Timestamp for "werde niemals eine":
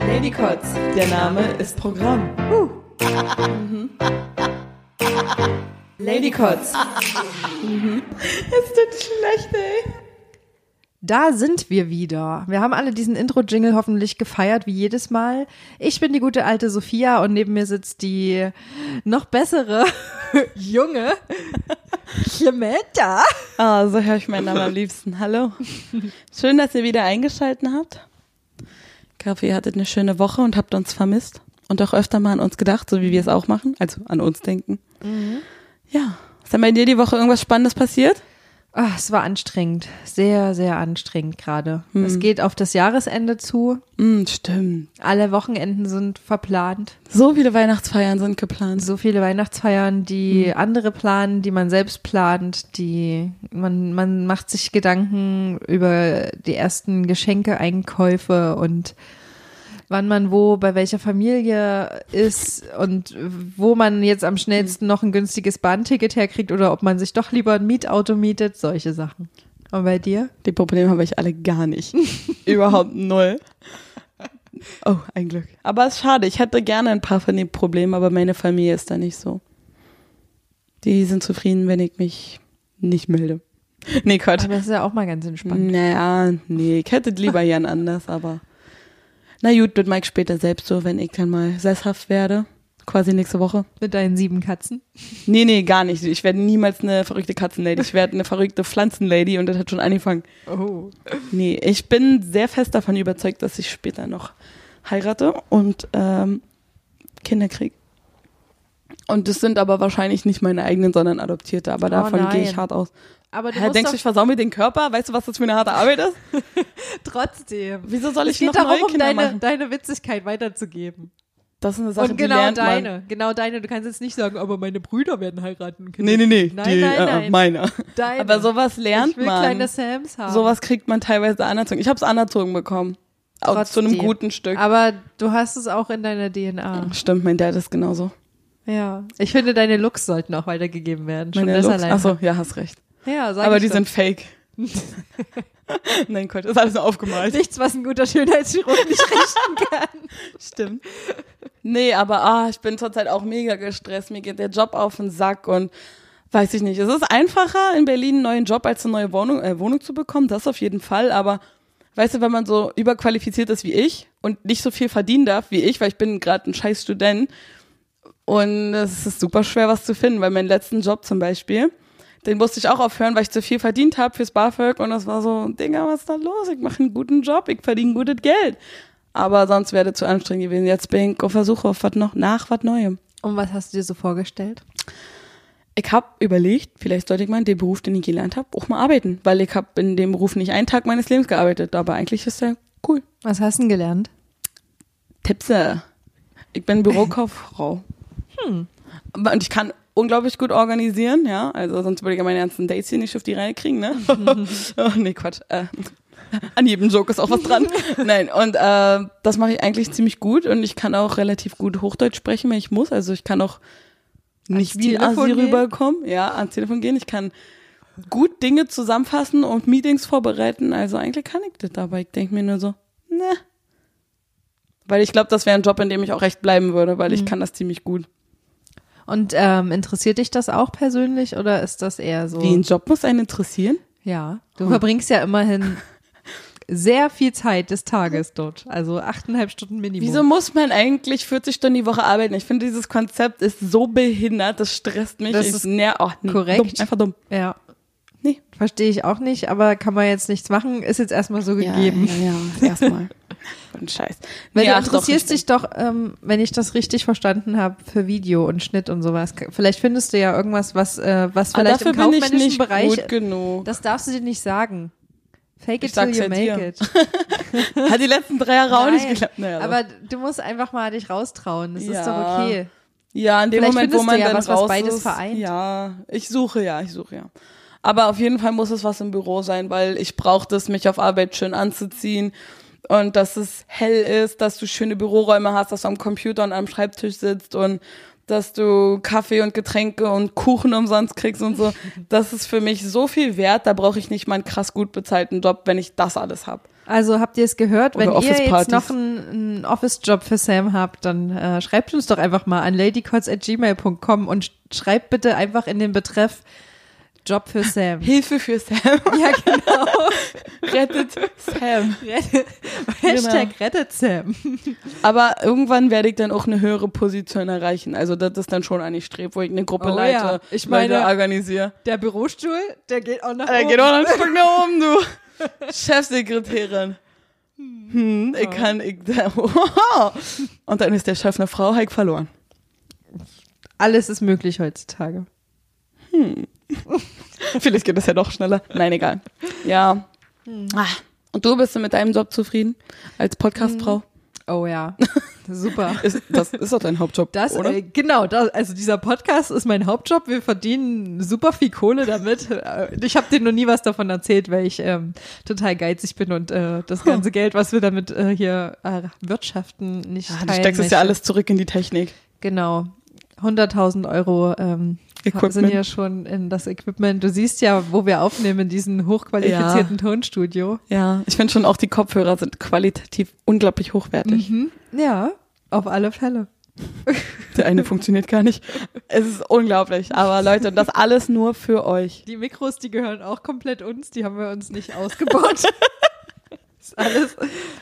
96.24-97.04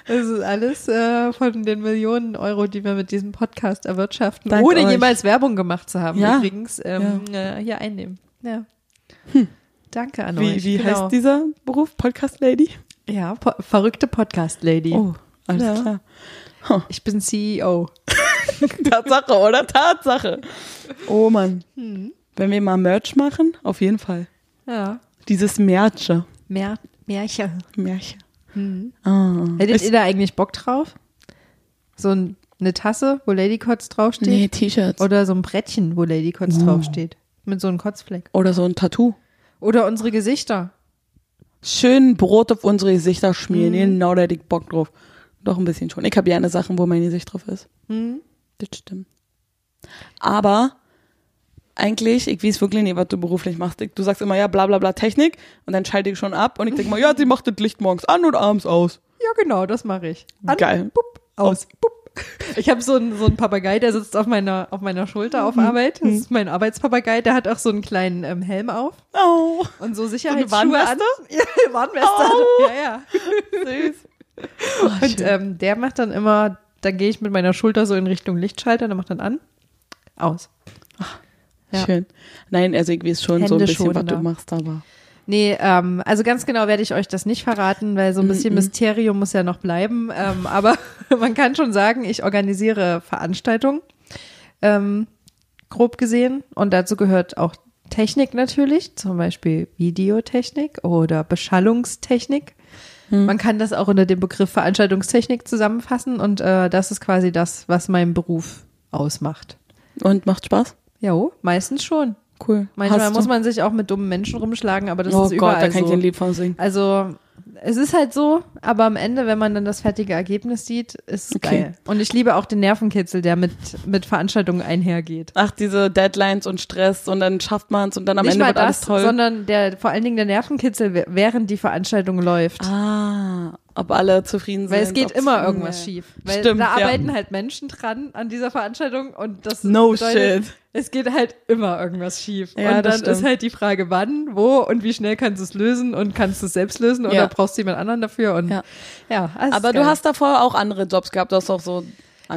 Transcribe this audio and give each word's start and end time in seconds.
das 0.06 0.26
ist 0.26 0.40
alles 0.40 0.88
äh, 0.88 1.32
von 1.32 1.62
den 1.62 1.80
Millionen 1.82 2.36
Euro, 2.36 2.66
die 2.66 2.84
wir 2.84 2.94
mit 2.94 3.10
diesem 3.10 3.32
Podcast 3.32 3.86
erwirtschaften, 3.86 4.50
Dank 4.50 4.66
ohne 4.66 4.80
euch. 4.84 4.90
jemals 4.90 5.24
Werbung 5.24 5.56
gemacht 5.56 5.88
zu 5.90 6.00
haben, 6.00 6.18
Ja. 6.18 6.36
übrigens, 6.38 6.80
ähm, 6.84 7.22
äh, 7.32 7.56
hier 7.62 7.80
einnehmen. 7.80 8.18
Ja. 8.42 8.64
Danke 9.90 10.24
an 10.24 10.38
Wie, 10.38 10.54
euch. 10.54 10.64
wie 10.64 10.76
genau. 10.78 11.02
heißt 11.02 11.12
dieser 11.12 11.44
Beruf? 11.64 11.96
Podcast 11.96 12.40
Lady? 12.40 12.70
Ja, 13.08 13.34
po 13.36 13.52
verrückte 13.60 14.06
Podcast-Lady. 14.08 14.92
Oh, 14.92 15.14
alles 15.46 15.62
Ja. 15.62 15.74
klar. 15.80 16.00
Ich 16.88 17.04
bin 17.04 17.20
CEO. 17.20 17.88
Tatsache, 18.90 19.32
oder? 19.38 19.64
Tatsache. 19.66 20.40
Oh 21.06 21.30
Mann. 21.30 21.62
Wenn 21.76 22.50
wir 22.50 22.60
mal 22.60 22.76
Merch 22.76 23.14
machen, 23.14 23.56
auf 23.62 23.80
jeden 23.80 23.98
Fall. 24.00 24.26
Ja. 24.66 24.98
Dieses 25.28 25.58
Merche. 25.58 26.24
Mehr, 26.48 26.74
Märchen. 27.06 27.62
Märchen. 28.56 28.92
Ah. 29.04 29.46
Hättet 29.58 29.76
Ist- 29.76 29.84
ihr 29.84 29.92
da 29.92 30.02
eigentlich 30.02 30.34
Bock 30.34 30.52
drauf? 30.52 30.94
So 31.96 32.10
ein, 32.10 32.36
eine 32.60 32.74
Tasse, 32.74 33.20
wo 33.26 33.32
Lady 33.32 33.58
Kotz 33.58 33.88
draufsteht? 33.88 34.28
Nee, 34.28 34.48
T-Shirts. 34.48 35.00
Oder, 35.00 35.06
Oder 35.18 35.26
so 35.26 35.34
ein 35.34 35.42
Brettchen, 35.42 35.96
wo 35.96 36.04
Lady 36.04 36.32
Kotz 36.32 36.58
draufsteht. 36.58 37.16
Mit 37.44 37.60
so 37.60 37.68
einem 37.68 37.78
Kotzfleck. 37.78 38.28
so 38.52 38.64
ein 38.64 38.74
Tattoo. 38.74 39.14
Oder 39.60 39.86
unsere 39.86 40.10
Gesichter. 40.10 40.70
Schön 41.62 42.16
Brot 42.16 42.52
auf 42.52 42.64
unsere 42.64 42.92
Gesichter 42.92 43.32
schmieren. 43.34 43.72
Genau, 43.72 44.14
da 44.14 44.22
hätte 44.22 44.34
ich 44.34 44.42
Bock 44.42 44.68
drauf. 44.70 44.92
Doch 45.42 45.58
ein 45.58 45.64
bisschen 45.64 45.88
schon. 45.90 46.04
Ich 46.04 46.16
habe 46.16 46.28
gerne 46.28 46.48
Sachen, 46.50 46.78
wo 46.78 46.86
mein 46.86 47.02
Gesicht 47.02 47.32
drauf 47.32 47.46
ist. 47.48 47.68
Das 47.88 48.68
stimmt. 48.74 49.06
Aber 50.18 50.76
eigentlich, 51.76 52.26
ich 52.28 52.42
weiß 52.42 52.60
wirklich 52.60 52.82
nicht, 52.82 52.96
was 52.96 53.08
du 53.08 53.18
beruflich 53.18 53.58
machst. 53.58 53.80
Du 53.94 54.02
sagst 54.02 54.22
immer, 54.22 54.36
ja, 54.36 54.46
bla 54.48 54.66
bla 54.66 54.78
bla 54.78 54.92
Technik 54.92 55.36
und 55.66 55.72
dann 55.72 55.84
schalte 55.84 56.10
ich 56.10 56.18
schon 56.18 56.34
ab 56.34 56.58
und 56.58 56.66
ich 56.68 56.74
denke 56.74 56.90
mal, 56.90 56.98
ja, 56.98 57.14
sie 57.16 57.26
macht 57.26 57.46
das 57.46 57.54
Licht 57.58 57.80
morgens 57.80 58.04
an 58.06 58.24
und 58.24 58.34
abends 58.34 58.66
aus. 58.66 59.00
Ja, 59.22 59.28
genau, 59.42 59.66
das 59.66 59.84
mache 59.84 60.08
ich. 60.08 60.26
An, 60.46 60.56
Geil. 60.56 60.90
Bup, 60.92 61.20
aus. 61.36 61.66
Bup. 61.80 61.92
Ich 62.56 62.70
habe 62.70 62.80
so 62.80 62.94
einen 62.94 63.18
so 63.18 63.26
einen 63.26 63.36
Papagei, 63.36 63.78
der 63.78 63.92
sitzt 63.92 64.16
auf 64.16 64.26
meiner 64.26 64.68
auf 64.70 64.80
meiner 64.80 65.06
Schulter 65.06 65.44
auf 65.44 65.58
Arbeit. 65.58 66.00
Das 66.02 66.10
ist 66.12 66.30
mein 66.30 66.48
Arbeitspapagei. 66.48 67.20
Der 67.20 67.34
hat 67.34 67.46
auch 67.46 67.58
so 67.58 67.68
einen 67.68 67.82
kleinen 67.82 68.24
ähm, 68.24 68.40
Helm 68.40 68.70
auf 68.70 68.94
Oh, 69.12 69.62
und 69.80 69.94
so 69.94 70.06
Sicherheitsschuhe 70.06 70.50
Warnweste? 70.50 70.92
an. 70.92 70.98
Ja, 71.28 71.72
Warnweste. 71.74 72.08
Oh. 72.08 72.66
Ja, 72.68 73.02
ja. 73.62 73.90
süß. 73.90 75.02
Und 75.02 75.20
ähm, 75.20 75.58
der 75.58 75.76
macht 75.76 75.98
dann 75.98 76.10
immer, 76.10 76.56
dann 76.80 76.96
gehe 76.96 77.10
ich 77.10 77.20
mit 77.20 77.32
meiner 77.32 77.52
Schulter 77.52 77.84
so 77.84 77.94
in 77.94 78.06
Richtung 78.06 78.38
Lichtschalter, 78.38 78.86
der 78.86 78.96
macht 78.96 79.10
dann 79.10 79.20
an, 79.20 79.38
aus. 80.16 80.48
Ja. 81.72 81.84
Schön. 81.84 82.06
Nein, 82.50 82.74
also 82.74 82.92
ich 82.92 83.02
weiß 83.02 83.22
schon 83.22 83.46
so 83.46 83.54
ein 83.54 83.60
Hände 83.60 83.66
bisschen, 83.66 83.94
was 83.94 84.04
du 84.04 84.16
machst, 84.16 84.52
aber. 84.52 84.82
Nee, 85.26 85.56
ähm, 85.58 86.02
also 86.06 86.22
ganz 86.22 86.46
genau 86.46 86.68
werde 86.68 86.82
ich 86.82 86.94
euch 86.94 87.08
das 87.08 87.26
nicht 87.26 87.42
verraten, 87.42 87.96
weil 87.96 88.14
so 88.14 88.20
ein 88.20 88.28
bisschen 88.28 88.50
Mhm. 88.50 88.56
Mysterium 88.56 89.18
muss 89.18 89.32
ja 89.32 89.42
noch 89.42 89.58
bleiben. 89.58 90.10
Ähm, 90.16 90.46
aber 90.46 90.76
man 91.18 91.34
kann 91.34 91.56
schon 91.56 91.72
sagen, 91.72 92.04
ich 92.04 92.22
organisiere 92.22 93.00
Veranstaltungen, 93.00 93.80
ähm, 94.62 95.08
grob 95.68 95.98
gesehen. 95.98 96.44
Und 96.54 96.72
dazu 96.72 96.96
gehört 96.96 97.38
auch 97.38 97.56
Technik 97.90 98.34
natürlich, 98.34 98.96
zum 98.96 99.16
Beispiel 99.16 99.68
Videotechnik 99.76 100.84
oder 100.84 101.24
Beschallungstechnik. 101.24 102.54
Hm. 103.08 103.26
Man 103.26 103.38
kann 103.38 103.58
das 103.58 103.72
auch 103.72 103.88
unter 103.88 104.06
dem 104.06 104.20
Begriff 104.20 104.50
Veranstaltungstechnik 104.50 105.46
zusammenfassen 105.46 106.20
und 106.20 106.40
äh, 106.40 106.68
das 106.70 106.90
ist 106.90 107.00
quasi 107.00 107.32
das, 107.32 107.68
was 107.68 107.88
meinen 107.88 108.14
Beruf 108.14 108.64
ausmacht. 108.90 109.56
Und 110.02 110.26
macht 110.26 110.46
Spaß? 110.46 110.76
Jo, 111.06 111.32
meistens 111.42 111.84
schon. 111.84 112.16
Cool. 112.46 112.68
Manchmal 112.74 113.00
Hast 113.00 113.14
muss 113.14 113.24
du? 113.24 113.28
man 113.30 113.44
sich 113.44 113.62
auch 113.62 113.72
mit 113.72 113.90
dummen 113.90 114.08
Menschen 114.08 114.38
rumschlagen, 114.38 114.90
aber 114.90 115.02
das 115.04 115.14
oh 115.14 115.24
ist 115.24 115.30
Gott, 115.30 115.38
überall 115.38 115.60
da 115.60 115.68
kann 115.68 115.72
so. 115.72 115.78
ich 115.84 115.86
dir 115.86 115.92
ein 115.96 116.00
Lied 116.00 116.16
von 116.16 116.34
singen. 116.34 116.54
Also 116.58 117.14
es 117.62 117.76
ist 117.78 117.94
halt 117.94 118.12
so, 118.12 118.42
aber 118.60 118.84
am 118.84 118.96
Ende, 118.96 119.26
wenn 119.26 119.38
man 119.38 119.54
dann 119.54 119.64
das 119.64 119.80
fertige 119.80 120.12
Ergebnis 120.12 120.66
sieht, 120.66 120.94
ist 121.06 121.30
es 121.30 121.36
Okay. 121.36 121.60
geil. 121.62 121.72
Und 121.86 122.00
ich 122.00 122.12
liebe 122.12 122.34
auch 122.34 122.44
den 122.44 122.60
Nervenkitzel, 122.60 123.22
der 123.22 123.36
mit, 123.36 123.52
mit 123.86 124.04
Veranstaltungen 124.04 124.60
einhergeht. 124.60 125.30
Ach, 125.34 125.50
diese 125.50 125.90
Deadlines 125.90 126.46
und 126.46 126.60
Stress 126.60 127.08
und 127.08 127.20
dann 127.20 127.40
schafft 127.40 127.70
man 127.70 127.88
es 127.88 127.96
und 127.96 128.04
dann 128.06 128.18
am 128.18 128.26
Nicht 128.26 128.34
Ende 128.34 128.44
mal 128.44 128.48
wird 128.50 128.58
alles 128.58 128.80
das, 128.80 128.86
toll. 128.86 129.00
sondern 129.00 129.46
der, 129.46 129.78
vor 129.78 129.90
allen 129.90 130.04
Dingen 130.04 130.16
der 130.16 130.26
Nervenkitzel, 130.26 131.04
während 131.06 131.48
die 131.48 131.56
Veranstaltung 131.56 132.20
läuft. 132.20 132.62
ah, 132.66 133.54
ob 133.76 133.90
alle 133.90 134.24
zufrieden 134.24 134.68
sind. 134.68 134.76
Weil 134.76 134.82
es 134.84 134.92
geht 134.92 135.10
immer 135.12 135.44
irgendwas 135.46 135.78
Nee. 135.86 135.92
schief. 135.92 136.06
Weil 136.24 136.40
Stimmt, 136.40 136.60
da 136.60 136.78
ja. 136.78 136.84
arbeiten 136.84 137.12
halt 137.12 137.30
Menschen 137.30 137.68
dran 137.68 138.10
an 138.14 138.28
dieser 138.28 138.50
Veranstaltung 138.50 139.10
und 139.14 139.44
das 139.46 139.62
No 139.64 139.90
bedeutet, 139.90 140.44
shit. 140.46 140.54
es 140.72 140.90
geht 140.90 141.10
halt 141.12 141.34
immer 141.46 141.80
irgendwas 141.80 142.22
schief. 142.22 142.52
Ja, 142.56 142.78
und 142.78 142.86
das 142.86 143.02
dann 143.02 143.12
ist 143.14 143.22
halt 143.24 143.42
die 143.42 143.50
Frage, 143.50 143.90
wann, 143.90 144.28
wo 144.32 144.58
und 144.58 144.82
wie 144.82 144.92
schnell 144.94 145.16
kannst 145.16 145.40
du 145.40 145.44
es 145.44 145.54
lösen 145.54 145.94
und 145.94 146.14
kannst 146.14 146.42
du 146.42 146.46
es 146.46 146.52
selbst 146.54 146.78
lösen 146.80 147.06
oder 147.06 147.14
Ja. 147.14 147.26
brauchst 147.26 147.56
du 147.56 147.60
jemand 147.60 147.78
anderen 147.78 148.00
dafür? 148.00 148.34
Und 148.34 148.48
Ja. 148.48 148.62
ja, 149.08 149.30
Aber 149.50 149.72
du 149.72 149.84
hast 149.84 150.04
davor 150.04 150.42
auch 150.42 150.54
andere 150.54 150.84
Jobs 150.84 151.10
gehabt, 151.10 151.32
du 151.32 151.36
hast 151.36 151.50
auch 151.50 151.60
so. 151.60 151.84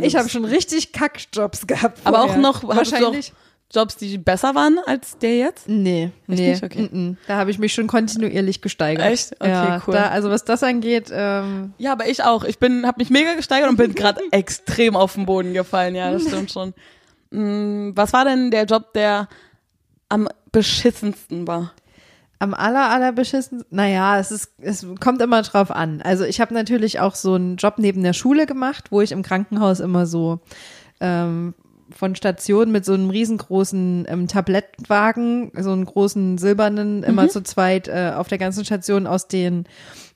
Ich 0.02 0.16
habe 0.16 0.30
schon 0.30 0.46
richtig 0.46 0.92
Kackjobs 0.94 1.66
gehabt. 1.66 2.00
Aber 2.04 2.20
auch 2.20 2.26
vorher. 2.26 2.42
noch, 2.42 2.64
hattest 2.64 2.92
du 2.92 2.96
auch 2.98 3.02
wahrscheinlich. 3.02 3.34
Jobs, 3.72 3.98
die 3.98 4.18
besser 4.18 4.56
waren 4.56 4.80
als 4.88 5.20
der 5.20 5.38
jetzt? 5.38 5.70
Nee, 5.70 6.06
Echt 6.06 6.14
nee. 6.28 6.50
nicht? 6.50 6.64
Okay. 6.64 6.90
mm, 6.92 7.10
mm. 7.10 7.18
Da 7.28 7.36
habe 7.38 7.52
ich 7.52 7.60
mich 7.60 7.74
schon 7.74 7.86
kontinuierlich 7.86 8.62
gesteigert. 8.62 9.06
Echt? 9.06 9.34
Okay, 9.40 9.52
ja, 9.52 9.82
cool. 9.86 9.94
Da, 9.94 10.10
also 10.10 10.32
was 10.32 10.44
das 10.44 10.64
angeht, 10.64 11.12
ähm, 11.12 11.74
Ja, 11.78 11.92
aber 11.92 12.08
ich 12.08 12.24
auch. 12.24 12.44
Ich 12.44 12.58
bin, 12.58 12.88
habe 12.88 13.00
mich 13.00 13.12
mega 13.12 13.36
gesteigert 13.36 13.70
und 13.70 13.78
bin 13.78 13.94
gerade 13.94 14.22
extrem 14.32 14.96
auf 14.96 15.14
den 15.14 15.28
Boden 15.28 15.54
gefallen. 15.54 15.94
Ja, 15.94 16.12
das 16.12 16.24
stimmt 16.24 16.52
schon. 16.52 16.74
Mm, 17.30 17.92
Was 17.96 18.12
war 18.12 18.26
denn 18.26 18.50
der 18.50 18.66
Job, 18.66 18.94
der 18.94 19.28
am 20.10 20.28
beschissensten 20.52 21.48
war? 21.48 21.74
am 22.40 22.54
aller, 22.54 22.90
aller 22.90 23.12
beschissen. 23.12 23.66
Naja, 23.70 24.18
es 24.18 24.32
ist, 24.32 24.54
es 24.60 24.88
kommt 25.02 25.22
immer 25.22 25.42
drauf 25.42 25.72
an. 25.72 26.02
Also 26.02 26.24
ich 26.24 26.40
habe 26.40 26.54
natürlich 26.54 27.00
auch 27.02 27.14
so 27.14 27.34
einen 27.34 27.58
Job 27.58 27.76
neben 27.78 28.02
der 28.02 28.14
Schule 28.14 28.46
gemacht, 28.46 28.92
wo 28.92 29.02
ich 29.02 29.12
im 29.12 29.24
Krankenhaus 29.24 29.82
immer 29.82 30.06
so 30.06 30.40
ähm, 31.02 31.54
von 31.92 32.16
Station 32.16 32.72
mit 32.72 32.86
so 32.86 32.94
einem 32.94 33.10
riesengroßen 33.10 34.06
ähm, 34.08 34.28
Tablettwagen, 34.28 35.52
so 35.60 35.72
einen 35.72 35.86
großen 35.86 36.38
silbernen, 36.38 37.04
immer 37.04 37.24
Mhm. 37.24 37.30
zu 37.30 37.42
zweit 37.44 37.88
äh, 37.88 38.12
auf 38.16 38.28
der 38.28 38.38
ganzen 38.38 38.64
Station 38.66 39.08
aus 39.08 39.28
den 39.28 39.66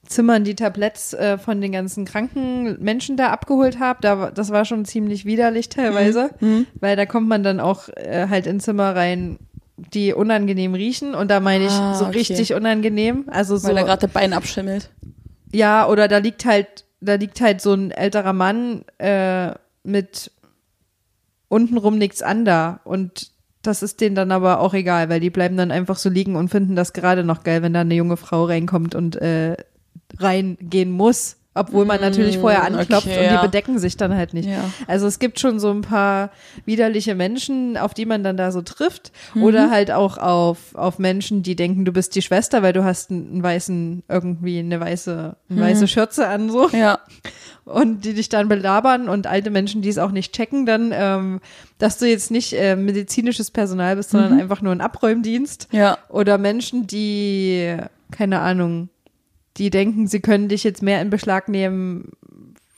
Zimmern 0.06 0.44
die 0.44 0.56
Tabletts 0.56 1.14
äh, 1.14 1.38
von 1.38 1.62
den 1.62 1.72
ganzen 1.72 2.06
kranken 2.06 2.78
Menschen 2.84 3.16
da 3.18 3.30
abgeholt 3.30 3.80
habe. 3.80 4.00
Da, 4.02 4.32
das 4.32 4.52
war 4.52 4.66
schon 4.66 4.86
ziemlich 4.86 5.26
widerlich 5.26 5.70
teilweise, 5.70 6.32
Mhm. 6.42 6.68
weil 6.80 6.96
da 6.96 7.06
kommt 7.06 7.28
man 7.28 7.42
dann 7.44 7.60
auch 7.60 7.88
äh, 7.90 8.28
halt 8.30 8.46
in 8.46 8.60
Zimmer 8.60 8.96
rein, 8.96 9.40
die 9.78 10.14
unangenehm 10.14 10.76
riechen 10.76 11.16
und 11.16 11.32
da 11.32 11.40
meine 11.40 11.66
ich 11.66 11.72
Ah, 11.72 11.94
so 11.96 12.06
okay. 12.06 12.18
richtig 12.20 12.54
unangenehm. 12.54 13.26
Also 13.32 13.58
so 13.58 13.68
Weil 13.70 13.78
er 13.78 13.84
gerade 13.86 14.08
Bein 14.08 14.34
abschimmelt. 14.34 14.90
ja, 15.52 15.88
oder 15.88 16.08
da 16.08 16.18
liegt 16.20 16.46
halt, 16.46 16.86
da 17.02 17.16
liegt 17.16 17.42
halt 17.42 17.62
so 17.62 17.74
ein 17.74 17.90
älterer 17.92 18.34
Mann 18.34 18.84
äh, 19.00 19.52
mit 19.84 20.32
untenrum 21.54 21.98
nichts 21.98 22.22
an 22.22 22.44
da. 22.46 22.82
Und 22.84 23.32
das 23.62 23.82
ist 23.84 24.02
denen 24.02 24.16
dann 24.16 24.32
aber 24.32 24.60
auch 24.60 24.74
egal, 24.74 25.08
weil 25.10 25.20
die 25.22 25.30
bleiben 25.30 25.56
dann 25.56 25.72
einfach 25.72 25.98
so 25.98 26.10
liegen 26.10 26.36
und 26.36 26.50
finden 26.50 26.76
das 26.76 26.92
gerade 26.92 27.24
noch 27.24 27.44
geil, 27.44 27.62
wenn 27.62 27.74
da 27.74 27.82
eine 27.82 27.94
junge 27.96 28.18
Frau 28.18 28.44
reinkommt 28.46 28.94
und 28.96 29.16
äh, 29.16 29.56
reingehen 30.20 30.92
muss. 30.92 31.38
Obwohl 31.56 31.86
man 31.86 32.02
natürlich 32.02 32.40
vorher 32.40 32.62
Mm, 32.62 32.78
anklopft 32.78 33.06
okay, 33.06 33.20
und 33.20 33.30
die 33.30 33.36
ja. 33.36 33.42
bedecken 33.44 33.78
sich 33.78 33.96
dann 33.96 34.16
halt 34.16 34.34
nicht. 34.34 34.50
Ja. 34.50 34.72
Also 34.88 35.06
es 35.06 35.20
gibt 35.20 35.40
schon 35.40 35.60
so 35.60 35.70
ein 35.70 35.82
paar 35.82 36.32
widerliche 36.66 37.14
Menschen, 37.14 37.78
auf 37.78 37.94
die 37.94 38.08
man 38.08 38.24
dann 38.24 38.38
da 38.38 38.52
so 38.52 38.64
trifft. 38.64 39.12
Mhm. 39.36 39.44
Oder 39.44 39.70
halt 39.70 39.92
auch 39.92 40.18
auf, 40.18 40.74
auf 40.74 40.98
Menschen, 40.98 41.44
die 41.44 41.56
denken, 41.56 41.86
du 41.86 41.92
bist 41.92 42.16
die 42.16 42.24
Schwester, 42.24 42.64
weil 42.64 42.74
du 42.74 42.84
hast 42.84 43.12
einen, 43.12 43.34
einen 43.34 43.44
weißen, 43.44 44.04
irgendwie 44.10 44.58
eine 44.58 44.80
weiße, 44.80 45.36
eine 45.50 45.60
Mhm. 45.60 45.64
weiße 45.64 45.88
Schürze 45.88 46.28
an 46.28 46.50
so. 46.50 46.70
Ja. 46.70 46.98
Und 47.66 48.04
die 48.04 48.14
dich 48.14 48.28
dann 48.28 48.50
belabern 48.50 49.08
und 49.08 49.26
alte 49.26 49.50
Menschen, 49.50 49.82
die 49.82 49.90
es 49.90 49.98
auch 49.98 50.12
nicht 50.12 50.34
checken, 50.34 50.66
dann, 50.66 50.92
ähm, 50.94 51.40
dass 51.78 51.98
du 51.98 52.06
jetzt 52.06 52.30
nicht 52.30 52.54
äh, 52.54 52.76
medizinisches 52.76 53.52
Personal 53.52 53.96
bist, 53.96 54.10
sondern 54.10 54.40
einfach 54.40 54.62
nur 54.62 54.74
ein 54.74 54.82
Abräumdienst. 54.82 55.70
Mhm. 55.72 55.80
Ja. 55.80 55.98
Oder 56.10 56.38
Menschen, 56.38 56.88
die, 56.88 57.78
keine 58.12 58.40
Ahnung, 58.40 58.90
die 59.58 59.70
denken, 59.70 60.08
sie 60.08 60.20
können 60.20 60.50
dich 60.50 60.64
jetzt 60.64 60.84
mehr 60.84 61.02
in 61.02 61.10
Beschlag 61.10 61.48
nehmen 61.48 62.12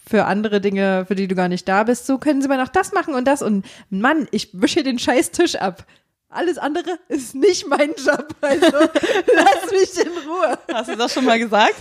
für 0.08 0.25
andere 0.25 0.62
Dinge, 0.62 1.06
für 1.08 1.15
die 1.15 1.27
du 1.27 1.36
gar 1.36 1.48
nicht 1.48 1.68
da 1.68 1.84
bist. 1.84 2.06
So 2.06 2.20
können 2.20 2.42
sie 2.42 2.48
mal 2.48 2.58
noch 2.58 2.68
das 2.68 2.94
machen 2.94 3.15
und 3.15 3.27
das. 3.27 3.42
Und 3.42 3.65
Mann, 3.89 4.27
ich 4.32 4.50
wische 4.54 4.84
den 4.84 5.00
scheiß 5.00 5.32
Tisch 5.32 5.56
ab. 5.56 5.86
Alles 6.36 6.58
andere 6.58 6.98
ist 7.08 7.34
nicht 7.36 7.68
mein 7.68 7.89
Job. 7.96 8.27
Also 8.42 8.65
lass 9.36 9.72
mich 9.72 10.06
in 10.06 10.12
Ruhe. 10.30 10.58
Hast 10.74 10.89
du 10.89 10.96
das 10.96 11.13
schon 11.13 11.25
mal 11.25 11.39
gesagt? 11.39 11.75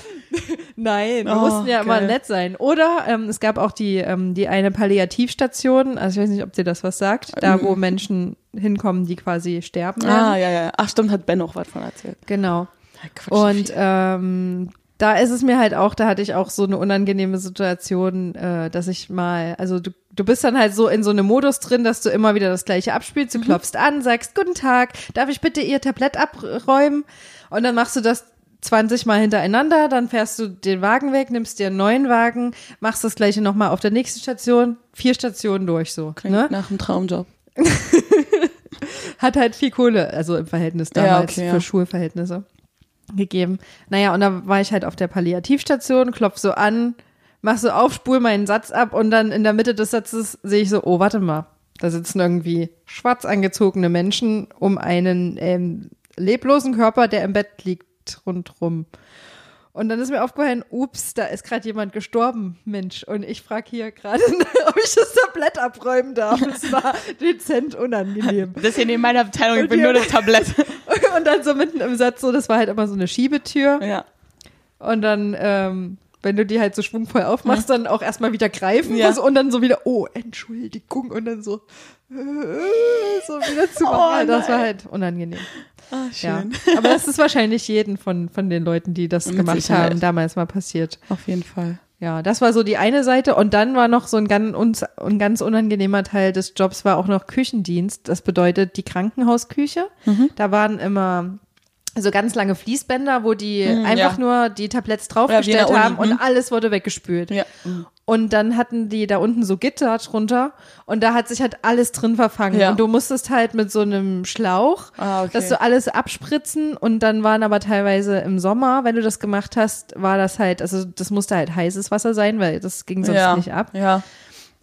Nein, 0.77 1.27
wir 1.27 1.33
Oh, 1.37 1.41
mussten 1.41 1.67
ja 1.67 1.83
immer 1.83 1.99
geil. 1.99 2.07
nett 2.09 2.27
sein. 2.27 2.57
Oder 2.57 3.05
ähm, 3.07 3.29
es 3.29 3.41
gab 3.41 3.59
auch 3.59 3.73
die, 3.73 3.97
ähm, 3.99 4.35
die 4.35 4.49
eine 4.49 4.71
Palliativstation, 4.71 5.99
also 5.99 6.19
ich 6.21 6.25
weiß 6.25 6.31
nicht, 6.35 6.43
ob 6.43 6.53
dir 6.53 6.65
das 6.65 6.83
was 6.83 6.99
sagt, 6.99 7.33
da 7.43 7.63
wo 7.63 7.77
Menschen 7.77 8.37
hinkommen, 8.57 9.07
die 9.07 9.17
quasi 9.17 9.63
sterben. 9.63 10.03
Ah, 10.05 10.33
werden. 10.35 10.41
ja, 10.43 10.51
ja. 10.51 10.73
Ach, 10.77 10.89
stimmt, 10.89 11.11
hat 11.11 11.27
Ben 11.27 11.41
auch 11.41 11.55
was 11.55 11.69
von 11.69 11.83
erzählt. 11.83 12.17
Genau. 12.27 12.67
Quatsch, 13.15 13.31
Und 13.33 13.73
ähm, 13.77 14.71
da 14.99 15.15
ist 15.15 15.31
es 15.31 15.43
mir 15.43 15.59
halt 15.59 15.75
auch, 15.75 15.95
da 15.95 16.07
hatte 16.07 16.23
ich 16.23 16.35
auch 16.35 16.49
so 16.51 16.65
eine 16.65 16.79
unangenehme 16.79 17.39
Situation, 17.39 18.35
äh, 18.35 18.71
dass 18.71 18.89
ich 18.89 19.11
mal, 19.11 19.55
also 19.59 19.79
du, 19.79 19.91
du 20.15 20.25
bist 20.25 20.45
dann 20.45 20.59
halt 20.59 20.75
so 20.75 20.89
in 20.89 21.03
so 21.03 21.11
einem 21.11 21.27
Modus 21.27 21.61
drin, 21.61 21.85
dass 21.85 22.01
du 22.01 22.09
immer 22.11 22.35
wieder 22.35 22.49
das 22.49 22.65
gleiche 22.65 22.93
abspielst. 22.95 23.35
Du 23.35 23.41
klopfst 23.41 23.77
an, 23.77 24.03
sagst, 24.03 24.35
guten 24.35 24.55
Tag, 24.55 24.93
darf 25.15 25.29
ich 25.29 25.41
bitte 25.41 25.61
Ihr 25.61 25.81
Tablett 25.81 26.17
abräumen? 26.17 27.05
Und 27.51 27.63
dann 27.65 27.75
machst 27.75 27.97
du 27.97 28.01
das 28.01 28.25
20 28.63 29.05
Mal 29.07 29.21
hintereinander, 29.21 29.89
dann 29.89 30.09
fährst 30.09 30.39
du 30.39 30.49
den 30.49 30.81
Wagen 30.81 31.13
weg, 31.13 31.31
nimmst 31.31 31.59
dir 31.59 31.67
einen 31.67 31.77
neuen 31.77 32.09
Wagen, 32.09 32.55
machst 32.81 33.05
das 33.05 33.15
gleiche 33.15 33.43
nochmal 33.43 33.69
auf 33.71 33.81
der 33.81 33.91
nächsten 33.91 34.21
Station, 34.21 34.79
vier 34.95 35.15
Stationen 35.15 35.67
durch 35.67 35.93
so. 35.93 36.13
Klingt 36.13 36.35
Ne? 36.37 36.49
nach 36.51 36.71
einem 36.71 36.79
Traumjob. 36.79 37.27
hat 39.19 39.37
halt 39.37 39.55
viel 39.55 39.71
Kohle, 39.71 40.11
also 40.13 40.37
im 40.37 40.47
Verhältnis 40.47 40.91
Ja, 40.97 41.05
damals 41.05 41.33
okay, 41.33 41.49
für 41.51 41.57
ja. 41.57 41.61
Schulverhältnisse 41.61 42.45
gegeben. 43.15 43.59
Naja, 43.91 44.15
und 44.15 44.21
da 44.21 44.47
war 44.47 44.61
ich 44.61 44.73
halt 44.73 44.85
auf 44.85 44.97
der 44.97 45.09
Palliativstation, 45.09 46.11
klopf 46.13 46.39
so 46.39 46.53
an, 46.53 46.95
mach 47.45 47.59
so 47.59 47.69
auf, 47.71 47.93
spul 47.93 48.21
meinen 48.21 48.47
Satz 48.47 48.71
ab 48.71 48.95
und 48.95 49.11
dann 49.11 49.31
in 49.31 49.45
der 49.45 49.53
Mitte 49.53 49.75
des 49.75 49.91
Satzes 49.91 50.39
sehe 50.43 50.63
ich 50.63 50.71
so, 50.71 50.83
oh, 50.83 50.99
warte 50.99 51.21
mal, 51.21 51.47
da 51.79 51.91
sitzen 51.91 52.19
irgendwie 52.19 52.71
schwarz 52.87 53.27
angezogene 53.27 53.91
Menschen 53.91 54.49
um 54.59 54.79
einen 54.79 55.37
ähm, 55.39 55.91
leblosen 56.17 56.75
Körper, 56.75 57.07
der 57.07 57.23
im 57.23 57.35
Bett 57.35 57.63
liegt, 57.63 58.23
rundrum. 58.27 58.87
Und 59.73 59.91
dann 59.91 60.01
ist 60.01 60.11
mir 60.11 60.25
aufgefallen, 60.25 60.65
ups, 60.71 61.13
da 61.13 61.27
ist 61.27 61.45
gerade 61.45 61.67
jemand 61.67 61.93
gestorben, 61.93 62.59
Mensch. 62.65 63.03
Und 63.03 63.25
ich 63.25 63.43
frage 63.43 63.69
hier 63.69 63.91
gerade, 63.91 64.23
ob 64.67 64.77
ich 64.83 64.95
das 64.95 65.13
Tablett 65.13 65.59
abräumen 65.59 66.15
darf. 66.15 66.41
Es 66.41 66.73
war 66.73 66.95
dezent 67.21 67.75
unangenehm. 67.75 68.55
Das 68.55 68.65
ist 68.65 68.77
hier 68.77 68.87
neben 68.87 69.03
meiner 69.03 69.21
Abteilung, 69.21 69.65
ich 69.65 69.69
bin 69.69 69.83
nur 69.83 69.93
das 69.93 70.09
Tablett. 70.09 70.47
Und 71.17 71.27
dann 71.27 71.43
so 71.43 71.55
mitten 71.55 71.81
im 71.83 71.97
Satz 71.97 72.23
so, 72.23 72.33
das 72.33 72.49
war 72.49 72.57
halt 72.57 72.71
immer 72.71 72.89
so 72.89 72.95
eine 72.95 73.07
Schiebetür. 73.07 73.83
ja. 73.83 74.05
Und 74.79 75.03
dann, 75.03 75.37
ähm, 75.39 75.99
wenn 76.25 76.37
du 76.37 76.45
die 76.47 76.59
halt 76.61 76.75
so 76.75 76.83
schwungvoll 76.83 77.23
aufmachst, 77.23 77.71
dann 77.71 77.87
auch 77.87 78.03
erstmal 78.03 78.33
wieder 78.33 78.49
greifen 78.49 78.97
Ja. 78.97 79.11
und 79.19 79.35
dann 79.35 79.51
so 79.51 79.63
wieder, 79.63 79.81
oh, 79.85 80.07
Entschuldigung, 80.15 81.11
und 81.11 81.25
dann 81.25 81.43
so, 81.43 81.63
äh, 82.11 82.15
so 83.27 83.35
wieder 83.35 83.71
zu 83.73 83.85
machen. 83.85 83.97
Oh, 83.97 84.19
Ja, 84.21 84.25
das 84.25 84.49
war 84.49 84.59
halt 84.59 84.87
unangenehm. 84.87 85.39
Ah, 85.91 86.07
Ja. 86.21 86.41
schön. 86.43 86.53
Aber 86.77 86.89
das 86.89 87.07
ist 87.07 87.19
wahrscheinlich 87.19 87.69
jeden 87.69 87.97
von, 87.99 88.29
von 88.29 88.49
den 88.51 88.65
Leuten, 88.65 88.95
die 88.95 89.09
das 89.09 89.27
Mit 89.27 89.37
gemacht 89.37 89.57
Sicherheit. 89.61 89.91
haben, 89.91 90.01
damals 90.01 90.37
mal 90.37 90.47
passiert. 90.47 90.99
Auf 91.09 91.27
jeden 91.29 91.43
Fall. 91.43 91.79
Ja, 92.01 92.23
das 92.23 92.41
war 92.41 92.53
so 92.53 92.63
die 92.63 92.77
eine 92.77 93.05
Seite. 93.05 93.35
Und 93.35 93.55
dann 93.55 93.77
war 93.77 93.89
noch 93.89 94.09
so 94.09 94.17
ein 94.17 94.27
ganz, 94.29 94.85
ein 94.97 95.19
ganz 95.19 95.41
unangenehmer 95.41 96.03
Teil 96.03 96.33
des 96.33 96.53
Jobs 96.57 96.85
war 96.85 96.97
auch 96.99 97.07
noch 97.07 97.27
Küchendienst. 97.27 98.09
Das 98.09 98.21
bedeutet 98.21 98.77
die 98.77 98.83
Krankenhausküche. 98.83 99.87
Mhm. 100.05 100.31
Da 100.37 100.51
waren 100.51 100.79
immer 100.79 101.39
so 101.97 102.11
ganz 102.11 102.35
lange 102.35 102.55
Fließbänder, 102.55 103.25
wo 103.25 103.35
die 103.35 103.65
einfach 103.65 104.19
ja. 104.19 104.19
nur 104.19 104.49
die 104.49 104.69
Tabletts 104.69 105.07
Ja, 105.09 105.15
draufgestellt 105.15 105.69
Uni, 105.69 105.79
haben 105.79 105.97
und 105.97 106.11
hm. 106.11 106.19
alles 106.21 106.51
wurde 106.51 106.71
weggespült. 106.71 107.31
Ja. 107.31 107.45
Und 108.07 108.35
dann 108.35 108.59
hatten 108.59 108.91
die 108.91 109.07
da 109.07 109.17
unten 109.17 109.45
so 109.45 109.57
Gitter 109.57 109.97
drunter 109.97 110.53
und 110.85 111.03
da 111.03 111.15
hat 111.15 111.27
sich 111.29 111.41
halt 111.41 111.59
alles 111.63 111.93
drin 111.93 112.17
verfangen. 112.17 112.61
Ja. 112.61 112.71
Und 112.71 112.81
du 112.81 112.87
musstest 112.87 113.31
halt 113.31 113.55
mit 113.55 113.73
so 113.73 113.81
einem 113.81 114.27
Schlauch, 114.27 114.93
Ah, 114.99 115.23
okay. 115.23 115.31
dass 115.33 115.49
du 115.49 115.59
alles 115.59 115.89
abspritzen 115.89 116.77
und 116.77 116.99
dann 116.99 117.23
waren 117.23 117.43
aber 117.43 117.61
teilweise 117.61 118.19
im 118.19 118.39
Sommer, 118.39 118.85
wenn 118.85 118.97
du 118.97 119.01
das 119.01 119.21
gemacht 119.21 119.57
hast, 119.57 119.95
war 119.97 120.19
das 120.19 120.39
halt, 120.39 120.61
also 120.61 120.85
das 120.85 121.11
musste 121.11 121.37
halt 121.37 121.55
heißes 121.57 121.91
Wasser 121.91 122.13
sein, 122.13 122.41
weil 122.41 122.61
das 122.61 122.85
ging 122.85 123.05
sonst 123.05 123.17
ja. 123.17 123.37
nicht 123.37 123.53
ab. 123.53 123.71
Ja. 123.73 124.03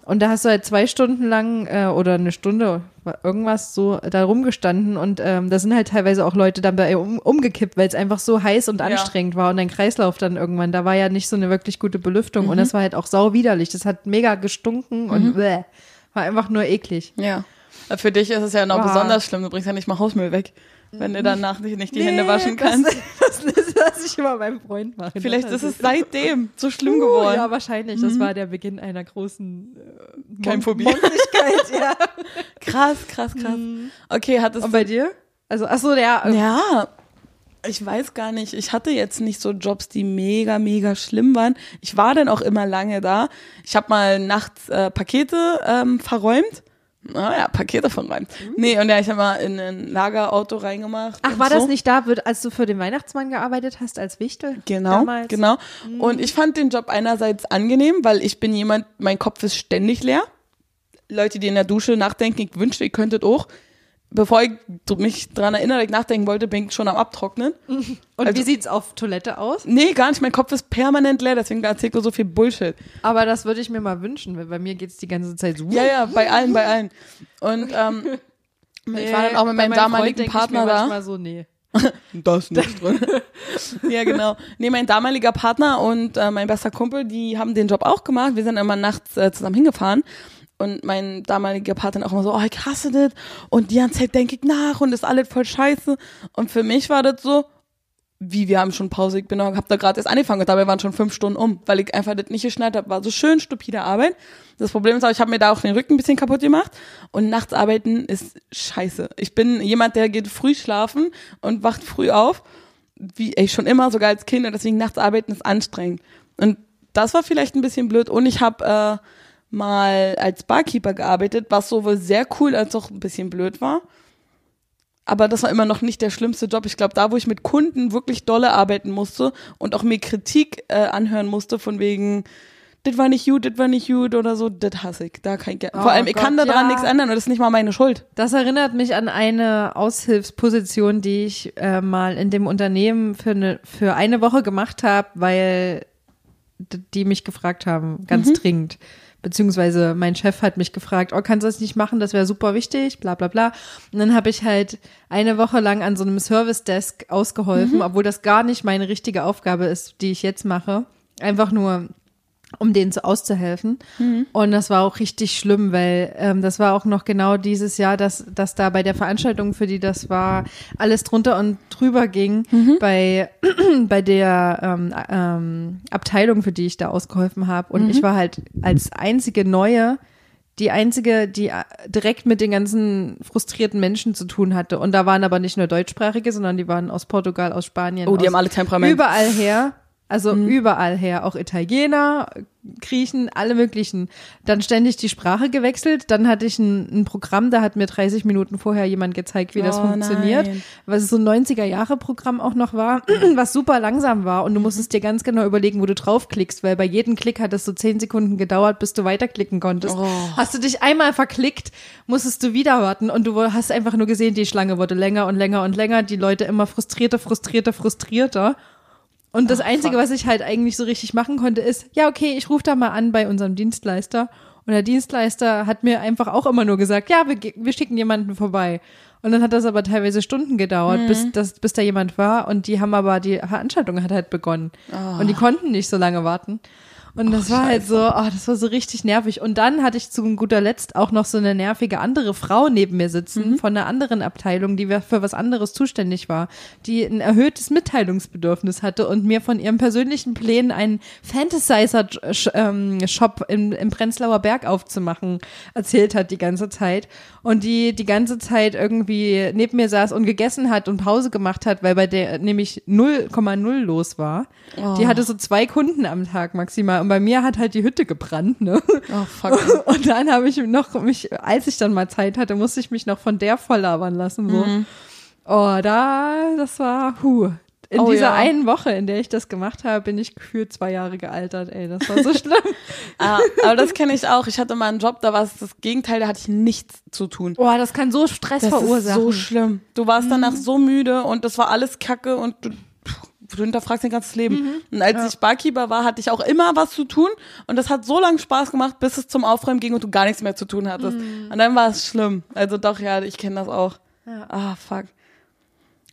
Und 0.04 0.20
da 0.22 0.30
hast 0.30 0.46
du 0.46 0.50
halt 0.50 0.66
zwei 0.66 0.88
Stunden 0.88 1.28
lang 1.28 1.68
äh, 1.68 1.86
oder 1.86 2.16
eine 2.16 2.32
Stunde 2.32 2.82
irgendwas 3.24 3.74
so 3.74 3.98
da 3.98 4.24
rumgestanden 4.24 4.96
und 4.98 5.20
ähm, 5.24 5.50
da 5.50 5.58
sind 5.58 5.74
halt 5.74 5.88
teilweise 5.88 6.26
auch 6.26 6.36
Leute 6.36 6.62
dabei 6.62 6.98
um, 6.98 7.18
umgekippt, 7.20 7.76
weil 7.78 7.88
es 7.88 7.96
einfach 7.96 8.20
so 8.20 8.44
heiß 8.44 8.70
und 8.70 8.80
Ja. 8.80 8.88
anstrengend 8.88 9.36
war 9.36 9.50
und 9.50 9.58
dein 9.58 9.70
Kreislauf 9.70 10.18
dann 10.20 10.38
irgendwann, 10.38 10.72
da 10.72 10.86
war 10.86 10.94
ja 10.96 11.10
nicht 11.10 11.28
so 11.28 11.36
eine 11.36 11.50
wirklich 11.50 11.80
gute 11.80 11.98
Belüftung 11.98 12.46
Mhm. 12.46 12.52
und 12.52 12.58
das 12.58 12.74
war 12.74 12.82
halt 12.82 12.94
auch 12.94 13.08
sau 13.08 13.34
widerlich. 13.34 13.70
Das 13.70 13.86
hat 13.86 14.06
mega 14.06 14.36
gestunken 14.36 15.10
und 15.10 15.34
bäh, 15.36 15.64
war 16.14 16.24
einfach 16.24 16.50
nur 16.50 16.64
eklig. 16.64 17.14
Ja. 17.16 17.44
Für 17.98 18.12
dich 18.12 18.30
ist 18.32 18.42
es 18.42 18.54
ja 18.54 18.66
noch 18.66 18.78
Boah. 18.82 18.88
besonders 18.88 19.26
schlimm. 19.26 19.42
Du 19.44 19.50
bringst 19.50 19.66
ja 19.68 19.74
nicht 19.74 19.88
mal 19.88 19.98
Hausmüll 20.00 20.32
weg, 20.32 20.54
wenn 20.92 21.14
du 21.14 21.24
danach 21.24 21.60
nicht, 21.60 21.78
nicht 21.78 21.96
die 21.96 22.04
Hände 22.04 22.28
waschen 22.28 22.56
kannst. 22.56 22.96
Das, 23.20 23.46
das 23.56 23.71
lasse 23.86 24.06
ich 24.06 24.18
immer 24.18 24.38
meinem 24.38 24.60
Freund 24.62 24.98
machen. 24.98 25.20
Vielleicht 25.22 25.46
Das 25.46 25.54
ist 25.56 25.64
es 25.64 25.70
ist- 25.74 25.82
seitdem 25.82 26.50
so 26.56 26.70
schlimm 26.72 26.96
Uh, 26.96 27.00
geworden. 27.00 27.36
Ja, 27.36 27.52
wahrscheinlich. 27.52 28.02
Das 28.02 28.20
war 28.20 28.34
der 28.34 28.48
Beginn 28.48 28.80
einer 28.80 29.04
großen 29.04 29.76
äh, 29.76 30.44
Kein 30.44 30.54
Mon- 30.56 30.62
Phobie. 30.62 30.84
Mondigkeit, 30.86 31.72
ja. 31.80 31.94
Krass, 32.60 32.98
krass, 33.08 33.34
krass. 33.36 33.60
Okay, 34.10 34.40
hattest 34.40 34.66
Und 34.66 34.72
bei 34.72 34.84
dir? 34.84 35.12
Also, 35.50 35.66
ach 35.68 35.80
so, 35.80 35.94
der, 35.96 36.24
Ja, 36.34 36.88
ich 37.68 37.86
weiß 37.86 38.14
gar 38.14 38.32
nicht. 38.32 38.54
Ich 38.54 38.72
hatte 38.74 38.90
jetzt 38.92 39.20
nicht 39.22 39.42
so 39.42 39.52
Jobs, 39.52 39.90
die 39.90 40.04
mega, 40.04 40.58
mega 40.60 40.96
schlimm 40.96 41.36
waren. 41.36 41.56
Ich 41.82 41.98
war 41.98 42.16
dann 42.16 42.28
auch 42.30 42.42
immer 42.42 42.66
lange 42.66 43.02
da. 43.02 43.30
Ich 43.64 43.76
habe 43.76 43.88
mal 43.90 44.18
nachts 44.20 44.70
äh, 44.70 44.90
Pakete 44.92 45.60
ähm, 45.66 46.00
verräumt. 46.00 46.64
Naja, 47.04 47.48
Pakete 47.48 47.90
verräumt. 47.90 48.30
Nee, 48.58 48.80
und 48.80 48.88
ja, 48.88 49.00
ich 49.00 49.10
habe 49.10 49.18
mal 49.18 49.36
in 49.38 49.60
ein 49.60 49.88
Lagerauto 49.88 50.58
reingemacht. 50.58 51.20
Ach, 51.24 51.40
war 51.40 51.50
so. 51.50 51.56
das 51.56 51.68
nicht 51.68 51.88
da, 51.88 52.06
als 52.26 52.42
du 52.42 52.52
für 52.52 52.68
den 52.68 52.78
Weihnachtsmann 52.78 53.32
gearbeitet 53.32 53.80
hast, 53.80 53.98
als 53.98 54.20
Wichtel? 54.20 54.58
Genau, 54.66 54.92
Damals? 54.92 55.28
genau. 55.28 55.58
Und 55.98 56.22
ich 56.22 56.34
fand 56.34 56.58
den 56.58 56.70
Job 56.70 56.90
einerseits 56.90 57.46
angenehm, 57.46 57.96
weil 58.04 58.22
ich 58.24 58.40
bin 58.40 58.54
jemand, 58.54 58.86
mein 59.00 59.18
Kopf 59.18 59.42
ist 59.42 59.56
ständig 59.56 60.04
leer. 60.04 60.24
Leute, 61.10 61.40
die 61.40 61.48
in 61.48 61.56
der 61.56 61.64
Dusche 61.64 61.98
nachdenken, 61.98 62.42
ich 62.42 62.56
wünschte, 62.56 62.84
ihr 62.84 62.92
könntet 62.92 63.24
auch. 63.24 63.48
Bevor 64.14 64.42
ich 64.42 64.52
mich 64.98 65.30
dran 65.30 65.54
erinnere, 65.54 65.78
dass 65.78 65.86
ich 65.86 65.92
nachdenken 65.92 66.28
wollte, 66.28 66.48
bin 66.50 66.66
ich 66.66 66.74
schon 66.74 66.90
am 66.90 66.98
Abtrocknen. 66.98 67.54
Und 67.68 68.00
Also- 68.18 68.38
wie 68.38 68.44
sieht's 68.44 68.68
auf 68.68 68.94
Toilette 68.94 69.38
aus? 69.38 69.64
Nee, 69.66 69.94
gar 69.94 70.10
nicht. 70.10 70.22
Mein 70.22 70.34
Kopf 70.34 70.52
ist 70.52 70.70
permanent 70.70 71.22
leer, 71.22 71.36
deswegen 71.36 71.64
erzählt 71.64 71.96
ich 71.96 72.04
so 72.04 72.12
viel 72.12 72.26
Bullshit. 72.26 72.76
Aber 73.04 73.26
das 73.26 73.46
würde 73.46 73.62
ich 73.62 73.70
mir 73.70 73.80
mal 73.80 74.02
wünschen, 74.02 74.36
weil 74.38 74.46
bei 74.46 74.60
mir 74.60 74.76
geht's 74.76 74.98
die 74.98 75.08
ganze 75.08 75.36
Zeit 75.38 75.58
so. 75.58 75.70
Ja, 75.70 75.86
ja, 75.86 76.06
bei 76.08 76.30
allen, 76.30 76.52
bei 76.52 76.66
allen. 76.66 76.90
Und 77.40 77.72
ähm, 77.74 78.04
ich 78.86 79.14
war 79.14 79.24
dann 79.24 79.36
auch 79.38 79.46
mit 79.46 79.56
meinem 79.56 79.72
Freund 79.74 79.78
damaligen 79.78 80.22
ich 80.24 80.30
Partner 80.30 80.66
mir 80.66 80.72
da. 80.90 81.02
so, 81.02 81.18
nee. 81.18 81.48
Da 82.14 82.36
ist 82.36 82.52
nichts 82.52 82.82
drin. 82.82 83.00
ja, 83.90 84.04
genau. 84.04 84.36
Nee, 84.58 84.70
mein 84.70 84.86
damaliger 84.86 85.32
Partner 85.32 85.80
und 85.80 86.18
äh, 86.18 86.30
mein 86.30 86.48
bester 86.48 86.70
Kumpel, 86.70 87.06
die 87.06 87.38
haben 87.38 87.54
den 87.56 87.68
Job 87.70 87.84
auch 87.84 88.04
gemacht. 88.04 88.36
Wir 88.36 88.44
sind 88.44 88.58
immer 88.58 88.76
nachts 88.76 89.16
äh, 89.16 89.32
zusammen 89.32 89.56
hingefahren. 89.56 90.04
Und 90.62 90.84
mein 90.84 91.24
damaliger 91.24 91.74
Partner 91.74 92.06
auch 92.06 92.12
immer 92.12 92.24
so, 92.24 92.34
oh, 92.34 92.42
ich 92.42 92.66
hasse 92.66 92.92
das. 92.92 93.12
Und 93.50 93.72
die 93.72 93.78
ganze 93.78 94.00
Zeit 94.00 94.16
denke 94.16 94.36
ich 94.36 94.44
nach 94.44 94.80
und 94.82 94.94
ist 94.94 95.04
alles 95.04 95.28
voll 95.28 95.46
scheiße. 95.46 95.98
Und 96.34 96.52
für 96.52 96.64
mich 96.64 96.90
war 96.90 97.04
das 97.04 97.22
so, 97.22 97.46
wie 98.24 98.48
wir 98.48 98.60
haben 98.60 98.72
schon 98.72 98.92
Pause, 98.92 99.18
ich 99.18 99.28
bin 99.28 99.42
hab 99.42 99.68
da 99.68 99.78
gerade 99.78 99.98
erst 99.98 100.08
angefangen 100.08 100.42
und 100.42 100.48
dabei 100.48 100.68
waren 100.68 100.78
schon 100.78 100.94
fünf 100.94 101.12
Stunden 101.12 101.36
um, 101.36 101.60
weil 101.66 101.80
ich 101.80 101.96
einfach 101.96 102.14
das 102.14 102.30
nicht 102.30 102.44
geschnallt 102.44 102.76
habe. 102.76 102.88
War 102.88 103.04
so 103.04 103.10
schön 103.10 103.40
stupide 103.40 103.82
Arbeit. 103.82 104.16
Das 104.60 104.70
Problem 104.70 104.96
ist 104.96 105.04
auch, 105.04 105.10
ich 105.10 105.20
habe 105.20 105.32
mir 105.32 105.40
da 105.40 105.52
auch 105.52 105.60
den 105.60 105.74
Rücken 105.74 105.96
ein 105.96 105.98
bisschen 105.98 106.18
kaputt 106.18 106.42
gemacht 106.42 106.72
und 107.10 107.32
nachts 107.32 107.52
arbeiten 107.52 108.06
ist 108.06 108.38
scheiße. 108.52 109.10
Ich 109.18 109.34
bin 109.34 109.60
jemand, 109.60 109.96
der 109.96 110.08
geht 110.08 110.28
früh 110.28 110.54
schlafen 110.54 111.10
und 111.42 111.64
wacht 111.64 111.84
früh 111.84 112.12
auf, 112.12 112.44
wie 112.96 113.36
ey, 113.36 113.48
schon 113.48 113.66
immer, 113.66 113.90
sogar 113.90 114.10
als 114.10 114.28
Kind 114.28 114.46
und 114.46 114.52
deswegen 114.52 114.78
nachts 114.78 115.00
arbeiten 115.00 115.32
ist 115.32 115.44
anstrengend. 115.44 116.04
Und 116.38 116.60
das 116.94 117.16
war 117.16 117.24
vielleicht 117.24 117.56
ein 117.56 117.62
bisschen 117.62 117.88
blöd 117.88 118.08
und 118.08 118.28
ich 118.28 118.40
habe 118.40 119.00
äh, 119.02 119.08
mal 119.52 120.16
als 120.18 120.44
Barkeeper 120.44 120.94
gearbeitet, 120.94 121.48
was 121.50 121.70
sowohl 121.70 121.98
sehr 121.98 122.26
cool 122.40 122.56
als 122.56 122.76
auch 122.76 122.90
ein 122.90 123.00
bisschen 123.00 123.30
blöd 123.30 123.62
war 123.62 123.82
aber 125.06 125.28
das 125.28 125.44
war 125.44 125.50
immer 125.50 125.66
noch 125.66 125.82
nicht 125.82 126.02
der 126.02 126.10
schlimmste 126.10 126.46
Job. 126.46 126.66
Ich 126.66 126.78
glaube, 126.78 126.94
da, 126.94 127.12
wo 127.12 127.18
ich 127.18 127.28
mit 127.28 127.44
Kunden 127.44 127.92
wirklich 127.92 128.26
dolle 128.26 128.54
arbeiten 128.54 128.92
musste 128.92 129.34
und 129.58 129.76
auch 129.76 129.84
mir 129.84 130.00
Kritik 130.00 130.64
äh, 130.68 130.76
anhören 130.76 131.28
musste 131.28 131.60
von 131.60 131.80
wegen, 131.80 132.24
das 132.84 132.98
war 132.98 133.10
nicht 133.10 133.28
gut, 133.28 133.46
das 133.46 133.58
war 133.58 133.68
nicht 133.68 133.88
gut 133.88 134.16
oder 134.16 134.36
so, 134.36 134.50
das 134.50 134.84
hasse 134.84 135.06
ich. 135.06 135.14
Da 135.22 135.38
kann 135.38 135.58
ich, 135.62 135.70
oh 135.74 135.82
vor 135.82 135.92
allem, 135.92 136.08
ich 136.08 136.16
kann 136.16 136.38
daran 136.38 136.56
ja. 136.56 136.68
nichts 136.68 136.84
ändern 136.84 137.10
und 137.10 137.16
das 137.16 137.26
ist 137.26 137.30
nicht 137.30 137.40
mal 137.40 137.50
meine 137.50 137.74
Schuld. 137.74 138.06
Das 138.16 138.34
erinnert 138.34 138.74
mich 138.74 138.96
an 138.96 139.10
eine 139.10 139.76
Aushilfsposition, 139.76 141.02
die 141.02 141.26
ich 141.26 141.54
äh, 141.58 141.82
mal 141.82 142.16
in 142.18 142.30
dem 142.30 142.48
Unternehmen 142.48 143.14
für 143.16 143.32
eine, 143.32 143.60
für 143.64 143.96
eine 143.96 144.22
Woche 144.22 144.44
gemacht 144.44 144.84
habe, 144.84 145.10
weil 145.16 145.86
die 146.94 147.06
mich 147.06 147.24
gefragt 147.24 147.66
haben, 147.66 148.06
ganz 148.08 148.30
mhm. 148.30 148.34
dringend 148.36 148.78
beziehungsweise 149.22 149.94
mein 149.96 150.16
Chef 150.16 150.42
hat 150.42 150.58
mich 150.58 150.74
gefragt, 150.74 151.14
oh, 151.14 151.22
kannst 151.22 151.44
du 151.44 151.48
das 151.48 151.60
nicht 151.60 151.76
machen, 151.76 152.00
das 152.00 152.14
wäre 152.14 152.26
super 152.26 152.54
wichtig, 152.54 153.00
bla 153.00 153.16
bla 153.16 153.28
bla. 153.28 153.52
Und 153.92 154.00
dann 154.00 154.16
habe 154.16 154.30
ich 154.30 154.44
halt 154.44 154.80
eine 155.10 155.38
Woche 155.38 155.60
lang 155.60 155.84
an 155.84 155.96
so 155.96 156.04
einem 156.04 156.20
Service 156.20 156.64
Desk 156.64 157.06
ausgeholfen, 157.10 157.76
mhm. 157.76 157.82
obwohl 157.82 158.04
das 158.04 158.22
gar 158.22 158.44
nicht 158.44 158.64
meine 158.64 158.90
richtige 158.90 159.24
Aufgabe 159.24 159.66
ist, 159.66 159.96
die 160.02 160.12
ich 160.12 160.24
jetzt 160.24 160.46
mache. 160.46 160.86
Einfach 161.20 161.52
nur 161.52 161.90
um 162.60 162.74
denen 162.74 162.92
so 162.92 163.02
auszuhelfen. 163.02 163.80
Mhm. 164.00 164.28
Und 164.32 164.52
das 164.52 164.70
war 164.70 164.84
auch 164.84 165.00
richtig 165.00 165.38
schlimm, 165.38 165.72
weil 165.72 166.14
ähm, 166.18 166.42
das 166.42 166.60
war 166.60 166.74
auch 166.74 166.86
noch 166.86 167.06
genau 167.06 167.38
dieses 167.38 167.78
Jahr, 167.78 167.98
dass, 167.98 168.26
dass 168.34 168.56
da 168.56 168.70
bei 168.70 168.84
der 168.84 168.96
Veranstaltung, 168.96 169.54
für 169.54 169.68
die 169.68 169.80
das 169.80 170.10
war, 170.10 170.46
alles 170.78 171.04
drunter 171.04 171.40
und 171.40 171.58
drüber 171.70 172.08
ging. 172.08 172.46
Mhm. 172.52 172.78
Bei, 172.80 173.30
bei 173.88 174.02
der 174.02 174.60
ähm, 174.62 174.94
ähm, 175.10 175.82
Abteilung, 175.90 176.44
für 176.44 176.52
die 176.52 176.66
ich 176.66 176.78
da 176.78 176.90
ausgeholfen 176.90 177.48
habe. 177.48 177.74
Und 177.74 177.84
mhm. 177.84 177.90
ich 177.90 178.04
war 178.04 178.16
halt 178.16 178.42
als 178.62 178.92
einzige 178.92 179.46
Neue 179.46 179.98
die 180.60 180.70
einzige, 180.70 181.28
die 181.28 181.48
äh, 181.48 181.64
direkt 181.88 182.26
mit 182.26 182.40
den 182.42 182.52
ganzen 182.52 183.18
frustrierten 183.22 183.80
Menschen 183.80 184.14
zu 184.14 184.26
tun 184.26 184.54
hatte. 184.54 184.80
Und 184.80 184.92
da 184.92 185.06
waren 185.06 185.24
aber 185.24 185.40
nicht 185.40 185.58
nur 185.58 185.68
Deutschsprachige, 185.68 186.32
sondern 186.32 186.58
die 186.58 186.68
waren 186.68 186.92
aus 186.92 187.06
Portugal, 187.06 187.52
aus 187.52 187.66
Spanien. 187.66 188.08
Oh, 188.08 188.18
die 188.18 188.28
haben 188.28 188.36
alle 188.36 188.50
Temperament. 188.50 188.94
Überall 188.94 189.30
her. 189.32 189.74
Also 190.12 190.36
mhm. 190.36 190.50
überall 190.50 190.98
her, 190.98 191.26
auch 191.26 191.36
Italiener, 191.36 192.28
Griechen, 192.82 193.30
alle 193.34 193.56
möglichen. 193.56 194.10
Dann 194.46 194.62
ständig 194.62 194.98
die 194.98 195.08
Sprache 195.08 195.50
gewechselt. 195.50 196.12
Dann 196.12 196.28
hatte 196.28 196.46
ich 196.46 196.60
ein, 196.60 196.90
ein 196.92 197.06
Programm, 197.06 197.50
da 197.50 197.62
hat 197.62 197.78
mir 197.78 197.86
30 197.88 198.26
Minuten 198.26 198.60
vorher 198.60 198.86
jemand 198.86 199.14
gezeigt, 199.14 199.56
wie 199.56 199.62
das 199.62 199.78
oh, 199.78 199.88
funktioniert. 199.88 200.48
Nein. 200.48 200.64
Was 200.86 201.08
so 201.08 201.16
ein 201.16 201.24
90er-Jahre-Programm 201.24 202.42
auch 202.42 202.56
noch 202.56 202.74
war, 202.74 203.04
was 203.36 203.54
super 203.54 203.80
langsam 203.80 204.26
war. 204.26 204.44
Und 204.44 204.54
du 204.54 204.60
musstest 204.60 204.92
dir 204.92 205.00
ganz 205.00 205.24
genau 205.24 205.46
überlegen, 205.46 205.80
wo 205.82 205.86
du 205.86 205.96
draufklickst, 205.96 206.62
weil 206.62 206.76
bei 206.76 206.84
jedem 206.84 207.16
Klick 207.16 207.40
hat 207.40 207.54
es 207.54 207.64
so 207.64 207.72
10 207.72 208.02
Sekunden 208.02 208.36
gedauert, 208.36 208.80
bis 208.80 208.92
du 208.92 209.06
weiterklicken 209.06 209.62
konntest. 209.62 209.96
Oh. 209.98 210.08
Hast 210.36 210.54
du 210.54 210.60
dich 210.60 210.84
einmal 210.84 211.14
verklickt, 211.14 211.72
musstest 212.06 212.44
du 212.44 212.52
wieder 212.52 212.82
warten 212.82 213.10
und 213.10 213.26
du 213.26 213.42
hast 213.42 213.72
einfach 213.72 213.94
nur 213.94 214.08
gesehen, 214.08 214.36
die 214.36 214.46
Schlange 214.46 214.78
wurde 214.78 214.94
länger 214.94 215.26
und 215.28 215.38
länger 215.38 215.64
und 215.64 215.78
länger, 215.78 216.04
die 216.04 216.18
Leute 216.18 216.44
immer 216.44 216.68
frustrierter, 216.68 217.18
frustrierter, 217.18 217.72
frustrierter. 217.72 218.58
Und 219.32 219.50
das 219.50 219.62
Ach, 219.62 219.66
Einzige, 219.66 219.94
fuck. 219.94 220.04
was 220.04 220.12
ich 220.12 220.26
halt 220.26 220.42
eigentlich 220.42 220.76
so 220.76 220.84
richtig 220.84 221.14
machen 221.14 221.38
konnte, 221.38 221.62
ist, 221.62 221.86
ja, 221.94 222.08
okay, 222.08 222.36
ich 222.38 222.50
rufe 222.50 222.64
da 222.64 222.76
mal 222.76 222.90
an 222.90 223.12
bei 223.12 223.28
unserem 223.28 223.56
Dienstleister. 223.56 224.30
Und 224.66 224.74
der 224.74 224.84
Dienstleister 224.84 225.66
hat 225.66 225.84
mir 225.84 226.02
einfach 226.02 226.28
auch 226.28 226.46
immer 226.46 226.66
nur 226.66 226.78
gesagt, 226.78 227.10
ja, 227.10 227.24
wir, 227.28 227.38
wir 227.56 227.74
schicken 227.74 227.98
jemanden 227.98 228.36
vorbei. 228.36 228.82
Und 229.22 229.32
dann 229.32 229.42
hat 229.42 229.54
das 229.54 229.66
aber 229.66 229.84
teilweise 229.84 230.22
Stunden 230.22 230.58
gedauert, 230.58 231.02
mhm. 231.02 231.08
bis, 231.08 231.32
das, 231.32 231.54
bis 231.60 231.74
da 231.74 231.82
jemand 231.82 232.18
war. 232.18 232.48
Und 232.48 232.68
die 232.68 232.80
haben 232.80 232.94
aber, 232.94 233.20
die 233.20 233.38
Veranstaltung 233.38 234.02
hat 234.04 234.12
halt 234.12 234.30
begonnen. 234.30 234.72
Oh. 234.92 235.22
Und 235.22 235.28
die 235.28 235.34
konnten 235.34 235.72
nicht 235.72 235.90
so 235.90 235.98
lange 235.98 236.24
warten. 236.24 236.60
Und 237.14 237.32
das 237.32 237.50
oh, 237.50 237.54
war 237.54 237.66
halt 237.66 237.86
so, 237.86 237.98
oh, 237.98 238.30
das 238.32 238.48
war 238.48 238.56
so 238.56 238.68
richtig 238.68 239.04
nervig. 239.04 239.42
Und 239.42 239.58
dann 239.58 239.84
hatte 239.84 239.98
ich 239.98 240.12
zu 240.12 240.24
guter 240.36 240.62
Letzt 240.62 240.96
auch 240.96 241.12
noch 241.12 241.26
so 241.26 241.38
eine 241.38 241.54
nervige 241.54 242.00
andere 242.00 242.34
Frau 242.34 242.70
neben 242.70 242.98
mir 242.98 243.10
sitzen 243.10 243.52
mhm. 243.52 243.58
von 243.58 243.76
einer 243.76 243.86
anderen 243.86 244.22
Abteilung, 244.22 244.78
die 244.78 244.88
für 244.88 245.22
was 245.22 245.34
anderes 245.34 245.74
zuständig 245.74 246.30
war, 246.30 246.48
die 246.86 247.04
ein 247.04 247.20
erhöhtes 247.20 247.70
Mitteilungsbedürfnis 247.70 248.82
hatte 248.82 249.08
und 249.08 249.26
mir 249.26 249.42
von 249.42 249.60
ihren 249.60 249.78
persönlichen 249.78 250.34
Plänen 250.34 250.72
einen 250.72 251.02
Fantasizer-Shop 251.24 252.56
ähm, 252.56 253.00
im, 253.48 253.72
im 253.74 253.90
Prenzlauer 253.90 254.40
Berg 254.40 254.66
aufzumachen 254.66 255.40
erzählt 255.74 256.16
hat 256.16 256.32
die 256.32 256.38
ganze 256.38 256.70
Zeit. 256.70 257.08
Und 257.44 257.64
die 257.64 257.94
die 257.94 258.06
ganze 258.06 258.38
Zeit 258.38 258.76
irgendwie 258.76 259.52
neben 259.54 259.78
mir 259.78 259.90
saß 259.90 260.12
und 260.12 260.26
gegessen 260.26 260.70
hat 260.70 260.88
und 260.88 260.98
Pause 260.98 261.30
gemacht 261.30 261.66
hat, 261.66 261.84
weil 261.84 261.96
bei 261.96 262.08
der 262.08 262.40
nämlich 262.40 262.84
0,0 262.88 263.80
los 263.80 264.18
war. 264.18 264.48
Oh. 264.78 264.96
Die 264.98 265.08
hatte 265.08 265.24
so 265.24 265.34
zwei 265.34 265.66
Kunden 265.66 266.06
am 266.06 266.26
Tag 266.26 266.54
maximal 266.54 267.01
und 267.02 267.08
bei 267.08 267.20
mir 267.20 267.44
hat 267.44 267.58
halt 267.58 267.74
die 267.74 267.84
Hütte 267.84 268.06
gebrannt, 268.06 268.62
ne? 268.62 268.82
Oh, 269.12 269.26
fuck. 269.26 269.86
Und 269.88 270.08
dann 270.08 270.32
habe 270.32 270.48
ich 270.48 270.58
noch 270.58 270.94
mich, 271.02 271.34
als 271.34 271.68
ich 271.68 271.78
dann 271.78 271.94
mal 271.94 272.08
Zeit 272.08 272.38
hatte, 272.38 272.56
musste 272.56 272.80
ich 272.80 272.92
mich 272.92 273.06
noch 273.06 273.20
von 273.20 273.40
der 273.40 273.58
voll 273.58 273.80
labern 273.80 274.16
lassen, 274.16 274.50
so. 274.50 274.64
Mhm. 274.64 274.86
Oh, 275.46 275.80
da, 275.82 276.56
das 276.56 276.80
war, 276.80 277.16
huh. 277.24 277.52
In 277.90 278.00
oh, 278.00 278.10
dieser 278.10 278.28
ja. 278.28 278.34
einen 278.34 278.66
Woche, 278.66 278.92
in 278.92 279.06
der 279.06 279.20
ich 279.20 279.28
das 279.28 279.50
gemacht 279.50 279.84
habe, 279.84 280.02
bin 280.06 280.18
ich 280.18 280.34
gefühlt 280.34 280.72
zwei 280.72 280.94
Jahre 280.94 281.18
gealtert, 281.18 281.70
ey, 281.74 281.90
das 281.90 282.08
war 282.08 282.24
so 282.24 282.34
schlimm. 282.38 282.54
ah, 283.18 283.40
aber 283.64 283.76
das 283.76 283.94
kenne 283.94 284.14
ich 284.14 284.26
auch. 284.30 284.48
Ich 284.48 284.60
hatte 284.60 284.76
mal 284.76 284.88
einen 284.88 285.00
Job, 285.00 285.20
da 285.20 285.34
war 285.34 285.44
es 285.44 285.58
das 285.60 285.76
Gegenteil, 285.82 286.22
da 286.22 286.28
hatte 286.28 286.40
ich 286.40 286.48
nichts 286.48 287.02
zu 287.12 287.28
tun. 287.28 287.56
Boah, 287.56 287.78
das 287.78 287.92
kann 287.92 288.10
so 288.14 288.28
Stress 288.28 288.62
das 288.62 288.70
verursachen. 288.70 289.20
Ist 289.20 289.26
so 289.26 289.32
schlimm. 289.34 289.82
Du 289.94 290.08
warst 290.08 290.28
mhm. 290.28 290.32
danach 290.32 290.56
so 290.56 290.78
müde 290.78 291.24
und 291.24 291.44
das 291.44 291.58
war 291.58 291.70
alles 291.70 292.00
Kacke 292.00 292.38
und 292.38 292.56
du 292.62 292.70
du 293.56 293.64
hinterfragst 293.64 294.04
dein 294.04 294.12
ganzes 294.12 294.36
Leben. 294.36 294.56
Mhm. 294.56 294.82
Und 294.92 295.02
als 295.02 295.14
ja. 295.14 295.28
ich 295.28 295.38
Barkeeper 295.38 295.90
war, 295.90 296.04
hatte 296.04 296.20
ich 296.20 296.30
auch 296.32 296.40
immer 296.40 296.76
was 296.76 296.92
zu 296.92 297.06
tun 297.06 297.30
und 297.68 297.76
das 297.76 297.90
hat 297.90 298.06
so 298.06 298.20
lange 298.20 298.40
Spaß 298.40 298.72
gemacht, 298.72 299.00
bis 299.00 299.18
es 299.18 299.28
zum 299.28 299.44
Aufräumen 299.44 299.80
ging 299.80 299.94
und 299.94 300.04
du 300.04 300.10
gar 300.10 300.26
nichts 300.26 300.42
mehr 300.42 300.56
zu 300.56 300.66
tun 300.66 300.90
hattest. 300.90 301.18
Mhm. 301.18 301.50
Und 301.52 301.58
dann 301.58 301.76
war 301.76 301.90
es 301.90 302.08
schlimm. 302.08 302.44
Also 302.54 302.78
doch, 302.78 303.00
ja, 303.00 303.22
ich 303.22 303.38
kenne 303.38 303.56
das 303.56 303.68
auch. 303.68 304.00
Ja. 304.26 304.46
Ah, 304.50 304.76
fuck. 304.76 305.06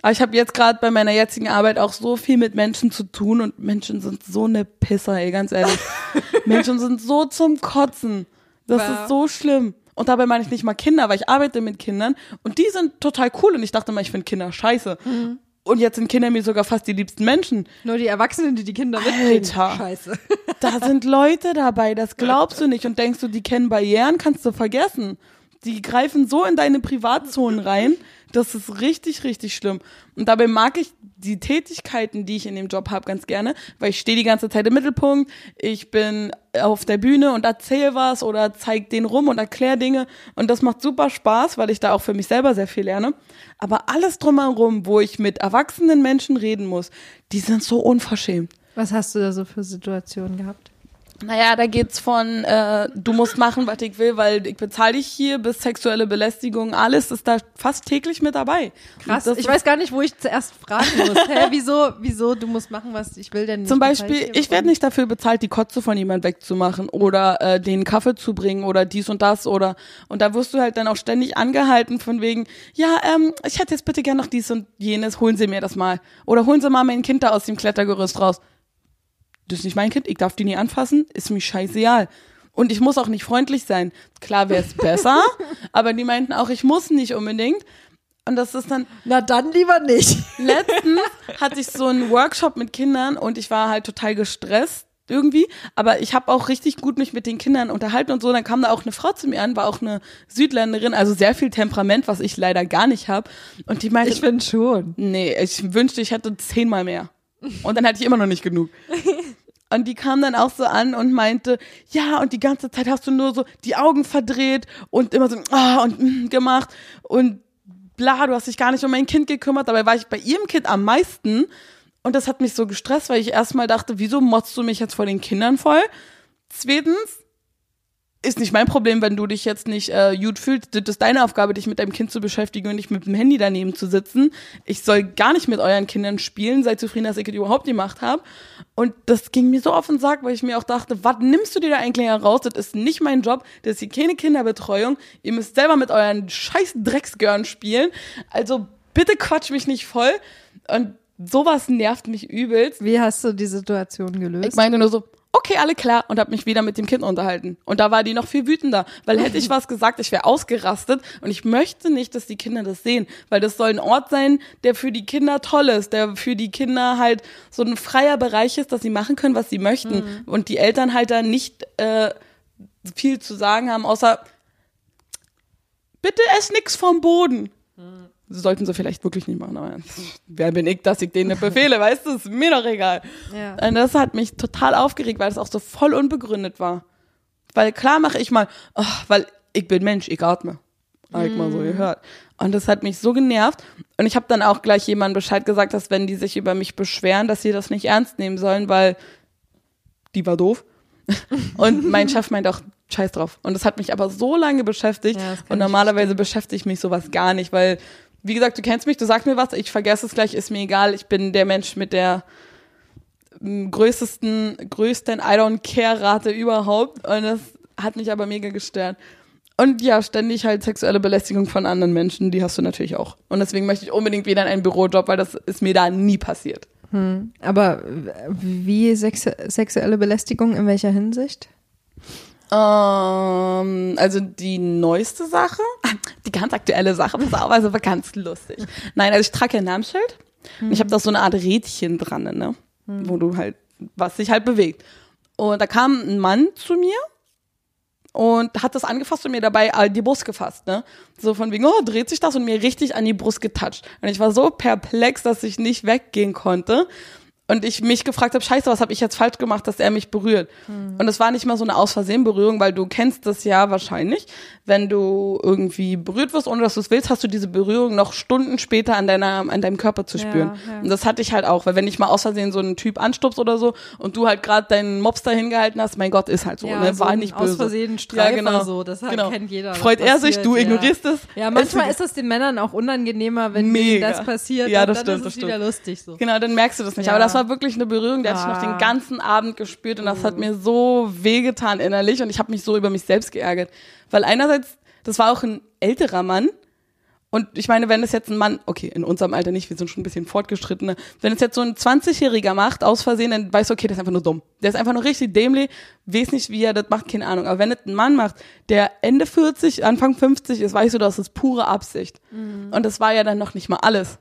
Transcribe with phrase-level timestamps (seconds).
[0.01, 3.05] Aber ich habe jetzt gerade bei meiner jetzigen Arbeit auch so viel mit Menschen zu
[3.05, 5.79] tun und Menschen sind so eine Pisser, ey, ganz ehrlich.
[6.47, 8.27] Menschen sind so zum Kotzen.
[8.67, 8.89] Das wow.
[8.91, 9.75] ist so schlimm.
[9.95, 13.01] Und dabei meine ich nicht mal Kinder, weil ich arbeite mit Kindern und die sind
[13.01, 14.97] total cool und ich dachte mal, ich finde Kinder scheiße.
[15.05, 15.39] Mhm.
[15.69, 17.69] Und jetzt sind Kinder mir sogar fast die liebsten Menschen.
[17.85, 19.61] Nur die Erwachsenen, die die Kinder mitkriegen.
[19.61, 19.77] Alter.
[19.77, 20.19] Scheiße.
[20.61, 22.85] Da sind Leute dabei, das glaubst du nicht.
[22.85, 25.17] Und denkst du, die kennen Barrieren, kannst du vergessen.
[25.65, 27.95] Die greifen so in deine Privatzonen rein.
[28.33, 29.81] Das ist richtig, richtig schlimm.
[30.15, 33.91] Und dabei mag ich die Tätigkeiten, die ich in dem Job habe, ganz gerne, weil
[33.91, 38.23] ich stehe die ganze Zeit im Mittelpunkt, ich bin auf der Bühne und erzähle was
[38.23, 41.93] oder zeig den rum und erkläre Dinge und das macht super Spaß, weil ich da
[41.93, 43.15] auch für mich selber sehr viel lerne.
[43.59, 46.91] Aber alles drumherum, wo ich mit erwachsenen Menschen reden muss,
[47.33, 48.53] die sind so unverschämt.
[48.75, 50.71] Was hast du da so für Situationen gehabt?
[51.25, 55.09] Naja, da geht's von, äh, du musst machen, was ich will, weil ich bezahle dich
[55.09, 58.71] hier, bis sexuelle Belästigung, alles ist da fast täglich mit dabei.
[59.05, 61.17] Krass, ich weiß gar nicht, wo ich zuerst fragen muss.
[61.29, 63.69] Hä, wieso, wieso, du musst machen, was ich will denn nicht?
[63.69, 67.83] Zum Beispiel, ich werde nicht dafür bezahlt, die Kotze von jemand wegzumachen oder äh, den
[67.83, 69.75] Kaffee zu bringen oder dies und das oder
[70.09, 73.75] und da wirst du halt dann auch ständig angehalten von wegen, ja, ähm, ich hätte
[73.75, 76.01] jetzt bitte gern noch dies und jenes, holen Sie mir das mal.
[76.27, 78.41] Oder holen Sie mal mein Kind da aus dem Klettergerüst raus
[79.49, 82.09] das ist nicht mein Kind, ich darf die nie anfassen, ist mir scheißegal.
[82.53, 83.93] Und ich muss auch nicht freundlich sein.
[84.21, 85.23] Klar wäre es besser,
[85.73, 87.65] aber die meinten auch, ich muss nicht unbedingt.
[88.25, 90.19] Und das ist dann, Na dann lieber nicht.
[90.39, 91.01] letztens
[91.41, 96.03] hatte ich so einen Workshop mit Kindern und ich war halt total gestresst irgendwie, aber
[96.03, 98.31] ich habe auch richtig gut mich mit den Kindern unterhalten und so.
[98.31, 101.35] Dann kam da auch eine Frau zu mir an, war auch eine Südländerin, also sehr
[101.35, 103.31] viel Temperament, was ich leider gar nicht habe.
[103.67, 104.93] Und die meinte, Ich finde schon.
[104.99, 107.09] nee, ich wünschte, ich hätte zehnmal mehr.
[107.63, 108.69] Und dann hatte ich immer noch nicht genug.
[109.71, 111.59] Und die kam dann auch so an und meinte,
[111.91, 115.37] ja, und die ganze Zeit hast du nur so die Augen verdreht und immer so,
[115.51, 116.71] ah, und mm, gemacht
[117.03, 117.41] und
[117.97, 119.69] bla, du hast dich gar nicht um mein Kind gekümmert.
[119.69, 121.47] Dabei war ich bei ihrem Kind am meisten.
[122.03, 124.95] Und das hat mich so gestresst, weil ich erstmal dachte, wieso motzt du mich jetzt
[124.95, 125.83] vor den Kindern voll?
[126.49, 127.19] Zweitens,
[128.21, 130.75] ist nicht mein Problem, wenn du dich jetzt nicht äh, gut fühlst.
[130.75, 133.39] Das ist deine Aufgabe, dich mit deinem Kind zu beschäftigen und nicht mit dem Handy
[133.39, 134.33] daneben zu sitzen.
[134.65, 136.65] Ich soll gar nicht mit euren Kindern spielen.
[136.65, 138.23] Seid zufrieden, dass ich das überhaupt gemacht habe.
[138.75, 141.55] Und das ging mir so auf den Sack, weil ich mir auch dachte, was nimmst
[141.55, 142.41] du dir da eigentlich heraus?
[142.41, 143.45] Das ist nicht mein Job.
[143.63, 144.99] Das ist hier keine Kinderbetreuung.
[145.23, 147.91] Ihr müsst selber mit euren scheiß Drecksgörn spielen.
[148.31, 150.11] Also bitte quatsch mich nicht voll.
[150.69, 152.83] Und sowas nervt mich übelst.
[152.83, 154.49] Wie hast du die Situation gelöst?
[154.49, 157.59] Ich meinte nur so, okay, alle klar und habe mich wieder mit dem Kind unterhalten.
[157.65, 161.03] Und da war die noch viel wütender, weil hätte ich was gesagt, ich wäre ausgerastet
[161.21, 164.41] und ich möchte nicht, dass die Kinder das sehen, weil das soll ein Ort sein,
[164.65, 168.59] der für die Kinder toll ist, der für die Kinder halt so ein freier Bereich
[168.59, 172.11] ist, dass sie machen können, was sie möchten und die Eltern halt da nicht äh,
[172.95, 174.25] viel zu sagen haben, außer
[176.01, 177.51] bitte ess nix vom Boden.
[178.31, 179.77] Sollten sie vielleicht wirklich nicht machen, aber
[180.27, 183.01] wer bin ich, dass ich denen nicht befehle, weißt du, ist mir doch egal.
[183.35, 183.57] Ja.
[183.67, 186.85] Und das hat mich total aufgeregt, weil das auch so voll unbegründet war.
[187.55, 190.59] Weil klar mache ich mal, oh, weil ich bin Mensch, ich atme.
[191.13, 192.01] Hab ich mal so gehört.
[192.37, 193.65] Und das hat mich so genervt.
[193.97, 196.77] Und ich habe dann auch gleich jemandem Bescheid gesagt, dass wenn die sich über mich
[196.77, 198.97] beschweren, dass sie das nicht ernst nehmen sollen, weil
[200.15, 200.65] die war doof.
[201.57, 202.61] Und mein Chef meint auch,
[202.91, 203.39] scheiß drauf.
[203.43, 205.21] Und das hat mich aber so lange beschäftigt.
[205.21, 207.79] Ja, und ich normalerweise beschäftigt mich sowas gar nicht, weil,
[208.29, 210.61] wie gesagt, du kennst mich, du sagst mir was, ich vergesse es gleich, ist mir
[210.61, 210.95] egal.
[210.95, 212.23] Ich bin der Mensch mit der
[213.41, 217.07] m, größten, größten I don't care Rate überhaupt.
[217.07, 217.41] Und das
[217.81, 218.97] hat mich aber mega gestört.
[219.57, 223.17] Und ja, ständig halt sexuelle Belästigung von anderen Menschen, die hast du natürlich auch.
[223.29, 226.19] Und deswegen möchte ich unbedingt wieder in einen Bürojob, weil das ist mir da nie
[226.19, 226.69] passiert.
[227.41, 227.83] Aber
[228.31, 231.49] wie sexu sexuelle Belästigung in welcher Hinsicht?
[232.51, 235.63] Ähm, also die neueste Sache,
[236.27, 238.59] die ganz aktuelle Sache, pass auf, also war ganz lustig.
[238.95, 240.19] Nein, also ich trage ein Namensschild.
[240.61, 242.55] Und ich habe da so eine Art Rädchen dran, ne?
[242.87, 243.57] Wo du halt,
[243.97, 244.85] was sich halt bewegt.
[245.37, 246.97] Und da kam ein Mann zu mir
[248.13, 250.85] und hat das angefasst und mir dabei äh, die Brust gefasst, ne?
[251.21, 253.87] So von wegen, oh, dreht sich das und mir richtig an die Brust getatscht.
[254.01, 256.89] Und ich war so perplex, dass ich nicht weggehen konnte.
[257.51, 260.11] Und ich mich gefragt habe, scheiße, was habe ich jetzt falsch gemacht, dass er mich
[260.11, 260.51] berührt?
[260.99, 263.71] Und es war nicht mal so eine aus Versehen Berührung, weil du kennst das ja
[263.71, 264.27] wahrscheinlich.
[264.67, 268.13] Wenn du irgendwie berührt wirst, ohne dass du es willst, hast du diese Berührung noch
[268.13, 270.59] Stunden später an deiner, an deinem Körper zu spüren.
[270.67, 270.81] ja.
[270.83, 273.01] Und das hatte ich halt auch, weil wenn ich mal aus Versehen so einen Typ
[273.01, 276.45] anstupst oder so und du halt gerade deinen Mops da hingehalten hast, mein Gott, ist
[276.45, 276.99] halt so, ne?
[276.99, 277.53] War nicht böse.
[277.53, 279.31] Aus Versehen Streifer so, das hat, Genau.
[279.31, 279.75] kennt jeder.
[279.75, 280.63] Freut er sich, du ja.
[280.65, 281.21] ignorierst es.
[281.35, 284.11] Ja, manchmal ist das den Männern auch unangenehmer, wenn Mega.
[284.11, 284.69] das passiert.
[284.69, 285.65] Ja, das dann stimmt, ist das es wieder stimmt.
[285.65, 286.17] lustig so.
[286.19, 287.07] Genau, dann merkst du das nicht.
[287.07, 287.13] Ja.
[287.15, 288.73] Aber das war wirklich eine Berührung, die hatte ich noch Ah.
[288.73, 292.63] den ganzen Abend gespürt und das hat mir so wehgetan innerlich und ich habe mich
[292.63, 293.71] so über mich selbst geärgert.
[294.11, 296.49] Weil einerseits, das war auch ein älterer Mann
[297.31, 299.89] und ich meine, wenn es jetzt ein Mann, okay, in unserem Alter nicht, wir sind
[299.89, 303.69] schon ein bisschen fortgeschrittener, wenn es jetzt so ein 20-Jähriger macht, aus Versehen, dann weißt
[303.69, 304.41] du, okay, der ist einfach nur dumm.
[304.63, 305.69] Der ist einfach nur richtig dämlich,
[306.07, 307.47] weiß nicht, wie er das macht, keine Ahnung.
[307.47, 308.37] Aber wenn es ein Mann macht,
[308.71, 312.19] der Ende 40, Anfang 50 ist, weißt du, das ist pure Absicht.
[312.71, 314.19] Und das war ja dann noch nicht mal alles.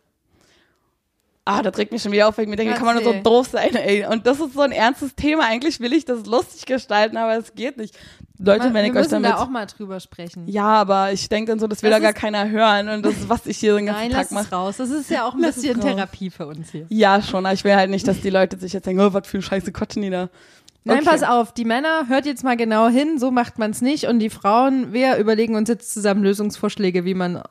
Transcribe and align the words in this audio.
Ah, 1.47 1.61
da 1.61 1.71
trägt 1.71 1.91
mich 1.91 2.01
schon 2.01 2.11
wieder 2.11 2.27
auf, 2.27 2.37
weil 2.37 2.43
ich 2.45 2.49
mir 2.49 2.55
denke, 2.57 2.73
kann 2.75 2.85
man 2.85 2.95
nur 2.95 3.03
so 3.03 3.13
doof 3.23 3.47
sein, 3.51 3.75
ey. 3.75 4.05
Und 4.05 4.27
das 4.27 4.39
ist 4.39 4.53
so 4.53 4.61
ein 4.61 4.71
ernstes 4.71 5.15
Thema. 5.15 5.45
Eigentlich 5.45 5.79
will 5.79 5.93
ich 5.93 6.05
das 6.05 6.25
lustig 6.25 6.65
gestalten, 6.65 7.17
aber 7.17 7.37
es 7.37 7.55
geht 7.55 7.77
nicht. 7.77 7.97
Leute, 8.39 8.65
wenn 8.65 8.73
wir 8.75 8.83
ich 8.83 8.89
euch 8.91 8.95
müssen 8.95 9.11
damit. 9.23 9.31
da 9.31 9.37
auch 9.37 9.49
mal 9.49 9.65
drüber 9.65 9.99
sprechen. 9.99 10.47
ja, 10.47 10.65
aber 10.67 11.11
ich 11.11 11.27
denke 11.29 11.49
dann 11.51 11.59
so, 11.59 11.65
das 11.67 11.81
will 11.81 11.89
Das 11.89 11.99
da 11.99 12.03
gar 12.03 12.13
keiner 12.13 12.49
hören. 12.49 12.87
Und 12.89 13.03
das 13.05 13.13
ist, 13.13 13.29
was 13.29 13.45
ich 13.47 13.57
hier 13.57 13.75
den 13.75 13.87
ganzen 13.87 14.01
Nein, 14.03 14.11
Tag 14.11 14.31
mache. 14.31 14.53
raus. 14.53 14.77
Das 14.77 14.89
ist 14.91 15.09
ja 15.09 15.25
auch 15.27 15.33
ein 15.33 15.39
Lass 15.41 15.55
bisschen. 15.55 15.79
Therapie 15.81 16.29
für 16.29 16.45
uns 16.45 16.69
hier. 16.71 16.85
Ja, 16.89 17.21
schon. 17.21 17.45
Aber 17.45 17.53
ich 17.53 17.63
will 17.63 17.75
halt 17.75 17.89
nicht, 17.89 18.07
dass 18.07 18.21
die 18.21 18.29
Leute 18.29 18.57
sich 18.59 18.73
jetzt 18.73 18.85
denken, 18.85 19.01
oh, 19.01 19.13
was 19.13 19.25
für 19.27 19.41
Scheiße 19.41 19.71
quatschen 19.71 20.03
die 20.03 20.09
da. 20.11 20.29
Nein, 20.83 20.97
Okay. 20.99 21.05
pass 21.09 21.23
auf, 21.23 21.53
die 21.53 21.65
Männer, 21.65 22.07
hört 22.07 22.25
jetzt 22.27 22.43
mal 22.43 22.55
genau 22.55 22.87
hin, 22.89 23.17
so 23.19 23.31
macht 23.31 23.57
man 23.57 23.71
es 23.71 23.81
nicht. 23.81 24.05
Und 24.05 24.19
die 24.19 24.29
Frauen, 24.29 24.93
wir 24.93 25.17
überlegen 25.17 25.55
uns 25.55 25.67
jetzt 25.67 25.91
zusammen 25.93 26.23
Lösungsvorschläge, 26.23 27.05
wie 27.05 27.13
man 27.15 27.41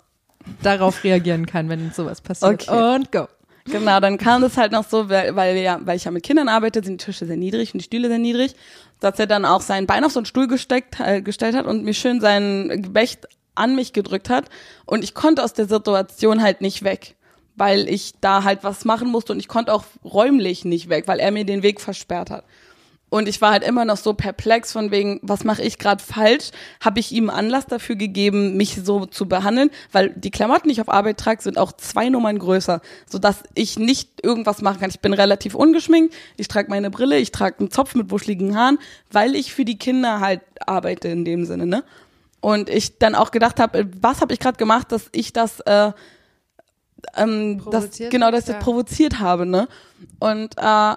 darauf 0.63 1.03
reagieren 1.03 1.47
kann, 1.47 1.69
wenn 1.69 1.91
sowas 1.93 2.21
passiert. 2.21 2.69
Okay. 2.69 2.95
Und 2.95 3.11
go. 3.11 3.27
Genau, 3.67 3.99
dann 4.01 4.17
kam 4.17 4.43
das 4.43 4.57
halt 4.57 4.73
noch 4.73 4.89
so, 4.89 5.09
weil, 5.09 5.35
weil, 5.35 5.57
ja, 5.57 5.81
weil 5.83 5.97
ich 5.97 6.05
ja 6.05 6.11
mit 6.11 6.23
Kindern 6.23 6.49
arbeite, 6.49 6.83
sind 6.85 7.01
die 7.01 7.05
Tische 7.05 7.27
sehr 7.27 7.37
niedrig 7.37 7.75
und 7.75 7.79
die 7.79 7.85
Stühle 7.85 8.09
sehr 8.09 8.19
niedrig, 8.19 8.55
dass 9.01 9.19
er 9.19 9.27
dann 9.27 9.45
auch 9.45 9.61
sein 9.61 9.87
Bein 9.87 10.05
auf 10.05 10.13
so 10.13 10.21
einen 10.21 10.27
Stuhl 10.27 10.47
gesteckt, 10.47 11.01
äh, 11.01 11.21
gestellt 11.21 11.57
hat 11.57 11.67
und 11.67 11.85
mir 11.85 11.95
schön 11.95 12.21
sein 12.21 12.81
Gebächt 12.83 13.27
an 13.55 13.75
mich 13.75 13.93
gedrückt 13.93 14.31
hat. 14.31 14.47
Und 14.85 15.03
ich 15.03 15.15
konnte 15.15 15.43
aus 15.43 15.53
der 15.53 15.67
Situation 15.67 16.43
halt 16.43 16.61
nicht 16.61 16.85
weg, 16.85 17.17
weil 17.57 17.89
ich 17.89 18.13
da 18.21 18.45
halt 18.45 18.63
was 18.63 18.85
machen 18.85 19.11
musste 19.11 19.33
und 19.33 19.41
ich 19.41 19.49
konnte 19.49 19.73
auch 19.73 19.85
räumlich 20.05 20.65
nicht 20.65 20.89
weg, 20.89 21.09
weil 21.09 21.19
er 21.19 21.33
mir 21.33 21.45
den 21.45 21.63
Weg 21.63 21.81
versperrt 21.81 22.31
hat. 22.31 22.45
Und 23.09 23.29
ich 23.29 23.41
war 23.41 23.53
halt 23.53 23.63
immer 23.63 23.85
noch 23.85 23.97
so 23.97 24.15
perplex 24.15 24.73
von 24.73 24.91
wegen, 24.91 25.21
was 25.23 25.45
mache 25.45 25.63
ich 25.63 25.79
gerade 25.79 26.03
falsch? 26.03 26.51
Habe 26.81 26.99
ich 26.99 27.13
ihm 27.13 27.31
Anlass 27.31 27.67
dafür 27.67 27.95
gegeben, 27.95 28.57
mich 28.57 28.81
so 28.85 29.07
zu 29.07 29.29
behandeln? 29.29 29.71
Weil 29.93 30.11
die 30.11 30.33
Klamotten, 30.33 30.69
die 30.69 30.73
ich 30.73 30.81
auf 30.81 30.89
Arbeit 30.89 31.19
trage, 31.19 31.41
sind 31.41 31.57
auch 31.57 31.71
zwei 31.73 32.09
Nummern 32.09 32.39
größer, 32.39 32.81
sodass 33.09 33.45
ich 33.55 33.79
nicht 33.79 34.25
irgendwas 34.25 34.61
machen 34.61 34.81
kann. 34.81 34.91
Ich 34.91 35.01
bin 35.01 35.13
relativ 35.13 35.55
ungeschminkt, 35.55 36.15
ich 36.37 36.49
trage 36.49 36.69
meine 36.69 36.91
Brille, 36.91 37.19
ich 37.19 37.31
trage 37.31 37.61
einen 37.61 37.71
Zopf 37.71 37.95
mit 37.95 38.11
wuscheligen 38.11 38.57
Haaren, 38.57 38.79
weil 39.13 39.37
ich 39.37 39.55
für 39.55 39.65
die 39.65 39.79
Kinder 39.79 40.19
halt 40.19 40.41
arbeite 40.67 41.07
in 41.07 41.25
dem 41.25 41.45
Sinne, 41.45 41.67
ne? 41.67 41.85
Und 42.41 42.69
ich 42.69 42.99
dann 42.99 43.15
auch 43.15 43.31
gedacht 43.31 43.61
habe, 43.61 43.89
was 44.01 44.21
habe 44.21 44.35
ich 44.35 44.41
gerade 44.41 44.59
gemacht, 44.59 44.91
dass 44.91 45.09
ich 45.13 45.33
das, 45.33 45.61
äh, 45.61 45.93
ähm, 47.17 47.63
das 47.71 47.91
genau, 48.11 48.31
dass 48.33 48.43
ich 48.43 48.49
ja. 48.49 48.55
das 48.55 48.65
provoziert 48.65 49.21
habe, 49.21 49.47
ne? 49.47 49.69
Und 50.19 50.57
äh, 50.59 50.95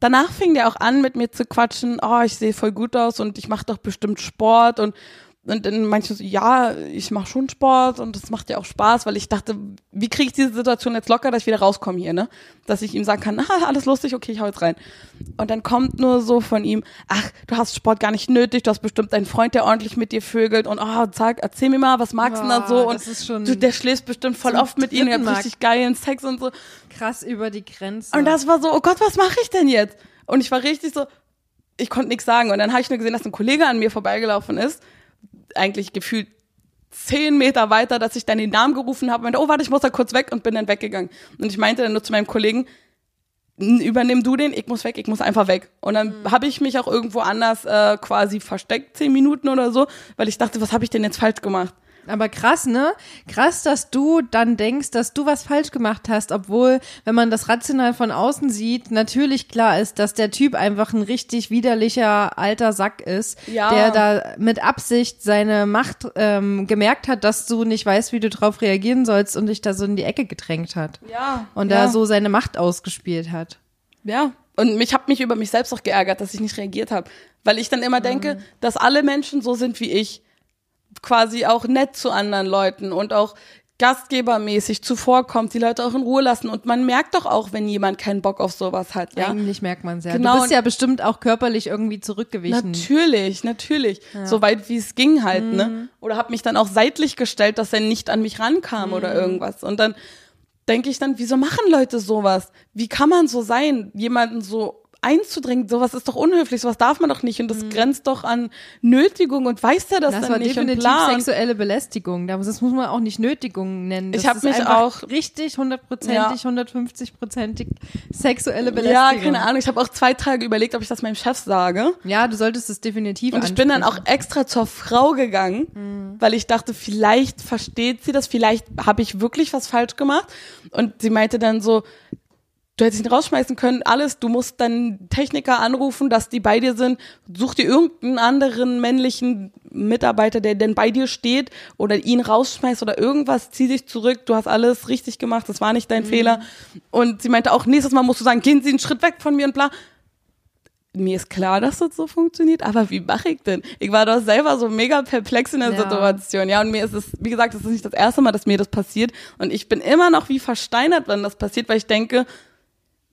danach 0.00 0.32
fing 0.32 0.54
der 0.54 0.68
auch 0.68 0.76
an, 0.76 1.02
mit 1.02 1.16
mir 1.16 1.30
zu 1.30 1.44
quatschen, 1.44 1.98
oh, 2.02 2.20
ich 2.22 2.36
sehe 2.36 2.52
voll 2.52 2.72
gut 2.72 2.96
aus 2.96 3.20
und 3.20 3.38
ich 3.38 3.48
mache 3.48 3.66
doch 3.66 3.78
bestimmt 3.78 4.20
Sport 4.20 4.80
und 4.80 4.94
und 5.46 5.64
dann 5.64 5.92
ich 5.94 6.04
so, 6.04 6.22
ja, 6.22 6.74
ich 6.76 7.10
mache 7.10 7.26
schon 7.26 7.48
Sport 7.48 7.98
und 7.98 8.14
das 8.14 8.30
macht 8.30 8.50
ja 8.50 8.58
auch 8.58 8.66
Spaß, 8.66 9.06
weil 9.06 9.16
ich 9.16 9.30
dachte, 9.30 9.56
wie 9.90 10.10
kriege 10.10 10.28
ich 10.28 10.32
diese 10.34 10.52
Situation 10.52 10.94
jetzt 10.94 11.08
locker, 11.08 11.30
dass 11.30 11.42
ich 11.42 11.46
wieder 11.46 11.60
rauskomme 11.60 11.98
hier, 11.98 12.12
ne? 12.12 12.28
Dass 12.66 12.82
ich 12.82 12.94
ihm 12.94 13.04
sagen 13.04 13.22
kann, 13.22 13.40
ah, 13.48 13.64
alles 13.66 13.86
lustig, 13.86 14.14
okay, 14.14 14.32
ich 14.32 14.40
hau 14.40 14.46
jetzt 14.46 14.60
rein. 14.60 14.76
Und 15.38 15.50
dann 15.50 15.62
kommt 15.62 15.98
nur 15.98 16.20
so 16.20 16.42
von 16.42 16.62
ihm, 16.62 16.84
ach, 17.08 17.30
du 17.46 17.56
hast 17.56 17.74
Sport 17.74 18.00
gar 18.00 18.10
nicht 18.10 18.28
nötig, 18.28 18.64
du 18.64 18.70
hast 18.70 18.80
bestimmt 18.80 19.14
einen 19.14 19.24
Freund, 19.24 19.54
der 19.54 19.64
ordentlich 19.64 19.96
mit 19.96 20.12
dir 20.12 20.20
vögelt 20.20 20.66
und 20.66 20.78
oh, 20.78 21.06
sag, 21.12 21.38
erzähl 21.38 21.70
mir 21.70 21.78
mal, 21.78 21.98
was 21.98 22.12
magst 22.12 22.42
du 22.42 22.46
denn 22.46 22.60
da 22.60 22.68
so? 22.68 22.86
Und 22.86 22.96
das 22.96 23.08
ist 23.08 23.26
schon 23.26 23.46
du, 23.46 23.56
der 23.56 23.72
schläft 23.72 24.04
bestimmt 24.04 24.36
voll 24.36 24.56
oft 24.56 24.76
mit 24.76 24.92
ihm, 24.92 25.08
ihr 25.08 25.14
habt 25.14 25.26
richtig 25.26 25.58
geilen 25.58 25.94
Sex 25.94 26.22
und 26.22 26.38
so. 26.38 26.50
Krass 26.90 27.22
über 27.22 27.48
die 27.48 27.64
Grenze. 27.64 28.14
Und 28.14 28.26
das 28.26 28.46
war 28.46 28.60
so, 28.60 28.70
oh 28.70 28.80
Gott, 28.80 29.00
was 29.00 29.16
mache 29.16 29.38
ich 29.42 29.48
denn 29.48 29.68
jetzt? 29.68 29.96
Und 30.26 30.40
ich 30.42 30.50
war 30.50 30.62
richtig 30.62 30.92
so, 30.92 31.06
ich 31.78 31.88
konnte 31.88 32.08
nichts 32.08 32.26
sagen. 32.26 32.50
Und 32.50 32.58
dann 32.58 32.72
habe 32.72 32.82
ich 32.82 32.90
nur 32.90 32.98
gesehen, 32.98 33.14
dass 33.14 33.24
ein 33.24 33.32
Kollege 33.32 33.66
an 33.66 33.78
mir 33.78 33.90
vorbeigelaufen 33.90 34.58
ist, 34.58 34.82
eigentlich 35.54 35.92
gefühlt 35.92 36.28
zehn 36.90 37.38
Meter 37.38 37.70
weiter, 37.70 37.98
dass 37.98 38.16
ich 38.16 38.24
dann 38.26 38.38
den 38.38 38.50
Namen 38.50 38.74
gerufen 38.74 39.10
habe 39.10 39.18
und 39.20 39.24
meinte, 39.24 39.38
oh 39.40 39.48
warte, 39.48 39.62
ich 39.62 39.70
muss 39.70 39.80
da 39.80 39.90
kurz 39.90 40.12
weg 40.12 40.30
und 40.32 40.42
bin 40.42 40.54
dann 40.54 40.66
weggegangen. 40.68 41.10
Und 41.38 41.46
ich 41.46 41.58
meinte 41.58 41.82
dann 41.82 41.92
nur 41.92 42.02
zu 42.02 42.12
meinem 42.12 42.26
Kollegen, 42.26 42.66
"N- 43.60 43.80
übernimm 43.80 44.22
du 44.22 44.36
den, 44.36 44.52
ich 44.52 44.66
muss 44.66 44.84
weg, 44.84 44.98
ich 44.98 45.06
muss 45.06 45.20
einfach 45.20 45.46
weg. 45.46 45.70
Und 45.80 45.94
dann 45.94 46.14
habe 46.30 46.46
ich 46.46 46.60
mich 46.60 46.78
auch 46.78 46.88
irgendwo 46.88 47.20
anders 47.20 47.64
äh, 47.64 47.96
quasi 48.00 48.40
versteckt, 48.40 48.96
zehn 48.96 49.12
Minuten 49.12 49.48
oder 49.48 49.70
so, 49.70 49.86
weil 50.16 50.28
ich 50.28 50.38
dachte, 50.38 50.60
was 50.60 50.72
habe 50.72 50.82
ich 50.84 50.90
denn 50.90 51.04
jetzt 51.04 51.18
falsch 51.18 51.40
gemacht? 51.42 51.74
Aber 52.06 52.28
krass, 52.28 52.66
ne? 52.66 52.92
Krass, 53.28 53.62
dass 53.62 53.90
du 53.90 54.20
dann 54.22 54.56
denkst, 54.56 54.90
dass 54.90 55.12
du 55.12 55.26
was 55.26 55.42
falsch 55.42 55.70
gemacht 55.70 56.08
hast, 56.08 56.32
obwohl, 56.32 56.80
wenn 57.04 57.14
man 57.14 57.30
das 57.30 57.48
rational 57.48 57.94
von 57.94 58.10
außen 58.10 58.50
sieht, 58.50 58.90
natürlich 58.90 59.48
klar 59.48 59.78
ist, 59.80 59.98
dass 59.98 60.14
der 60.14 60.30
Typ 60.30 60.54
einfach 60.54 60.92
ein 60.92 61.02
richtig 61.02 61.50
widerlicher 61.50 62.38
alter 62.38 62.72
Sack 62.72 63.00
ist, 63.02 63.38
Ja. 63.46 63.70
der 63.72 63.90
da 63.90 64.22
mit 64.38 64.62
Absicht 64.62 65.22
seine 65.22 65.66
Macht 65.66 66.06
ähm, 66.16 66.66
gemerkt 66.66 67.08
hat, 67.08 67.24
dass 67.24 67.46
du 67.46 67.64
nicht 67.64 67.84
weißt, 67.86 68.12
wie 68.12 68.20
du 68.20 68.30
drauf 68.30 68.60
reagieren 68.62 69.04
sollst 69.04 69.36
und 69.36 69.46
dich 69.46 69.60
da 69.60 69.74
so 69.74 69.84
in 69.84 69.96
die 69.96 70.04
Ecke 70.04 70.24
gedrängt 70.24 70.76
hat. 70.76 71.00
Ja. 71.10 71.46
Und 71.54 71.70
ja. 71.70 71.84
da 71.84 71.88
so 71.88 72.04
seine 72.04 72.28
Macht 72.28 72.58
ausgespielt 72.58 73.30
hat. 73.30 73.58
Ja. 74.04 74.32
Und 74.56 74.76
mich 74.76 74.92
habe 74.92 75.04
mich 75.06 75.20
über 75.20 75.36
mich 75.36 75.50
selbst 75.50 75.72
auch 75.72 75.82
geärgert, 75.82 76.20
dass 76.20 76.34
ich 76.34 76.40
nicht 76.40 76.56
reagiert 76.58 76.90
habe, 76.90 77.08
weil 77.44 77.58
ich 77.58 77.68
dann 77.68 77.82
immer 77.82 78.00
denke, 78.00 78.34
Mhm. 78.34 78.38
dass 78.60 78.76
alle 78.76 79.02
Menschen 79.02 79.40
so 79.42 79.54
sind 79.54 79.80
wie 79.80 79.90
ich, 79.90 80.22
quasi 81.02 81.46
auch 81.46 81.66
nett 81.66 81.96
zu 81.96 82.10
anderen 82.10 82.46
Leuten 82.46 82.92
und 82.92 83.12
auch 83.12 83.34
gastgebermäßig 83.80 84.82
zuvorkommt, 84.82 85.54
die 85.54 85.58
Leute 85.58 85.84
auch 85.84 85.94
in 85.94 86.02
Ruhe 86.02 86.20
lassen 86.20 86.50
und 86.50 86.66
man 86.66 86.84
merkt 86.84 87.14
doch 87.14 87.24
auch, 87.24 87.52
wenn 87.52 87.66
jemand 87.66 87.96
keinen 87.96 88.20
Bock 88.20 88.38
auf 88.38 88.52
sowas 88.52 88.94
hat, 88.94 89.16
ja. 89.16 89.28
Eigentlich 89.28 89.62
merkt 89.62 89.84
man 89.84 89.98
es 89.98 90.04
ja. 90.04 90.12
Genau, 90.12 90.34
Du 90.34 90.40
bist 90.40 90.52
ja 90.52 90.60
bestimmt 90.60 91.02
auch 91.02 91.18
körperlich 91.18 91.66
irgendwie 91.66 91.98
zurückgewichen. 91.98 92.72
Natürlich, 92.72 93.42
natürlich. 93.42 94.00
So 94.26 94.42
weit 94.42 94.68
wie 94.68 94.76
es 94.76 94.94
ging 94.94 95.24
halt, 95.24 95.44
ne? 95.44 95.88
Oder 96.00 96.16
habe 96.16 96.30
mich 96.30 96.42
dann 96.42 96.58
auch 96.58 96.68
seitlich 96.68 97.16
gestellt, 97.16 97.56
dass 97.56 97.72
er 97.72 97.80
nicht 97.80 98.10
an 98.10 98.20
mich 98.20 98.38
rankam 98.38 98.92
oder 98.92 99.14
irgendwas. 99.14 99.64
Und 99.64 99.80
dann 99.80 99.94
denke 100.68 100.90
ich 100.90 100.98
dann, 100.98 101.18
wieso 101.18 101.38
machen 101.38 101.70
Leute 101.70 102.00
sowas? 102.00 102.52
Wie 102.74 102.86
kann 102.86 103.08
man 103.08 103.28
so 103.28 103.40
sein, 103.40 103.90
jemanden 103.94 104.42
so 104.42 104.79
einzudringen? 105.02 105.68
Sowas 105.68 105.94
ist 105.94 106.06
doch 106.08 106.14
unhöflich, 106.14 106.60
sowas 106.60 106.76
darf 106.78 107.00
man 107.00 107.08
doch 107.10 107.22
nicht. 107.22 107.40
Und 107.40 107.48
das 107.48 107.68
grenzt 107.68 108.06
doch 108.06 108.24
an 108.24 108.50
Nötigung 108.82 109.46
und 109.46 109.62
weiß 109.62 109.88
der 109.88 110.00
das, 110.00 110.12
Das 110.12 110.22
dann 110.22 110.32
war 110.32 110.38
nicht 110.38 110.50
definitiv 110.56 110.84
und 110.84 110.90
bla. 110.90 111.10
Sexuelle 111.10 111.54
Belästigung. 111.54 112.26
Das 112.26 112.46
das 112.46 112.60
muss 112.60 112.72
man 112.72 112.86
auch 112.86 113.00
nicht 113.00 113.18
Nötigung 113.18 113.88
nennen. 113.88 114.12
Das 114.12 114.22
Ich 114.22 114.28
hab 114.28 114.36
ist 114.36 114.42
mich 114.44 114.66
auch- 114.66 115.02
richtig 115.04 115.56
hundertprozentig, 115.58 116.42
Ja. 116.42 116.48
hundertfünfzig-prozentig 116.48 117.68
sexuelle 118.12 118.70
ja, 118.70 118.70
Belästigung. 118.74 119.24
keine 119.32 119.42
Ahnung. 119.42 119.56
Ich 119.58 119.68
habe 119.68 119.80
auch 119.80 119.88
zwei 119.88 120.14
Tage 120.14 120.44
überlegt, 120.44 120.74
ob 120.74 120.82
ich 120.82 120.88
das 120.88 121.02
meinem 121.02 121.14
Chef 121.14 121.38
sage. 121.38 121.92
Ja, 122.04 122.28
du 122.28 122.36
solltest 122.36 122.70
es 122.70 122.80
definitiv 122.80 123.34
Und 123.34 123.44
ich 123.44 123.54
bin 123.54 123.68
dann 123.68 123.82
auch 123.82 123.98
extra 124.04 124.46
zur 124.46 124.66
Frau 124.66 125.12
gegangen, 125.12 125.66
Mhm. 125.74 126.16
weil 126.20 126.34
ich 126.34 126.46
dachte, 126.46 126.74
vielleicht 126.74 127.40
versteht 127.40 128.04
sie 128.04 128.12
das, 128.12 128.26
vielleicht 128.26 128.66
habe 128.84 129.02
ich 129.02 129.20
wirklich 129.20 129.52
was 129.52 129.66
falsch 129.66 129.96
gemacht. 129.96 130.26
Und 130.72 131.00
sie 131.02 131.10
meinte 131.10 131.38
dann 131.38 131.60
so, 131.60 131.82
du 132.80 132.86
hättest 132.86 133.04
ihn 133.04 133.10
rausschmeißen 133.10 133.56
können, 133.56 133.82
alles, 133.82 134.18
du 134.18 134.28
musst 134.28 134.60
dann 134.60 134.98
Techniker 135.10 135.60
anrufen, 135.60 136.08
dass 136.08 136.28
die 136.30 136.40
bei 136.40 136.60
dir 136.60 136.74
sind, 136.74 136.98
such 137.36 137.54
dir 137.54 137.66
irgendeinen 137.66 138.18
anderen 138.18 138.80
männlichen 138.80 139.52
Mitarbeiter, 139.70 140.40
der 140.40 140.54
denn 140.54 140.74
bei 140.74 140.90
dir 140.90 141.06
steht 141.06 141.50
oder 141.76 141.96
ihn 141.96 142.20
rausschmeißt 142.20 142.82
oder 142.82 142.98
irgendwas, 142.98 143.50
zieh 143.50 143.68
dich 143.68 143.86
zurück, 143.86 144.24
du 144.24 144.34
hast 144.34 144.48
alles 144.48 144.88
richtig 144.88 145.18
gemacht, 145.18 145.48
das 145.48 145.60
war 145.60 145.72
nicht 145.72 145.90
dein 145.90 146.04
Fehler. 146.04 146.40
Und 146.90 147.20
sie 147.20 147.28
meinte 147.28 147.52
auch, 147.52 147.66
nächstes 147.66 147.92
Mal 147.92 148.02
musst 148.02 148.20
du 148.20 148.24
sagen, 148.24 148.40
gehen 148.40 148.62
Sie 148.62 148.70
einen 148.70 148.78
Schritt 148.78 149.02
weg 149.02 149.16
von 149.18 149.36
mir 149.36 149.46
und 149.46 149.52
bla. 149.52 149.70
Mir 150.92 151.16
ist 151.16 151.30
klar, 151.30 151.60
dass 151.60 151.78
das 151.78 151.94
so 151.94 152.08
funktioniert, 152.08 152.64
aber 152.64 152.90
wie 152.90 152.98
mache 152.98 153.28
ich 153.28 153.42
denn? 153.42 153.62
Ich 153.78 153.92
war 153.92 154.06
doch 154.06 154.20
selber 154.20 154.58
so 154.58 154.68
mega 154.68 155.02
perplex 155.02 155.52
in 155.54 155.60
der 155.60 155.70
Ja. 155.70 155.82
Situation, 155.82 156.48
ja, 156.48 156.60
und 156.60 156.72
mir 156.72 156.84
ist 156.84 156.94
es, 156.94 157.04
wie 157.20 157.30
gesagt, 157.30 157.54
das 157.54 157.60
ist 157.60 157.68
nicht 157.68 157.84
das 157.84 157.92
erste 157.92 158.22
Mal, 158.22 158.32
dass 158.32 158.44
mir 158.46 158.58
das 158.58 158.66
passiert. 158.66 159.12
Und 159.38 159.52
ich 159.52 159.68
bin 159.68 159.80
immer 159.80 160.10
noch 160.10 160.28
wie 160.28 160.40
versteinert, 160.40 161.06
wenn 161.06 161.22
das 161.22 161.36
passiert, 161.36 161.68
weil 161.68 161.76
ich 161.76 161.86
denke, 161.86 162.26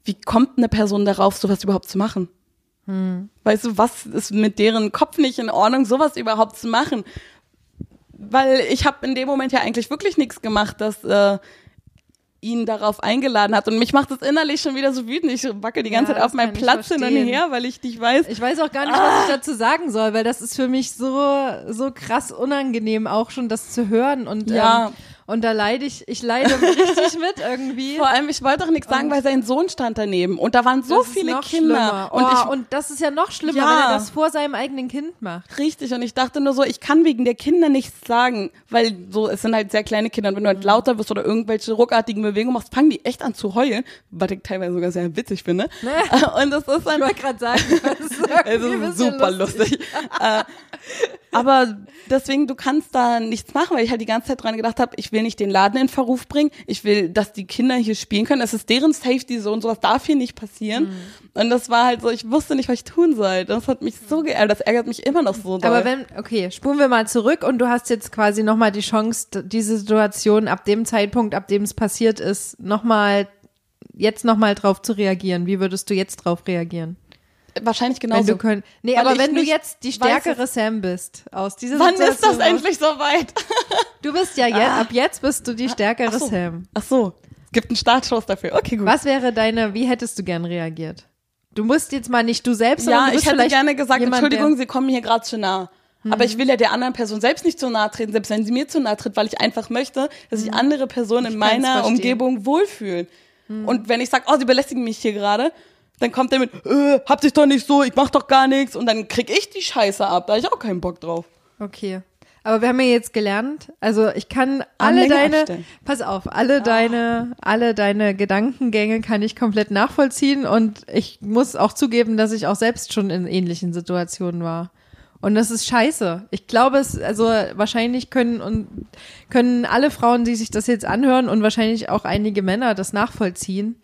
wie 0.08 0.14
kommt 0.20 0.58
eine 0.58 0.70
Person 0.70 1.04
darauf, 1.06 1.36
sowas 1.38 1.64
überhaupt 1.64 1.90
zu 1.90 1.98
machen? 1.98 2.30
Weißt 3.44 3.66
du, 3.66 3.78
was 3.78 4.06
ist 4.06 4.32
mit 4.32 4.60
deren 4.60 4.94
Kopf 4.94 5.18
nicht 5.18 5.40
in 5.40 5.50
Ordnung, 5.50 5.84
sowas 5.86 6.16
überhaupt 6.16 6.58
zu 6.58 6.68
machen? 6.70 7.04
Weil 8.14 8.62
ich 8.72 8.86
habe 8.86 9.06
in 9.06 9.14
dem 9.14 9.28
Moment 9.28 9.52
ja 9.52 9.60
eigentlich 9.60 9.90
wirklich 9.90 10.18
nichts 10.18 10.42
gemacht, 10.42 10.80
dass 10.80 11.04
äh, 11.04 11.38
ihn 12.40 12.66
darauf 12.66 13.04
eingeladen 13.04 13.54
hat. 13.56 13.68
Und 13.68 13.78
mich 13.78 13.92
macht 13.92 14.10
das 14.12 14.20
innerlich 14.20 14.62
schon 14.62 14.76
wieder 14.76 14.94
so 14.94 15.06
wütend. 15.06 15.34
Ich 15.34 15.44
wackel 15.62 15.84
die 15.84 15.90
ganze 15.90 16.14
Ja, 16.14 16.20
Zeit 16.20 16.26
auf 16.26 16.34
meinem 16.34 16.54
Platz 16.54 16.88
hin 16.88 17.04
und 17.04 17.10
her, 17.14 17.48
weil 17.50 17.66
ich 17.66 17.84
nicht 17.84 18.00
weiß. 18.00 18.28
Ich 18.30 18.40
weiß 18.40 18.60
auch 18.62 18.72
gar 18.72 18.86
nicht, 18.86 18.98
was 18.98 19.24
ich 19.28 19.36
dazu 19.36 19.54
sagen 19.54 19.92
soll, 19.92 20.14
weil 20.14 20.24
das 20.24 20.42
ist 20.42 20.56
für 20.56 20.70
mich 20.70 20.94
so, 20.94 21.38
so 21.68 21.92
krass 21.94 22.32
unangenehm, 22.32 23.06
auch 23.06 23.32
schon 23.32 23.50
das 23.50 23.72
zu 23.72 23.90
hören. 23.90 24.28
Und, 24.28 24.50
Ja. 24.50 24.88
ähm, 24.88 24.94
und 25.28 25.44
da 25.44 25.52
leide 25.52 25.86
ich, 25.86 26.08
ich 26.08 26.24
leide 26.24 26.50
richtig 26.62 27.20
mit 27.20 27.40
irgendwie. 27.40 27.98
Vor 27.98 28.08
allem, 28.08 28.28
ich 28.30 28.42
wollte 28.42 28.64
auch 28.64 28.70
nichts 28.72 28.90
sagen, 28.90 29.12
weil 29.12 29.22
sein 29.22 29.44
Sohn 29.44 29.70
stand 29.70 29.98
daneben. 30.00 30.40
Und 30.40 30.56
da 30.56 30.66
waren 30.66 30.82
so 30.82 31.04
viele 31.04 31.40
Kinder. 31.42 31.44
schlimmer. 31.44 32.10
Und 32.14 32.24
oh, 32.24 32.28
ich 32.34 32.46
und 32.46 32.66
das 32.72 32.90
ist 32.90 33.00
ja 33.02 33.12
noch 33.12 33.32
schlimmer, 33.32 33.58
Ja. 33.58 33.64
wenn 33.70 33.78
er 33.92 33.98
das 34.00 34.10
vor 34.10 34.32
seinem 34.32 34.56
eigenen 34.56 34.88
Kind 34.88 35.22
macht. 35.22 35.58
Richtig, 35.60 35.94
und 35.94 36.02
ich 36.02 36.14
dachte 36.16 36.40
nur 36.42 36.54
so, 36.54 36.64
ich 36.64 36.80
kann 36.80 37.04
wegen 37.06 37.26
der 37.26 37.36
Kinder 37.36 37.70
nichts 37.70 38.08
sagen, 38.08 38.50
weil 38.70 38.96
so, 39.12 39.30
es 39.30 39.42
sind 39.42 39.54
halt 39.54 39.72
sehr 39.72 39.84
kleine 39.84 40.10
Kinder, 40.10 40.30
und 40.30 40.38
wenn 40.38 40.44
du 40.44 40.50
halt 40.50 40.64
lauter 40.64 40.98
wirst 40.98 41.12
oder 41.12 41.24
irgendwelche 41.24 41.74
ruckartigen 41.74 42.24
Bewegungen 42.24 42.54
machst, 42.54 42.74
fangen 42.74 42.90
die 42.90 43.04
echt 43.06 43.22
an 43.22 43.34
zu 43.34 43.54
heulen, 43.54 43.84
was 44.12 44.32
ich 44.32 44.40
teilweise 44.44 44.74
sogar 44.74 44.92
sehr 44.92 45.16
witzig 45.16 45.44
finde. 45.44 45.68
Und 46.42 46.52
das 46.52 46.68
ist 46.68 46.86
dann, 46.88 46.96
Ich 46.96 47.02
wollte 47.02 47.16
gerade 47.16 47.40
sagen, 47.40 47.62
das 47.84 48.00
ist 48.00 48.20
es 48.46 48.90
ist 48.92 48.98
super 48.98 49.32
lustig. 49.32 49.80
äh, 50.22 50.44
aber 51.32 51.78
deswegen, 52.10 52.48
du 52.48 52.56
kannst 52.56 52.96
da 52.96 53.20
nichts 53.20 53.54
machen, 53.54 53.76
weil 53.76 53.84
ich 53.84 53.92
halt 53.92 54.02
die 54.02 54.06
ganze 54.06 54.30
Zeit 54.30 54.42
dran 54.44 54.56
gedacht 54.56 54.80
habe, 54.80 54.94
ich 54.96 55.12
will 55.12 55.17
nicht 55.24 55.40
den 55.40 55.50
Laden 55.50 55.80
in 55.80 55.90
Verruf 55.90 56.28
bringen, 56.28 56.52
ich 56.66 56.84
will, 56.84 57.10
dass 57.10 57.34
die 57.34 57.46
Kinder 57.46 57.76
hier 57.76 57.96
spielen 57.96 58.26
können, 58.26 58.42
es 58.42 58.54
ist 58.54 58.70
deren 58.70 58.94
Safety 58.94 59.40
Zone, 59.40 59.62
sowas 59.62 59.80
darf 59.80 60.06
hier 60.06 60.16
nicht 60.16 60.36
passieren. 60.36 60.86
Mhm. 60.86 61.42
Und 61.42 61.50
das 61.50 61.70
war 61.70 61.86
halt 61.86 62.02
so, 62.02 62.10
ich 62.10 62.30
wusste 62.30 62.56
nicht, 62.56 62.68
was 62.68 62.76
ich 62.76 62.84
tun 62.84 63.16
soll. 63.16 63.46
Das 63.46 63.68
hat 63.68 63.82
mich 63.82 63.96
so 64.10 64.24
geärgert, 64.24 64.52
das 64.52 64.62
ärgert 64.62 64.88
mich 64.88 65.06
immer 65.06 65.22
noch 65.22 65.36
so 65.36 65.58
doll. 65.58 65.70
Aber 65.72 65.86
wenn, 65.86 66.06
okay, 66.18 66.50
spulen 66.52 66.80
wir 66.80 66.88
mal 66.88 67.08
zurück 67.08 67.44
und 67.44 67.60
du 67.60 67.68
hast 67.68 67.90
jetzt 67.90 68.12
quasi 68.12 68.44
nochmal 68.44 68.72
die 68.72 68.82
Chance, 68.82 69.44
diese 69.44 69.78
Situation 69.78 70.48
ab 70.48 70.66
dem 70.66 70.86
Zeitpunkt, 70.86 71.36
ab 71.36 71.48
dem 71.48 71.64
es 71.64 71.74
passiert 71.74 72.20
ist, 72.20 72.60
nochmal, 72.60 73.28
jetzt 73.94 74.26
nochmal 74.26 74.56
drauf 74.56 74.82
zu 74.82 74.94
reagieren. 74.94 75.46
Wie 75.46 75.60
würdest 75.60 75.90
du 75.90 75.94
jetzt 75.94 76.18
drauf 76.18 76.44
reagieren? 76.48 76.98
Wahrscheinlich 77.64 78.02
Wenn 78.02 78.10
genauso. 78.10 78.34
du 78.34 78.38
könnt, 78.38 78.66
nee, 78.82 78.94
Weil 78.96 79.00
aber 79.02 79.14
ich 79.14 79.20
wenn 79.20 79.36
du 79.36 79.42
jetzt 79.42 79.78
die 79.84 79.90
weiß, 79.90 79.96
stärkere 79.96 80.36
dass- 80.36 80.54
Sam 80.54 80.82
bist, 80.82 81.24
aus 81.32 81.56
dieser 81.56 81.80
Wann 81.80 81.94
ist 81.96 82.00
Situation 82.00 82.38
das 82.38 82.40
raus- 82.40 82.54
endlich 82.54 82.78
soweit? 82.78 83.34
Du 84.04 84.14
bist 84.14 84.38
ja 84.38 84.48
jetzt, 84.48 84.60
ab 84.60 84.88
jetzt 84.92 85.22
bist 85.22 85.48
du 85.48 85.54
die 85.54 85.68
stärkere 85.68 86.10
Ach 86.14 86.20
so. 86.20 86.28
Sam. 86.30 86.64
Ach 86.74 86.84
so, 86.84 87.14
es 87.46 87.52
gibt 87.52 87.70
einen 87.70 87.76
Startschuss 87.76 88.26
dafür. 88.28 88.54
Okay, 88.56 88.78
gut. 88.78 88.86
Was 88.86 89.04
wäre 89.06 89.34
deine, 89.34 89.74
wie 89.74 89.86
hättest 89.86 90.18
du 90.20 90.24
gern 90.24 90.46
reagiert? 90.46 91.06
Du 91.56 91.64
musst 91.64 91.92
jetzt 91.92 92.08
mal 92.10 92.24
nicht 92.24 92.46
du 92.46 92.54
selbst, 92.54 92.84
sondern 92.86 93.02
Ja, 93.02 93.08
du 93.08 93.14
bist 93.14 93.26
ich 93.26 93.32
hätte 93.34 93.48
gerne 93.48 93.76
gesagt, 93.76 94.00
jemand, 94.00 94.22
Entschuldigung, 94.24 94.56
Sie 94.56 94.68
kommen 94.68 94.86
mir 94.86 94.94
hier 94.94 95.02
gerade 95.02 95.24
zu 95.26 95.38
nah. 95.38 95.70
Aber 96.10 96.24
ich 96.24 96.38
will 96.38 96.48
ja 96.48 96.56
der 96.56 96.72
anderen 96.72 96.94
Person 96.94 97.20
selbst 97.20 97.44
nicht 97.44 97.60
zu 97.60 97.70
nahe 97.70 97.90
treten, 97.92 98.12
selbst 98.14 98.30
wenn 98.30 98.46
sie 98.46 98.52
mir 98.54 98.68
zu 98.70 98.80
nahe 98.80 98.96
tritt, 98.96 99.18
weil 99.18 99.26
ich 99.28 99.42
einfach 99.42 99.70
möchte, 99.70 100.08
dass 100.30 100.40
sich 100.42 100.54
andere 100.54 100.88
Personen 100.88 101.34
in 101.34 101.40
kann's 101.40 101.64
meiner. 101.64 101.86
Umgebung 101.86 102.46
wohlfühlen. 102.46 103.08
Und 103.50 103.90
wenn 103.90 104.00
ich 104.00 104.10
sage, 104.10 104.26
oh, 104.28 104.38
sie 104.38 104.46
belästigen 104.46 104.84
mich 104.84 105.00
hier 105.00 105.12
gerade, 105.14 105.52
Dann 106.00 106.12
kommt 106.12 106.32
der 106.32 106.40
mit, 106.40 106.52
äh, 106.66 107.00
hab 107.06 107.22
dich 107.22 107.34
doch 107.34 107.46
nicht 107.46 107.66
so, 107.66 107.84
ich 107.84 107.96
mach 107.96 108.10
doch 108.10 108.28
gar 108.28 108.48
nichts. 108.48 108.76
Und 108.76 108.86
dann 108.86 109.08
krieg 109.08 109.30
ich 109.30 109.50
die 109.50 109.62
Scheiße 109.62 110.06
ab. 110.06 110.28
Da 110.28 110.34
hab 110.34 110.40
ich 110.40 110.52
auch 110.52 110.60
keinen 110.60 110.82
Bock 110.82 111.00
drauf. 111.00 111.26
Okay. 111.60 112.02
Aber 112.48 112.62
wir 112.62 112.70
haben 112.70 112.80
ja 112.80 112.86
jetzt 112.86 113.12
gelernt, 113.12 113.74
also 113.82 114.08
ich 114.08 114.30
kann 114.30 114.64
alle 114.78 115.02
Anhänger 115.02 115.16
deine, 115.16 115.38
abstellen. 115.40 115.66
pass 115.84 116.02
auf, 116.02 116.32
alle 116.32 116.62
deine, 116.62 117.36
alle 117.42 117.74
deine 117.74 118.16
Gedankengänge 118.16 119.02
kann 119.02 119.22
ich 119.22 119.36
komplett 119.36 119.70
nachvollziehen 119.70 120.46
und 120.46 120.84
ich 120.90 121.20
muss 121.20 121.58
auch 121.58 121.74
zugeben, 121.74 122.16
dass 122.16 122.32
ich 122.32 122.48
auch 122.48 122.56
selbst 122.56 122.94
schon 122.94 123.10
in 123.10 123.28
ähnlichen 123.28 123.74
Situationen 123.74 124.44
war. 124.44 124.72
Und 125.20 125.36
das 125.36 125.52
ist 125.52 125.68
scheiße. 125.68 126.28
Ich 126.32 126.48
glaube 126.48 126.78
es, 126.78 126.98
also 126.98 127.26
wahrscheinlich 127.26 128.12
können 128.12 128.40
und 128.40 128.88
können 129.30 129.66
alle 129.66 129.92
Frauen, 129.92 130.24
die 130.24 130.36
sich 130.36 130.50
das 130.50 130.68
jetzt 130.68 130.86
anhören 130.86 131.28
und 131.28 131.44
wahrscheinlich 131.44 131.90
auch 131.90 132.06
einige 132.06 132.44
Männer 132.44 132.76
das 132.76 132.94
nachvollziehen. 132.94 133.76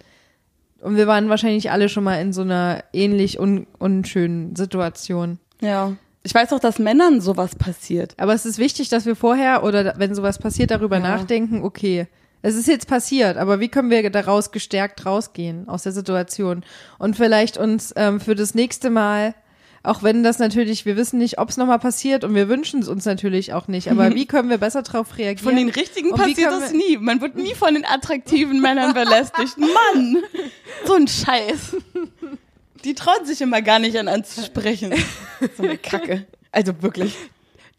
Und 0.83 0.97
wir 0.97 1.07
waren 1.07 1.29
wahrscheinlich 1.29 1.71
alle 1.71 1.89
schon 1.89 2.03
mal 2.03 2.15
in 2.21 2.33
so 2.33 2.41
einer 2.41 2.83
ähnlich 2.93 3.39
un 3.39 3.67
unschönen 3.79 4.55
Situation. 4.55 5.39
Ja. 5.61 5.93
Ich 6.23 6.33
weiß 6.33 6.53
auch, 6.53 6.59
dass 6.59 6.79
Männern 6.79 7.21
sowas 7.21 7.55
passiert. 7.55 8.13
Aber 8.17 8.33
es 8.33 8.45
ist 8.45 8.57
wichtig, 8.57 8.89
dass 8.89 9.05
wir 9.05 9.15
vorher 9.15 9.63
oder 9.63 9.95
wenn 9.97 10.13
sowas 10.15 10.39
passiert, 10.39 10.71
darüber 10.71 10.97
Ja. 10.97 11.03
nachdenken, 11.03 11.63
okay, 11.63 12.07
es 12.41 12.55
ist 12.55 12.67
jetzt 12.67 12.87
passiert, 12.87 13.37
aber 13.37 13.61
wie 13.61 13.69
können 13.69 13.89
wir 13.89 14.09
daraus 14.09 14.51
gestärkt 14.51 15.05
rausgehen 15.05 15.69
aus 15.69 15.83
der 15.83 15.93
Situation? 15.93 16.63
Und 16.99 17.15
vielleicht 17.15 17.57
uns 17.57 17.93
ähm, 17.95 18.19
für 18.19 18.35
das 18.35 18.53
nächste 18.53 18.89
Mal, 18.89 19.33
auch 19.83 20.01
wenn 20.01 20.23
das 20.23 20.39
natürlich, 20.39 20.85
wir 20.85 20.95
wissen 20.95 21.19
nicht, 21.19 21.39
ob 21.39 21.49
es 21.49 21.57
nochmal 21.57 21.77
passiert 21.77 22.23
und 22.23 22.33
wir 22.33 22.47
wünschen 22.47 22.79
es 22.81 22.87
uns 22.87 23.03
natürlich 23.03 23.51
auch 23.51 23.67
nicht, 23.67 23.91
aber 23.91 24.15
wie 24.15 24.25
können 24.25 24.49
wir 24.49 24.57
besser 24.57 24.81
darauf 24.81 25.17
reagieren? 25.17 25.43
Von 25.43 25.57
den 25.57 25.69
richtigen 25.69 26.11
Und 26.11 26.17
passiert 26.17 26.51
das 26.51 26.71
nie. 26.71 26.97
Man 26.97 27.19
wird 27.19 27.35
nie 27.35 27.53
von 27.53 27.73
den 27.73 27.83
attraktiven 27.83 28.61
Männern 28.61 28.93
belästigt. 28.93 29.57
Mann, 29.57 30.23
so 30.85 30.93
ein 30.93 31.07
Scheiß. 31.07 31.75
Die 32.85 32.95
trauen 32.95 33.25
sich 33.25 33.41
immer 33.41 33.61
gar 33.61 33.79
nicht 33.79 33.97
an 33.97 34.07
anzusprechen. 34.07 34.93
So 35.57 35.63
eine 35.63 35.77
Kacke. 35.77 36.27
Also 36.53 36.81
wirklich. 36.81 37.17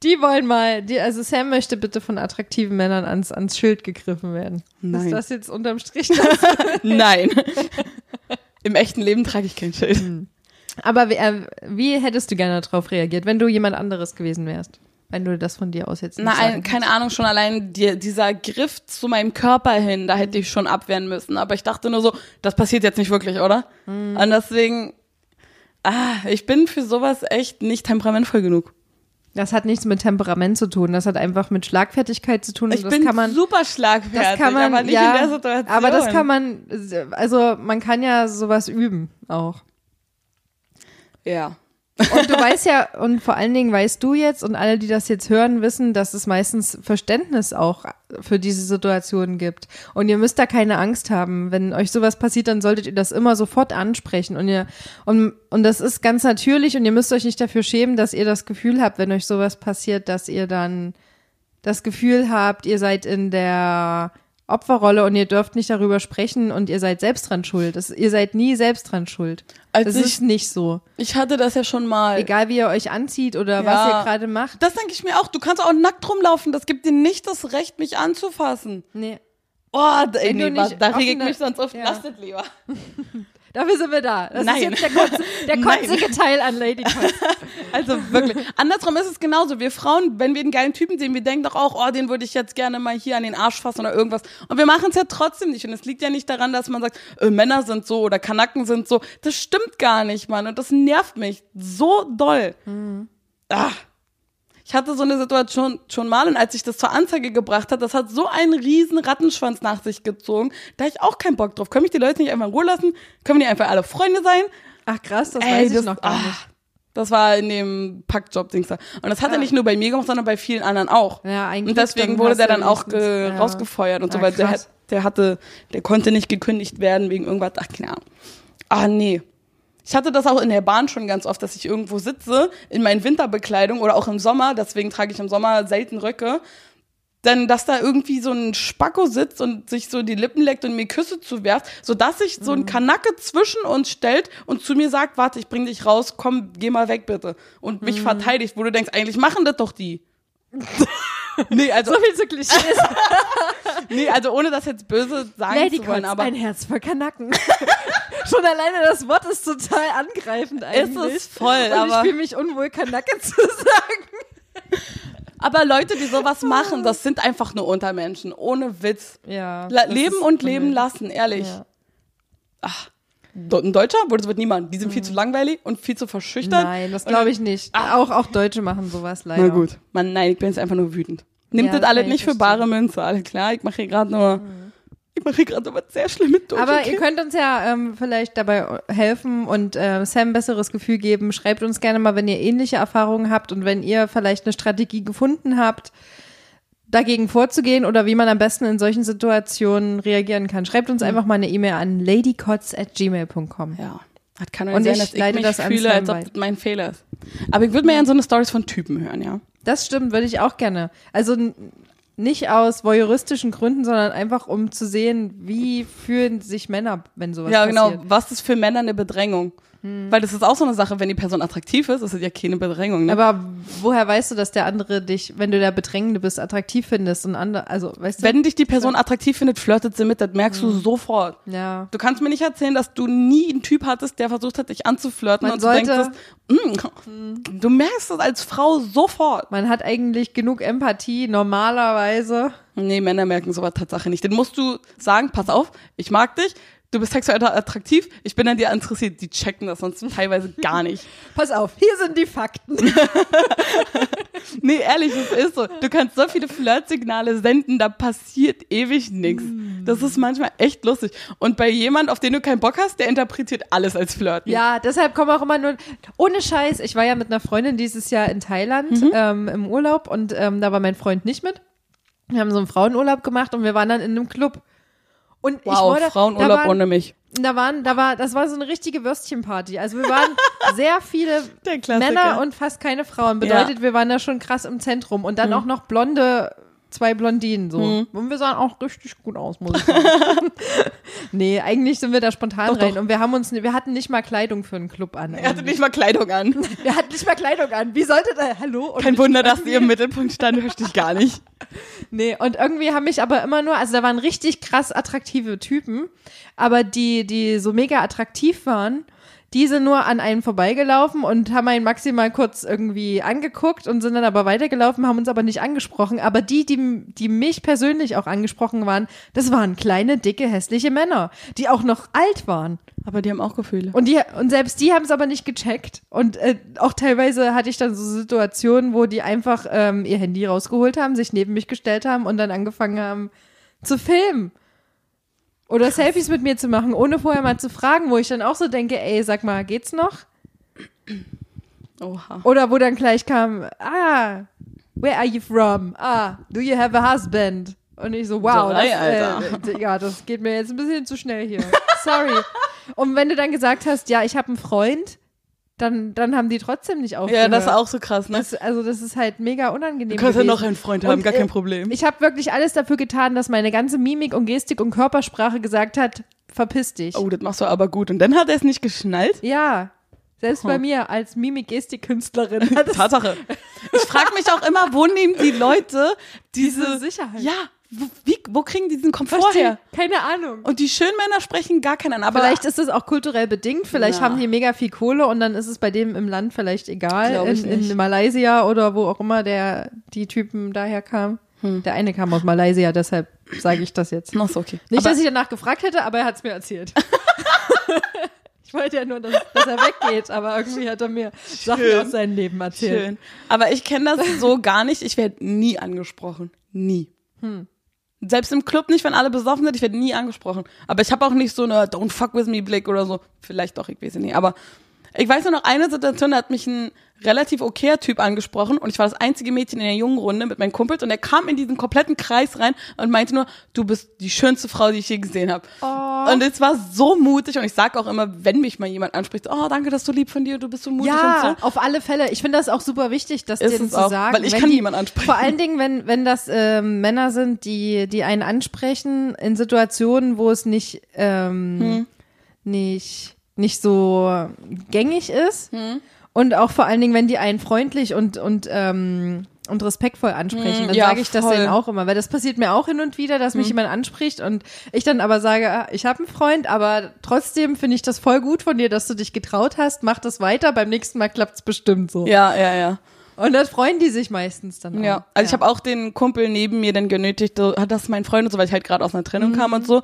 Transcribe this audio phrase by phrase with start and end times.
[0.03, 4.35] Die wollen mal, die, also Sam möchte bitte von attraktiven Männern ans, ans Schild gegriffen
[4.35, 4.63] werden.
[4.83, 5.07] Nein.
[5.07, 6.09] Ist das jetzt unterm Strich?
[6.09, 6.39] das?
[6.83, 7.31] Nein.
[8.63, 10.27] Im echten Leben trage ich kein Schild.
[10.83, 14.81] Aber wie, äh, wie hättest du gerne darauf reagiert, wenn du jemand anderes gewesen wärst?
[15.11, 17.99] Wenn du das von dir aus jetzt nicht Nein, sagen keine Ahnung, schon allein die,
[17.99, 21.37] dieser Griff zu meinem Körper hin, da hätte ich schon abwehren müssen.
[21.37, 23.67] Aber ich dachte nur so, das passiert jetzt nicht wirklich, oder?
[23.87, 24.17] Mhm.
[24.17, 24.95] Und deswegen,
[25.85, 28.75] ah, ich bin für sowas echt nicht temperamentvoll genug.
[29.35, 30.93] Das hat nichts mit Temperament zu tun.
[30.93, 32.71] Das hat einfach mit Schlagfertigkeit zu tun.
[32.71, 35.69] Ich das bin man, super schlagfertig, das kann man, aber nicht ja, in der Situation.
[35.69, 36.67] aber das kann man,
[37.11, 39.63] also man kann ja sowas üben auch.
[41.25, 41.57] Ja.
[41.97, 45.07] Und du weißt ja, und vor allen Dingen weißt du jetzt und alle, die das
[45.07, 47.85] jetzt hören, wissen, dass es meistens Verständnis auch
[48.21, 49.69] für diese Situationen gibt.
[49.95, 51.53] Und ihr müsst da keine Angst haben.
[51.53, 54.37] Wenn euch sowas passiert, dann solltet ihr das immer sofort ansprechen.
[54.37, 54.67] Und ihr,
[55.05, 58.25] und, und das ist ganz natürlich und ihr müsst euch nicht dafür schämen, dass ihr
[58.25, 60.95] das Gefühl habt, wenn euch sowas passiert, dass ihr dann
[61.63, 64.11] das Gefühl habt, ihr seid in der
[64.47, 67.77] Opferrolle und ihr dürft nicht darüber sprechen und ihr seid selbst dran schuld.
[67.77, 69.45] Das, ihr seid nie selbst dran schuld.
[69.73, 70.81] Als das ich- ist nicht so.
[70.99, 72.19] Ich hatte das ja schon mal.
[72.19, 73.65] Egal wie ihr euch anzieht oder Ja.
[73.65, 74.63] was ihr gerade macht.
[74.63, 75.29] Das denke ich mir auch.
[75.29, 76.53] Du kannst auch nackt rumlaufen.
[76.53, 78.85] Das gibt dir nicht das Recht, mich anzufassen.
[78.93, 79.19] Nee.
[79.73, 79.79] Oh,
[80.13, 81.75] da, ey, nee, da reg ich mich sonst auf.
[81.75, 81.85] Ja.
[81.85, 82.45] Das lieber.
[83.55, 84.29] Dafür sind wir da.
[84.29, 84.57] Das Nein.
[84.57, 87.15] ist jetzt der, kurze, der kotzige Teil an Lady Kotz.
[87.73, 88.37] Also wirklich.
[88.57, 89.59] Andersrum ist es genauso.
[89.59, 92.25] Wir Frauen, wenn wir einen geilen Typen sehen, wir denken doch auch, oh, den würde
[92.25, 94.23] ich jetzt gerne mal hier an den Arsch fassen oder irgendwas.
[94.49, 95.65] Und wir machen es ja trotzdem nicht.
[95.65, 98.65] Und es liegt ja nicht daran, dass man sagt, äh, Männer sind so oder Kanaken
[98.65, 99.01] sind so.
[99.23, 100.47] Das stimmt gar nicht, Mann.
[100.47, 102.55] Und das nervt mich so doll.
[103.49, 103.71] Ah.
[104.67, 107.83] Ich hatte so eine Situation schon mal und als ich das zur Anzeige gebracht hat,
[107.83, 111.55] das hat so einen riesen Rattenschwanz nach sich gezogen, da hab ich auch keinen Bock
[111.55, 111.69] drauf.
[111.69, 112.95] Können mich die Leute nicht einfach in Ruhe lassen?
[113.25, 114.43] Können wir nicht einfach alle Freunde sein?
[114.87, 116.49] Ach krass, das Ey, weiß ich das- noch gar ah, nicht.
[116.95, 118.79] Das war in dem Packjob-Dings da.
[119.03, 121.25] Und das hat er nicht nur bei mir gemacht, sondern bei vielen anderen auch.
[121.25, 123.37] Ja, eigentlich und deswegen wurde der dann auch ja.
[123.37, 125.39] rausgefeuert und so, Ah, weil der, der hatte,
[125.73, 128.05] der konnte nicht gekündigt werden wegen irgendwas, ach, keine Ahnung.
[128.69, 129.23] Ah, nee.
[129.85, 132.83] Ich hatte das auch in der Bahn schon ganz oft, dass ich irgendwo sitze in
[132.83, 136.41] meinen Winterbekleidung oder auch im Sommer, deswegen trage ich im Sommer selten Röcke,
[137.23, 140.77] dann, dass da irgendwie so ein Spacko sitzt und sich so die Lippen leckt und
[140.77, 142.61] mir Küsse zuwerft, sodass sich so Mhm.
[142.61, 146.51] ein Kanacke zwischen uns stellt und zu mir sagt, warte, ich bring dich raus, komm,
[146.59, 147.35] geh mal weg bitte.
[147.63, 148.03] Und mich Mhm.
[148.03, 150.03] verteidigt, wo du denkst, eigentlich machen das doch die.
[151.51, 152.79] nee, also, So viel zu Klischees.
[153.89, 157.33] nee, also ohne das jetzt böse sagen Lady zu wollen, aber ein Herz voll Kanacken.
[158.29, 161.15] Schon alleine das Wort ist total angreifend ist eigentlich.
[161.17, 164.81] es voll, Und aber, ich fühle mich unwohl, Kanacke zu sagen.
[165.39, 169.19] aber Leute, die sowas machen, das sind einfach nur Untermenschen, ohne Witz.
[169.27, 169.67] Ja.
[169.89, 171.47] Leben ist und leben lassen, ehrlich.
[171.47, 171.67] Ja.
[172.63, 172.69] Do-
[173.35, 173.99] Ein Deutscher?
[174.09, 174.73] Wo das wird niemand.
[174.73, 176.63] Die sind viel zu langweilig und viel zu verschüchtert.
[176.63, 176.71] Mhm.
[176.71, 177.71] Nein, das glaube ich nicht.
[177.73, 177.97] Ah.
[177.97, 179.43] Auch, auch Deutsche machen sowas leider.
[179.43, 179.79] Na gut.
[179.93, 181.25] Mann, nein, ich bin jetzt einfach nur wütend.
[181.51, 182.35] Nimmt Ja, das alles ich nicht für.
[182.35, 182.39] Mhm.
[182.39, 183.53] bare Münze, alles klar.
[183.53, 184.41] Ich mache hier gerade nur,
[185.15, 186.61] ich mache hier gerade was sehr Schlimmes durch.
[186.61, 186.93] Aber okay?
[186.93, 191.33] ihr könnt uns ja ähm, vielleicht dabei helfen und äh, Sam ein besseres Gefühl geben.
[191.33, 195.05] Schreibt uns gerne mal, wenn ihr ähnliche Erfahrungen habt und wenn ihr vielleicht eine Strategie
[195.05, 195.93] gefunden habt,
[196.95, 200.65] dagegen vorzugehen oder wie man am besten in solchen Situationen reagieren kann.
[200.65, 203.77] Schreibt uns einfach mal eine E-Mail an ladycots@gmail.com.
[203.79, 204.01] Ja.
[204.39, 206.57] Das kann Und sein, ich dass ich leite mich das fühle, als ob das mein
[206.57, 207.05] Fehler ist.
[207.51, 209.41] Aber ich würde mir gerne so eine Stories von Typen hören, ja.
[209.65, 210.91] Das stimmt, würde ich auch gerne.
[211.13, 211.37] Also
[212.17, 217.53] nicht aus voyeuristischen Gründen, sondern einfach um zu sehen, wie fühlen sich Männer, wenn sowas
[217.53, 217.91] ja, genau.
[217.91, 218.03] passiert.
[218.09, 219.53] Was ist für Männer eine Bedrängung?
[220.11, 222.31] Weil das ist auch so eine Sache, wenn die Person attraktiv ist, ist das ja
[222.31, 223.05] keine Bedrängung.
[223.05, 223.13] Ne?
[223.13, 223.45] Aber
[223.83, 227.35] woher weißt du, dass der andere dich, wenn du der Bedrängende bist, attraktiv findest und
[227.37, 228.23] andere, also weißt du?
[228.23, 231.37] wenn dich die Person attraktiv findet, flirtet sie mit, das merkst du sofort.
[231.45, 231.87] ja.
[231.91, 234.87] Du kannst mir nicht erzählen, dass du nie einen Typ hattest, der versucht hat, dich
[234.87, 236.11] anzuflirten Man und sollte-
[236.49, 239.51] du denkst, mm, du merkst das als Frau sofort.
[239.51, 242.53] Man hat eigentlich genug Empathie, normalerweise.
[242.77, 244.25] Nee, Männer merken sowas Tatsache nicht.
[244.25, 246.55] Den musst du sagen, pass auf, ich mag dich,
[246.95, 249.21] du bist sexuell attraktiv, ich bin an dir interessiert.
[249.21, 251.05] Die checken das sonst teilweise gar nicht.
[251.35, 252.77] Pass auf, hier sind die Fakten.
[254.61, 255.67] Nee, ehrlich, es ist so.
[255.67, 259.43] Du kannst so viele Flirtsignale senden, da passiert ewig nichts.
[259.85, 261.13] Das ist manchmal echt lustig.
[261.39, 264.51] Und bei jemand, auf den du keinen Bock hast, der interpretiert alles als Flirten.
[264.53, 265.77] Ja, deshalb kommen auch immer nur,
[266.19, 269.11] ohne Scheiß, ich war ja mit einer Freundin dieses Jahr in Thailand Mhm.
[269.15, 271.61] ähm, im Urlaub und ähm, da war mein Freund nicht mit.
[272.29, 274.63] Wir haben so einen Frauenurlaub gemacht und wir waren dann in einem Club.
[275.45, 277.15] Und ich Wow, wollte, da Frauenurlaub waren, ohne mich.
[277.39, 279.79] Da waren, da war, das war so eine richtige Würstchenparty.
[279.79, 280.31] Also wir waren
[280.75, 281.43] sehr viele.
[281.99, 283.41] Männer und fast keine Frauen.
[283.41, 285.55] Bedeutet, wir waren da schon krass im Zentrum und dann Mhm.
[285.57, 286.55] auch noch blonde,
[286.95, 288.07] zwei Blondinen so.
[288.13, 290.53] Und wir sahen auch richtig gut aus, muss ich sagen.
[291.33, 293.03] nee, eigentlich sind wir da spontan Doch, rein doch.
[293.03, 295.35] und wir haben uns, wir hatten nicht mal Kleidung für einen Club an.
[295.35, 296.55] Er hatte nicht mal Kleidung an.
[296.83, 297.95] Wir hatten nicht mal Kleidung an.
[297.95, 298.87] Wie sollte da, hallo?
[298.95, 301.43] Und Kein Wunder, dass sie im Mittelpunkt stand, verstehe ich gar nicht.
[302.11, 306.09] Nee, und irgendwie haben mich aber immer nur, also da waren richtig krass attraktive Typen,
[306.57, 309.05] aber die, die so mega attraktiv waren,
[309.55, 314.15] die sind nur an einem vorbeigelaufen und haben einen maximal kurz irgendwie angeguckt und sind
[314.15, 316.19] dann aber weitergelaufen, haben uns aber nicht angesprochen.
[316.19, 321.31] Aber die, die, die mich persönlich auch angesprochen waren, das waren kleine, dicke, hässliche Männer,
[321.57, 322.81] die auch noch alt waren.
[323.07, 323.91] Aber die haben auch Gefühle.
[323.93, 326.03] Und die und selbst die haben es aber nicht gecheckt.
[326.11, 330.47] Und äh, auch teilweise hatte ich dann so Situationen, wo die einfach ähm, ihr Handy
[330.47, 333.31] rausgeholt haben, sich neben mich gestellt haben und dann angefangen haben
[333.83, 334.51] zu filmen.
[335.69, 338.55] Oder Selfies mit mir zu machen, ohne vorher mal zu fragen, wo ich dann auch
[338.55, 340.19] so denke, ey, sag mal, geht's noch?
[342.01, 342.41] Oha.
[342.45, 344.43] Oder wo dann gleich kam, ah,
[344.95, 345.95] where are you from?
[345.99, 347.77] Ah, do you have a husband?
[347.97, 349.69] Und ich so, wow, Drei, das, Alter.
[349.69, 351.61] Äh, ja, das geht mir jetzt ein bisschen zu schnell hier.
[352.03, 352.35] Sorry.
[352.97, 355.19] Und wenn du dann gesagt hast, ja, ich habe einen Freund,
[355.77, 357.43] dann, dann haben die trotzdem nicht aufgehört.
[357.45, 358.39] Ja, das ist auch so krass, ne?
[358.39, 360.47] Das, also das ist halt mega unangenehm Du kannst ja gewesen.
[360.47, 361.91] noch einen Freund haben, Und, gar kein äh, Problem.
[361.91, 365.97] Ich habe wirklich alles dafür getan, dass meine ganze Mimik und Gestik und Körpersprache gesagt
[365.97, 366.23] hat,
[366.53, 367.17] verpiss dich.
[367.17, 368.11] Oh, das machst du aber gut.
[368.11, 369.37] Und dann hat er es nicht geschnallt?
[369.43, 369.91] Ja,
[370.41, 373.37] selbst bei mir als Mimik-Gestik-Künstlerin Tatsache.
[373.93, 376.15] Ich frage mich auch immer, wo nehmen die Leute
[376.55, 377.41] diese, Diese Sicherheit.
[377.41, 377.53] Ja,
[377.99, 379.79] wo, wie, wo kriegen die diesen Komfort Versteh- her?
[379.95, 380.61] Keine Ahnung.
[380.65, 382.25] Und die schönen Männer sprechen gar keinen an.
[382.25, 383.87] Aber Vielleicht ist es auch kulturell bedingt.
[383.87, 384.25] Vielleicht Ja.
[384.25, 387.47] haben die mega viel Kohle und dann ist es bei dem im Land vielleicht egal.
[387.49, 391.39] In, in Malaysia oder wo auch immer der die Typen daher kamen.
[391.61, 391.83] Hm.
[391.83, 393.29] Der eine kam aus Malaysia, deshalb
[393.59, 394.35] sage ich das jetzt.
[394.35, 394.79] Noch so, okay.
[394.91, 396.93] Nicht, aber, dass ich danach gefragt hätte, aber er hat es mir erzählt.
[398.67, 402.01] ich wollte ja nur, dass, dass er weggeht, aber irgendwie hat er mir Sachen Schön.
[402.01, 403.05] aus seinem Leben erzählt.
[403.05, 403.19] Schön.
[403.49, 405.03] Aber ich kenne das so gar nicht.
[405.03, 406.51] Ich werde nie angesprochen.
[406.73, 407.09] Nie.
[407.41, 407.67] Hm.
[408.29, 410.65] Selbst im Club nicht, wenn alle besoffen sind, ich werde nie angesprochen.
[410.87, 413.21] Aber ich habe auch nicht so eine Don't fuck with me Blick oder so.
[413.41, 414.37] Vielleicht doch, ich weiß nicht.
[414.37, 414.55] Aber
[415.17, 416.91] ich weiß nur noch eine Situation, da hat mich ein
[417.23, 420.59] relativ okayer Typ angesprochen und ich war das einzige Mädchen in der jungen Runde mit
[420.59, 424.11] meinen Kumpels und er kam in diesen kompletten Kreis rein und meinte nur, du bist
[424.21, 425.67] die schönste Frau, die ich je gesehen habe.
[425.81, 426.33] Oh.
[426.33, 429.47] Und es war so mutig und ich sag auch immer, wenn mich mal jemand anspricht,
[429.51, 431.47] oh, danke, das ist so lieb von dir, du bist so mutig und so.
[431.47, 432.31] Ja, auf alle Fälle.
[432.31, 434.35] Ich finde das auch super wichtig, das Ist es zu auch, sagen.
[434.37, 435.27] weil ich kann die, niemanden ansprechen.
[435.27, 440.37] Vor allen Dingen, wenn, wenn das ähm, Männer sind, die, die einen ansprechen in Situationen,
[440.37, 442.07] wo es nicht, ähm, Hm.
[442.65, 444.49] nicht, nicht so
[444.91, 445.73] gängig ist.
[445.73, 446.01] Hm.
[446.33, 450.81] Und auch vor allen Dingen, wenn die einen freundlich und, und, ähm, und respektvoll ansprechen,
[450.81, 451.55] Hm, dann ja, sage ich das voll.
[451.55, 454.41] denen auch immer, weil das passiert mir auch hin und wieder, dass mich jemand anspricht
[454.41, 458.19] und ich dann aber sage, ah, ich habe einen Freund, aber trotzdem finde ich das
[458.19, 461.29] voll gut von dir, dass du dich getraut hast, mach das weiter, beim nächsten Mal
[461.29, 462.27] klappt's bestimmt so.
[462.27, 462.99] Ja, ja, ja.
[463.37, 465.03] Und dann freuen die sich meistens dann auch.
[465.05, 468.09] Ja, also ich habe auch den Kumpel neben mir dann genötigt, so, ah, das ist
[468.09, 470.03] mein Freund und so, weil ich halt gerade aus einer Trennung kam und so.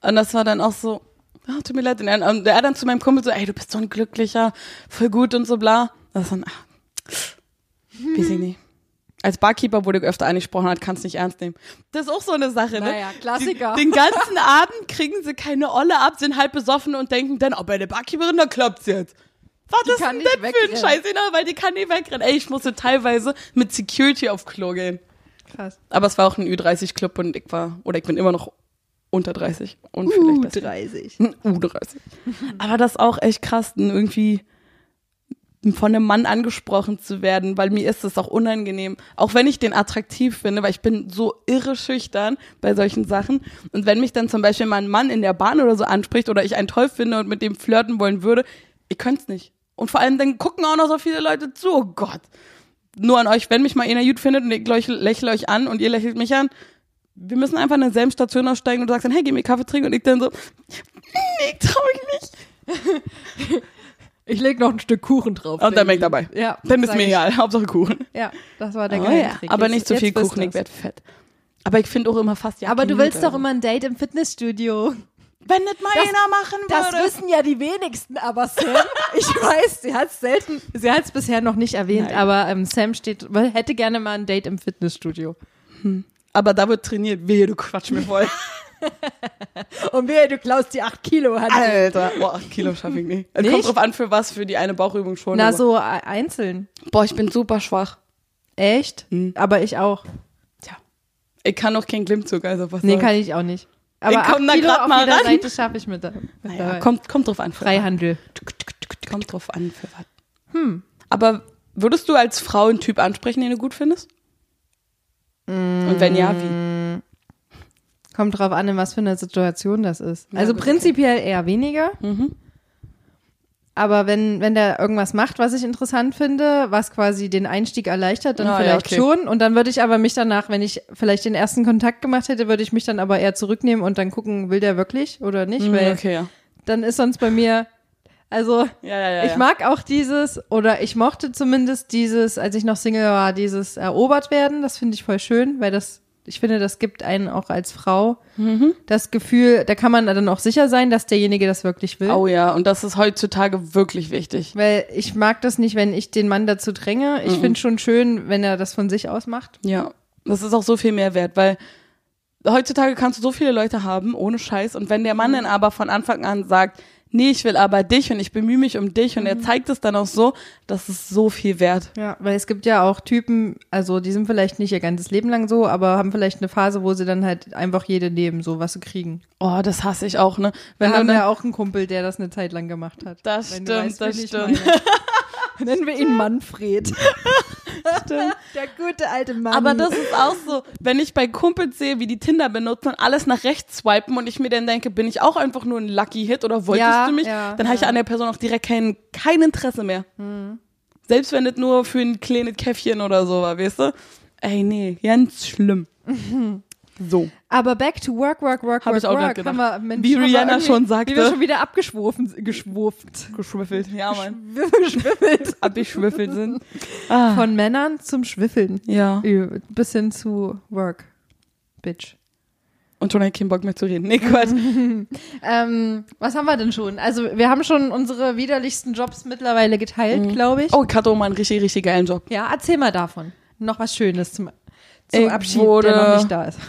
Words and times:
Und 0.00 0.16
das 0.16 0.32
war 0.32 0.44
dann 0.44 0.60
auch 0.60 0.72
so, 0.72 1.00
ah, 1.46 1.60
tut 1.62 1.76
mir 1.76 1.82
leid. 1.82 2.00
Und 2.00 2.08
er, 2.08 2.28
und 2.28 2.46
er 2.46 2.62
dann 2.62 2.74
zu 2.74 2.86
meinem 2.86 3.00
Kumpel 3.00 3.24
so, 3.24 3.30
ey, 3.30 3.46
du 3.46 3.52
bist 3.52 3.70
so 3.70 3.78
ein 3.78 3.88
Glücklicher, 3.88 4.52
voll 4.88 5.10
gut 5.10 5.34
und 5.34 5.46
so 5.46 5.56
bla. 5.56 5.90
Das 6.12 6.30
dann, 6.30 6.44
ach, 6.46 6.64
weiß 8.16 8.30
ich 8.30 8.38
nicht. 8.38 8.58
Als 9.24 9.38
Barkeeper 9.38 9.84
wurde 9.84 10.00
öfter 10.00 10.26
angesprochen 10.26 10.68
hat, 10.68 10.80
kannst 10.80 11.04
nicht 11.04 11.14
ernst 11.14 11.40
nehmen. 11.40 11.54
Das 11.92 12.06
ist 12.06 12.08
auch 12.08 12.22
so 12.22 12.32
eine 12.32 12.50
Sache, 12.50 12.80
ne? 12.80 12.90
Naja, 12.90 13.10
Klassiker. 13.20 13.74
Den, 13.74 13.90
den 13.90 13.92
ganzen 13.92 14.36
Abend 14.36 14.88
kriegen 14.88 15.22
sie 15.22 15.34
keine 15.34 15.72
Olle 15.72 16.00
ab, 16.00 16.14
sind 16.18 16.36
halb 16.36 16.52
besoffen 16.52 16.96
und 16.96 17.12
denken 17.12 17.38
dann, 17.38 17.54
oh, 17.54 17.62
bei 17.62 17.78
der 17.78 17.86
Barkeeperin, 17.86 18.36
da 18.36 18.46
klappt's 18.46 18.86
jetzt. 18.86 19.14
Was 19.68 19.82
Die 19.84 19.90
ist 19.92 19.98
kann 19.98 20.18
denn 20.18 20.24
nicht 20.24 20.42
das 20.42 20.50
für 20.50 20.86
ein. 20.88 20.96
Scheiß, 20.96 21.04
ne? 21.04 21.20
weil 21.30 21.44
die 21.44 21.54
kann 21.54 21.74
nicht 21.74 21.88
wegrennen. 21.88 22.20
Ey, 22.20 22.36
ich 22.36 22.50
musste 22.50 22.74
teilweise 22.74 23.34
mit 23.54 23.72
Security 23.72 24.28
auf 24.28 24.44
Klo 24.44 24.72
gehen. 24.72 24.98
Krass. 25.54 25.78
Aber 25.88 26.08
es 26.08 26.18
war 26.18 26.26
auch 26.26 26.36
ein 26.36 26.46
Ü30-Club 26.46 27.18
und 27.18 27.36
ich 27.36 27.44
war, 27.50 27.78
oder 27.84 27.98
ich 27.98 28.04
bin 28.04 28.16
immer 28.16 28.32
noch 28.32 28.52
unter 29.12 29.32
30. 29.32 29.76
Und 29.92 30.10
vielleicht 30.12 30.44
deswegen. 30.56 30.66
30. 30.66 31.20
Ein 31.20 31.34
U30. 31.44 31.96
Aber 32.58 32.76
das 32.78 32.92
ist 32.92 33.00
auch 33.00 33.20
echt 33.20 33.42
krass, 33.42 33.74
irgendwie 33.76 34.40
von 35.74 35.94
einem 35.94 36.02
Mann 36.02 36.26
angesprochen 36.26 36.98
zu 36.98 37.22
werden, 37.22 37.56
weil 37.56 37.70
mir 37.70 37.88
ist 37.88 38.02
es 38.02 38.18
auch 38.18 38.26
unangenehm. 38.26 38.96
Auch 39.14 39.34
wenn 39.34 39.46
ich 39.46 39.60
den 39.60 39.72
attraktiv 39.72 40.38
finde, 40.38 40.62
weil 40.62 40.70
ich 40.70 40.80
bin 40.80 41.08
so 41.08 41.34
irre 41.46 41.76
schüchtern 41.76 42.36
bei 42.60 42.74
solchen 42.74 43.04
Sachen. 43.04 43.42
Und 43.70 43.86
wenn 43.86 44.00
mich 44.00 44.12
dann 44.12 44.28
zum 44.28 44.42
Beispiel 44.42 44.66
mal 44.66 44.78
ein 44.78 44.88
Mann 44.88 45.10
in 45.10 45.22
der 45.22 45.34
Bahn 45.34 45.60
oder 45.60 45.76
so 45.76 45.84
anspricht 45.84 46.28
oder 46.28 46.42
ich 46.42 46.56
einen 46.56 46.66
toll 46.66 46.88
finde 46.88 47.20
und 47.20 47.28
mit 47.28 47.42
dem 47.42 47.54
flirten 47.54 48.00
wollen 48.00 48.24
würde, 48.24 48.44
Ich 48.88 48.98
könnte 48.98 49.22
es 49.22 49.28
nicht. 49.28 49.52
Und 49.76 49.90
vor 49.90 50.00
allem, 50.00 50.18
dann 50.18 50.36
gucken 50.36 50.64
auch 50.64 50.76
noch 50.76 50.88
so 50.88 50.98
viele 50.98 51.20
Leute 51.20 51.54
zu. 51.54 51.70
Oh 51.70 51.84
Gott. 51.84 52.22
Nur 52.98 53.18
an 53.18 53.26
euch, 53.26 53.48
wenn 53.48 53.62
mich 53.62 53.74
mal 53.74 53.88
einer 53.88 54.04
gut 54.04 54.20
findet 54.20 54.42
und 54.44 54.50
ich 54.50 54.88
lächle 54.88 55.30
euch 55.30 55.48
an 55.48 55.66
und 55.66 55.80
ihr 55.80 55.88
lächelt 55.88 56.16
mich 56.16 56.34
an, 56.34 56.48
wir 57.14 57.36
müssen 57.36 57.56
einfach 57.56 57.74
an 57.74 57.80
derselben 57.82 58.10
Station 58.10 58.48
aussteigen 58.48 58.80
und 58.82 58.88
du 58.88 58.94
sagst 58.94 59.04
dann, 59.04 59.12
hey, 59.12 59.22
geh 59.22 59.32
mir 59.32 59.42
Kaffee 59.42 59.64
trinken 59.64 59.86
und 59.86 59.92
ich 59.92 60.02
dann 60.02 60.20
so, 60.20 60.30
nee, 60.68 61.58
trau 61.60 61.80
ich 61.94 62.20
nicht. 62.20 63.62
Ich 64.24 64.40
leg 64.40 64.58
noch 64.60 64.70
ein 64.70 64.78
Stück 64.78 65.02
Kuchen 65.02 65.34
drauf. 65.34 65.60
Und 65.60 65.76
dann 65.76 65.86
bin 65.86 65.94
ich 65.96 66.00
dabei. 66.00 66.28
Ja. 66.32 66.58
Dann 66.64 66.82
ist 66.82 66.94
mir 66.94 67.06
egal, 67.06 67.36
Hauptsache 67.36 67.66
Kuchen. 67.66 68.06
Ja, 68.14 68.30
das 68.58 68.74
war 68.74 68.88
der 68.88 69.00
Oh 69.00 69.04
geile 69.04 69.22
ja, 69.22 69.28
Trick. 69.34 69.50
aber 69.50 69.64
Jetzt- 69.66 69.74
nicht 69.74 69.88
so 69.88 69.96
viel 69.96 70.12
Kuchen, 70.12 70.40
ich 70.40 70.46
ihr's. 70.46 70.54
werd 70.54 70.68
fett. 70.68 71.02
Aber 71.64 71.78
ich 71.80 71.86
finde 71.86 72.08
auch 72.10 72.16
immer 72.16 72.36
fast 72.36 72.60
ja. 72.60 72.70
Aber 72.70 72.86
du 72.86 72.96
willst 72.98 73.22
doch 73.22 73.34
immer 73.34 73.48
ein 73.50 73.60
Date 73.60 73.84
im 73.84 73.96
Fitnessstudio. 73.96 74.94
Wenn 75.44 75.62
nicht 75.64 75.82
mal 75.82 75.90
Das- 75.94 76.04
einer 76.04 76.28
machen 76.30 76.58
Das 76.68 76.92
würde. 76.92 77.04
wissen 77.04 77.28
ja 77.28 77.42
die 77.42 77.58
wenigsten, 77.58 78.16
aber 78.16 78.46
Sam, 78.46 78.76
ich 79.18 79.26
weiß, 79.26 79.82
sie 79.82 79.92
hat 79.92 80.08
es 80.08 80.20
selten, 80.20 80.62
sie 80.72 80.90
hat 80.90 81.04
es 81.04 81.10
bisher 81.10 81.40
noch 81.40 81.56
nicht 81.56 81.74
erwähnt, 81.74 82.08
Nein. 82.08 82.16
aber 82.16 82.46
ähm, 82.48 82.64
Sam 82.64 82.94
steht, 82.94 83.26
hätte 83.52 83.74
gerne 83.74 83.98
mal 83.98 84.12
ein 84.12 84.26
Date 84.26 84.46
im 84.46 84.58
Fitnessstudio. 84.58 85.34
Aber 86.32 86.54
da 86.54 86.68
wird 86.68 86.84
trainiert. 86.84 87.26
Wehe, 87.28 87.46
du 87.46 87.54
quatsch 87.54 87.90
mir 87.90 88.02
voll. 88.02 88.26
Und 89.92 90.08
wehe, 90.08 90.26
du 90.28 90.38
klaust 90.38 90.74
die 90.74 90.82
8 90.82 91.02
Kilo 91.02 91.38
Hand. 91.40 91.52
Alter. 91.52 92.10
Boah, 92.18 92.34
acht 92.34 92.50
Kilo 92.50 92.74
schaffe 92.74 92.98
ich 93.00 93.06
nicht. 93.06 93.34
Nicht? 93.38 93.50
kommt 93.52 93.64
drauf 93.66 93.76
an, 93.78 93.92
für 93.92 94.10
was. 94.10 94.32
Für 94.32 94.44
die 94.46 94.56
eine 94.56 94.74
Bauchübung 94.74 95.16
schon. 95.16 95.36
Na, 95.38 95.48
aber- 95.48 95.56
so 95.56 95.76
äh, 95.76 95.80
einzeln. 95.80 96.68
Boah, 96.90 97.04
ich 97.04 97.14
bin 97.14 97.30
super 97.30 97.60
schwach. 97.60 97.98
Echt? 98.56 99.06
Hm. 99.10 99.32
Aber 99.36 99.62
ich 99.62 99.78
auch. 99.78 100.04
Tja. 100.62 100.76
Ich 101.44 101.54
kann 101.54 101.72
noch 101.74 101.86
keinen 101.86 102.04
Klimmzug, 102.06 102.44
also 102.44 102.70
was 102.72 102.82
Nee, 102.82 102.98
kann 102.98 103.14
ich 103.14 103.34
auch 103.34 103.42
nicht. 103.42 103.68
Aber 104.00 104.20
Ich 104.20 104.32
komm 104.32 104.48
8 104.48 104.64
da 104.64 104.82
auf 104.82 104.88
mal 104.88 105.08
ran. 105.08 105.20
Seite 105.24 105.48
schaffe 105.50 105.76
ich 105.76 105.86
mit, 105.86 106.02
der- 106.02 106.10
mit 106.12 106.44
Naja, 106.44 106.80
kommt, 106.80 107.08
kommt 107.08 107.28
drauf 107.28 107.38
an. 107.40 107.52
Für 107.52 107.64
Freihandel. 107.64 108.18
was. 108.44 109.10
Kommt 109.10 109.32
drauf 109.32 109.50
an, 109.50 109.70
für 109.70 109.86
was. 109.96 110.06
Hm. 110.54 110.82
Aber 111.08 111.42
würdest 111.74 112.08
du 112.08 112.14
als 112.16 112.40
Frau 112.40 112.66
einen 112.66 112.80
Typ 112.80 112.98
ansprechen, 112.98 113.42
den 113.42 113.50
du 113.50 113.58
gut 113.58 113.74
findest? 113.74 114.08
Und 115.86 116.00
wenn 116.00 116.14
ja, 116.14 116.34
wie? 116.40 117.00
Kommt 118.14 118.38
drauf 118.38 118.52
an, 118.52 118.68
in 118.68 118.76
was 118.76 118.94
für 118.94 119.00
einer 119.00 119.16
Situation 119.16 119.82
das 119.82 120.00
ist. 120.00 120.32
Ja, 120.32 120.40
also 120.40 120.52
gut, 120.52 120.62
okay. 120.62 120.70
prinzipiell 120.70 121.18
eher 121.18 121.46
weniger. 121.46 121.92
Mhm. 122.00 122.32
Aber 123.74 124.06
wenn, 124.06 124.40
wenn 124.42 124.54
der 124.54 124.78
irgendwas 124.78 125.14
macht, 125.14 125.38
was 125.38 125.54
ich 125.54 125.64
interessant 125.64 126.14
finde, 126.14 126.66
was 126.68 126.90
quasi 126.90 127.30
den 127.30 127.46
Einstieg 127.46 127.86
erleichtert, 127.86 128.38
dann 128.38 128.46
Ah, 128.46 128.50
ja, 128.50 128.56
vielleicht 128.58 128.86
okay. 128.86 128.96
schon. 128.96 129.26
Und 129.26 129.38
dann 129.38 129.54
würde 129.54 129.70
ich 129.70 129.80
aber 129.82 129.96
mich 129.96 130.12
danach, 130.12 130.50
wenn 130.50 130.60
ich 130.60 130.82
vielleicht 130.92 131.24
den 131.24 131.34
ersten 131.34 131.64
Kontakt 131.64 132.02
gemacht 132.02 132.28
hätte, 132.28 132.48
würde 132.48 132.62
ich 132.62 132.74
mich 132.74 132.84
dann 132.84 132.98
aber 132.98 133.18
eher 133.18 133.34
zurücknehmen 133.34 133.82
und 133.82 133.96
dann 133.96 134.10
gucken, 134.10 134.50
will 134.50 134.60
der 134.60 134.76
wirklich 134.76 135.22
oder 135.22 135.46
nicht? 135.46 135.66
Mhm, 135.68 135.72
Weil 135.72 135.92
okay, 135.92 136.12
ja. 136.12 136.28
dann 136.66 136.82
ist 136.82 136.96
sonst 136.96 137.18
bei 137.18 137.30
mir, 137.30 137.66
also 138.32 138.66
Ja, 138.82 138.98
ja, 138.98 139.10
ja. 139.10 139.24
ich 139.24 139.36
mag 139.36 139.64
auch 139.64 139.82
dieses, 139.82 140.40
oder 140.50 140.82
ich 140.82 140.96
mochte 140.96 141.30
zumindest 141.32 141.92
dieses, 141.92 142.38
als 142.38 142.54
ich 142.56 142.64
noch 142.64 142.76
Single 142.76 143.04
war, 143.04 143.32
dieses 143.32 143.76
erobert 143.76 144.30
werden. 144.30 144.62
Das 144.62 144.78
finde 144.78 144.94
ich 144.94 145.04
voll 145.04 145.18
schön, 145.18 145.60
weil 145.60 145.70
das, 145.70 146.00
ich 146.24 146.40
finde, 146.40 146.58
das 146.58 146.78
gibt 146.78 147.02
einen 147.02 147.28
auch 147.28 147.50
als 147.50 147.70
Frau 147.72 148.18
Mhm. 148.38 148.74
das 148.86 149.10
Gefühl, 149.10 149.64
da 149.66 149.74
kann 149.74 149.92
man 149.92 150.06
dann 150.06 150.26
auch 150.28 150.38
sicher 150.38 150.68
sein, 150.70 150.88
dass 150.88 151.04
derjenige 151.04 151.46
das 151.46 151.64
wirklich 151.64 152.00
will. 152.00 152.10
Oh 152.10 152.26
ja, 152.26 152.52
und 152.54 152.66
das 152.66 152.82
ist 152.82 152.96
heutzutage 152.96 153.74
wirklich 153.74 154.10
wichtig. 154.10 154.56
Weil 154.56 154.86
ich 154.94 155.14
mag 155.14 155.42
das 155.42 155.58
nicht, 155.58 155.74
wenn 155.74 155.92
ich 155.92 156.10
den 156.10 156.28
Mann 156.28 156.46
dazu 156.46 156.72
dränge. 156.72 157.22
Ich 157.26 157.38
finde 157.38 157.60
schon 157.60 157.76
schön, 157.78 158.28
wenn 158.28 158.42
er 158.42 158.56
das 158.56 158.72
von 158.72 158.88
sich 158.88 159.08
aus 159.10 159.26
macht. 159.26 159.58
Ja, 159.64 159.90
das 160.24 160.40
ist 160.42 160.54
auch 160.54 160.62
so 160.62 160.76
viel 160.78 160.92
mehr 160.92 161.12
wert, 161.12 161.32
weil 161.36 161.58
heutzutage 162.46 162.94
kannst 162.94 163.18
du 163.18 163.22
so 163.22 163.32
viele 163.32 163.52
Leute 163.52 163.82
haben, 163.82 164.14
ohne 164.14 164.38
Scheiß. 164.38 164.76
Und 164.76 164.90
wenn 164.90 165.04
der 165.04 165.14
Mann 165.14 165.32
dann 165.32 165.46
aber 165.46 165.70
von 165.70 165.90
Anfang 165.90 166.24
an 166.24 166.48
sagt, 166.48 166.82
nee, 167.12 167.30
ich 167.30 167.44
will 167.44 167.56
aber 167.56 167.82
dich 167.82 168.10
und 168.10 168.18
ich 168.20 168.32
bemühe 168.32 168.58
mich 168.58 168.76
um 168.78 168.92
dich 168.92 169.16
und 169.18 169.26
er 169.26 169.40
zeigt 169.40 169.68
es 169.68 169.80
dann 169.80 169.96
auch 169.96 170.06
so, 170.06 170.34
das 170.66 170.88
ist 170.88 171.08
so 171.08 171.30
viel 171.30 171.60
wert. 171.60 171.90
Ja, 171.96 172.16
weil 172.18 172.34
es 172.34 172.46
gibt 172.46 172.66
ja 172.66 172.82
auch 172.82 173.00
Typen, 173.00 173.56
also 173.70 174.00
die 174.00 174.12
sind 174.12 174.26
vielleicht 174.26 174.58
nicht 174.58 174.72
ihr 174.72 174.80
ganzes 174.80 175.10
Leben 175.10 175.28
lang 175.28 175.48
so, 175.48 175.66
aber 175.66 175.96
haben 175.96 176.12
vielleicht 176.12 176.40
eine 176.40 176.48
Phase, 176.48 176.82
wo 176.82 176.94
sie 176.94 177.04
dann 177.04 177.24
halt 177.24 177.54
einfach 177.54 177.84
jede 177.84 178.10
nehmen, 178.10 178.42
so 178.42 178.58
was 178.58 178.72
sie 178.72 178.80
kriegen. 178.80 179.22
Oh, 179.38 179.60
das 179.62 179.84
hasse 179.84 180.06
ich 180.06 180.18
auch, 180.18 180.38
ne? 180.38 180.52
Wir 180.78 180.88
Wenn 180.88 180.94
haben 180.96 181.06
du 181.06 181.12
ja 181.12 181.20
dann, 181.20 181.28
auch 181.28 181.42
einen 181.44 181.52
Kumpel, 181.52 181.86
der 181.86 182.02
das 182.02 182.18
eine 182.18 182.30
Zeit 182.30 182.52
lang 182.52 182.68
gemacht 182.68 183.04
hat. 183.04 183.18
Das 183.22 183.50
stimmt, 183.56 183.68
weißt, 183.68 184.00
das 184.00 184.22
stimmt. 184.22 184.60
Nennen 185.64 185.86
wir 185.86 185.98
ihn 185.98 186.16
Manfred. 186.16 186.88
stimmt. 188.04 188.36
Der 188.54 188.66
gute 188.76 189.08
alte 189.08 189.34
Mann. 189.34 189.54
Aber 189.54 189.74
das 189.74 189.90
ist 189.90 190.14
auch 190.14 190.36
so, 190.46 190.62
wenn 190.80 190.98
ich 191.00 191.14
bei 191.14 191.26
Kumpels 191.26 191.78
sehe, 191.78 191.98
wie 191.98 192.06
die 192.06 192.18
Tinder 192.18 192.48
benutzen 192.48 192.88
und 192.88 192.94
alles 193.00 193.26
nach 193.26 193.44
rechts 193.44 193.78
swipen 193.78 194.16
und 194.16 194.28
ich 194.28 194.38
mir 194.38 194.48
dann 194.50 194.66
denke, 194.66 194.90
bin 194.90 195.06
ich 195.06 195.20
auch 195.20 195.36
einfach 195.36 195.64
nur 195.64 195.78
ein 195.78 195.88
Lucky 195.88 196.26
Hit 196.26 196.44
oder 196.44 196.66
wolltest 196.66 196.88
Ja, 196.88 197.06
du 197.06 197.12
mich? 197.12 197.26
ja, 197.26 197.54
dann 197.54 197.66
habe 197.66 197.76
ich 197.76 197.82
ja. 197.82 197.88
an 197.88 197.94
der 197.94 198.04
Person 198.04 198.28
auch 198.28 198.36
direkt 198.36 198.66
kein, 198.66 198.96
kein 199.12 199.42
Interesse 199.42 199.82
mehr. 199.84 200.04
Selbst 201.08 201.32
wenn 201.32 201.46
es 201.46 201.56
nur 201.56 201.84
für 201.84 202.00
ein 202.00 202.20
kleines 202.20 202.56
Käffchen 202.56 203.00
oder 203.00 203.26
so 203.26 203.42
war, 203.42 203.58
weißt 203.58 203.78
du? 203.80 203.92
Ey, 204.40 204.62
nee, 204.62 204.98
ganz 205.02 205.46
schlimm. 205.46 205.86
so. 207.08 207.28
Aber 207.48 207.74
back 207.74 208.00
to 208.00 208.16
work, 208.16 208.42
work, 208.42 208.62
work, 208.62 208.84
Hab 208.84 208.92
work, 208.92 209.02
ich 209.02 209.06
auch 209.06 209.18
work. 209.20 209.34
gedacht. 209.34 209.56
Haben 209.56 209.82
wir, 209.82 209.96
Mensch, 209.96 210.06
Wie 210.06 210.14
Rihanna 210.14 210.60
schon 210.60 210.86
sagte. 210.86 211.12
Wie 211.12 211.16
wir 211.16 211.28
schon 211.28 211.40
wieder 211.40 211.60
abgeschworfen, 211.60 212.32
geschwurft. 212.44 213.34
Geschwiffelt. 213.36 213.88
Ja, 213.88 214.12
Mann. 214.12 214.54
Geschwiffelt. 214.84 215.56
Abgeschwiffelt 215.60 216.32
sind. 216.32 216.62
Ah, 217.08 217.34
Von 217.34 217.54
Männern 217.56 217.98
zum 218.00 218.24
Schwiffeln. 218.24 218.80
ja. 218.86 219.22
Bis 219.70 219.92
hin 219.92 220.12
zu 220.12 220.60
Work. 220.70 221.04
Bitch. 221.82 222.16
Und 223.00 223.10
schon 223.10 223.20
hat 223.24 223.34
keinen 223.34 223.48
Bock 223.48 223.64
mehr 223.64 223.74
zu 223.74 223.86
reden. 223.86 224.06
Nee, 224.06 224.18
Quatsch. 224.18 224.50
Ähm, 225.42 226.04
was 226.20 226.36
haben 226.36 226.44
wir 226.46 226.56
denn 226.56 226.70
schon? 226.70 227.00
Also, 227.00 227.36
wir 227.36 227.48
haben 227.50 227.64
schon 227.64 227.90
unsere 227.90 228.36
widerlichsten 228.36 228.92
Jobs 228.94 229.24
mittlerweile 229.24 229.76
geteilt, 229.76 230.32
glaube 230.32 230.62
ich. 230.64 230.72
Oh, 230.72 230.84
ich 230.88 230.94
hatte 230.94 231.10
auch 231.10 231.16
mal 231.16 231.24
einen 231.26 231.34
richtig, 231.34 231.60
richtig 231.60 231.84
geilen 231.84 232.06
Job. 232.06 232.30
Ja, 232.30 232.48
erzähl 232.52 232.76
mal 232.78 232.92
davon. 232.92 233.32
Noch 233.58 233.80
was 233.80 233.96
Schönes 233.96 234.32
zum, 234.32 234.50
zum 235.12 235.24
Ich 235.24 235.30
Abschied, 235.30 235.60
wurde- 235.60 235.88
der 235.88 235.96
noch 236.08 236.16
nicht 236.16 236.30
da 236.30 236.44
ist. 236.44 236.58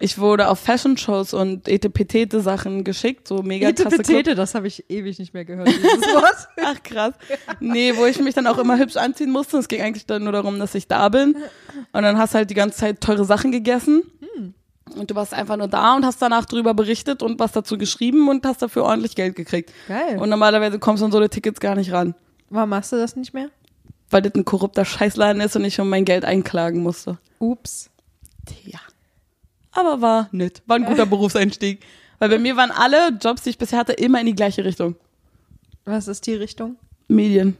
Ich 0.00 0.18
wurde 0.18 0.48
auf 0.48 0.58
Fashion-Shows 0.58 1.32
und 1.32 1.66
Etepetete-Sachen 1.66 2.84
geschickt, 2.84 3.26
so 3.26 3.42
mega 3.42 3.70
Etepetete, 3.70 4.34
das 4.34 4.54
habe 4.54 4.66
ich 4.66 4.84
ewig 4.90 5.18
nicht 5.18 5.32
mehr 5.32 5.46
gehört, 5.46 5.66
dieses 5.68 5.82
Wort. 6.14 6.48
Ach 6.62 6.82
krass. 6.82 7.14
Nee, 7.58 7.94
wo 7.96 8.04
ich 8.04 8.20
mich 8.20 8.34
dann 8.34 8.46
auch 8.46 8.58
immer 8.58 8.76
hübsch 8.78 8.96
anziehen 8.98 9.30
musste. 9.30 9.56
Es 9.56 9.66
ging 9.66 9.80
eigentlich 9.80 10.04
dann 10.04 10.24
nur 10.24 10.32
darum, 10.32 10.58
dass 10.58 10.74
ich 10.74 10.88
da 10.88 11.08
bin. 11.08 11.36
Und 11.92 12.02
dann 12.02 12.18
hast 12.18 12.34
halt 12.34 12.50
die 12.50 12.54
ganze 12.54 12.76
Zeit 12.76 13.00
teure 13.00 13.24
Sachen 13.24 13.50
gegessen. 13.50 14.02
Und 14.94 15.10
du 15.10 15.14
warst 15.14 15.32
einfach 15.32 15.56
nur 15.56 15.68
da 15.68 15.96
und 15.96 16.04
hast 16.04 16.20
danach 16.20 16.44
drüber 16.44 16.74
berichtet 16.74 17.22
und 17.22 17.38
was 17.38 17.52
dazu 17.52 17.78
geschrieben 17.78 18.28
und 18.28 18.44
hast 18.44 18.60
dafür 18.60 18.84
ordentlich 18.84 19.14
Geld 19.16 19.36
gekriegt. 19.36 19.72
Geil. 19.88 20.18
Und 20.18 20.28
normalerweise 20.28 20.78
kommst 20.78 21.00
du 21.00 21.06
an 21.06 21.12
so 21.12 21.18
eine 21.18 21.30
Tickets 21.30 21.60
gar 21.60 21.74
nicht 21.74 21.92
ran. 21.92 22.14
Warum 22.50 22.68
machst 22.70 22.92
du 22.92 22.96
das 22.96 23.16
nicht 23.16 23.32
mehr? 23.32 23.48
Weil 24.10 24.22
das 24.22 24.34
ein 24.34 24.44
korrupter 24.44 24.84
Scheißladen 24.84 25.40
ist 25.42 25.54
und 25.56 25.64
ich 25.64 25.80
um 25.80 25.88
mein 25.88 26.04
Geld 26.04 26.24
einklagen 26.24 26.82
musste. 26.82 27.18
Ups. 27.38 27.90
Ja. 28.64 28.78
Aber 29.72 30.00
war 30.00 30.28
nett. 30.32 30.62
War 30.66 30.76
ein 30.76 30.84
guter 30.86 31.06
Berufseinstieg. 31.06 31.84
Weil 32.18 32.30
bei 32.30 32.38
mir 32.38 32.56
waren 32.56 32.70
alle 32.70 33.10
Jobs, 33.20 33.42
die 33.42 33.50
ich 33.50 33.58
bisher 33.58 33.78
hatte, 33.78 33.92
immer 33.92 34.18
in 34.20 34.26
die 34.26 34.34
gleiche 34.34 34.64
Richtung. 34.64 34.96
Was 35.84 36.08
ist 36.08 36.26
die 36.26 36.34
Richtung? 36.34 36.76
Medien. 37.06 37.56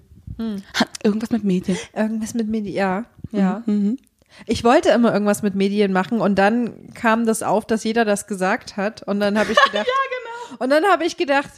Hat 0.74 0.88
irgendwas 1.03 1.30
mit 1.30 1.44
Medien. 1.44 1.76
Irgendwas 1.94 2.34
mit 2.34 2.49
Medien, 2.49 2.74
ja. 2.74 3.05
Ja. 3.32 3.62
Mhm. 3.66 3.99
Ich 4.46 4.62
wollte 4.62 4.90
immer 4.90 5.12
irgendwas 5.12 5.42
mit 5.42 5.55
Medien 5.55 5.92
machen 5.92 6.20
und 6.20 6.36
dann 6.36 6.92
kam 6.94 7.26
das 7.26 7.42
auf, 7.42 7.66
dass 7.66 7.82
jeder 7.84 8.05
das 8.05 8.26
gesagt 8.26 8.76
hat 8.76 9.03
und 9.03 9.20
dann 9.20 9.38
habe 9.38 9.51
ich 9.53 9.59
gedacht, 9.64 9.86
Ja, 9.86 10.51
genau. 10.53 10.62
und 10.64 10.70
dann 10.70 10.84
habe 10.84 11.05
ich 11.05 11.16
gedacht, 11.16 11.51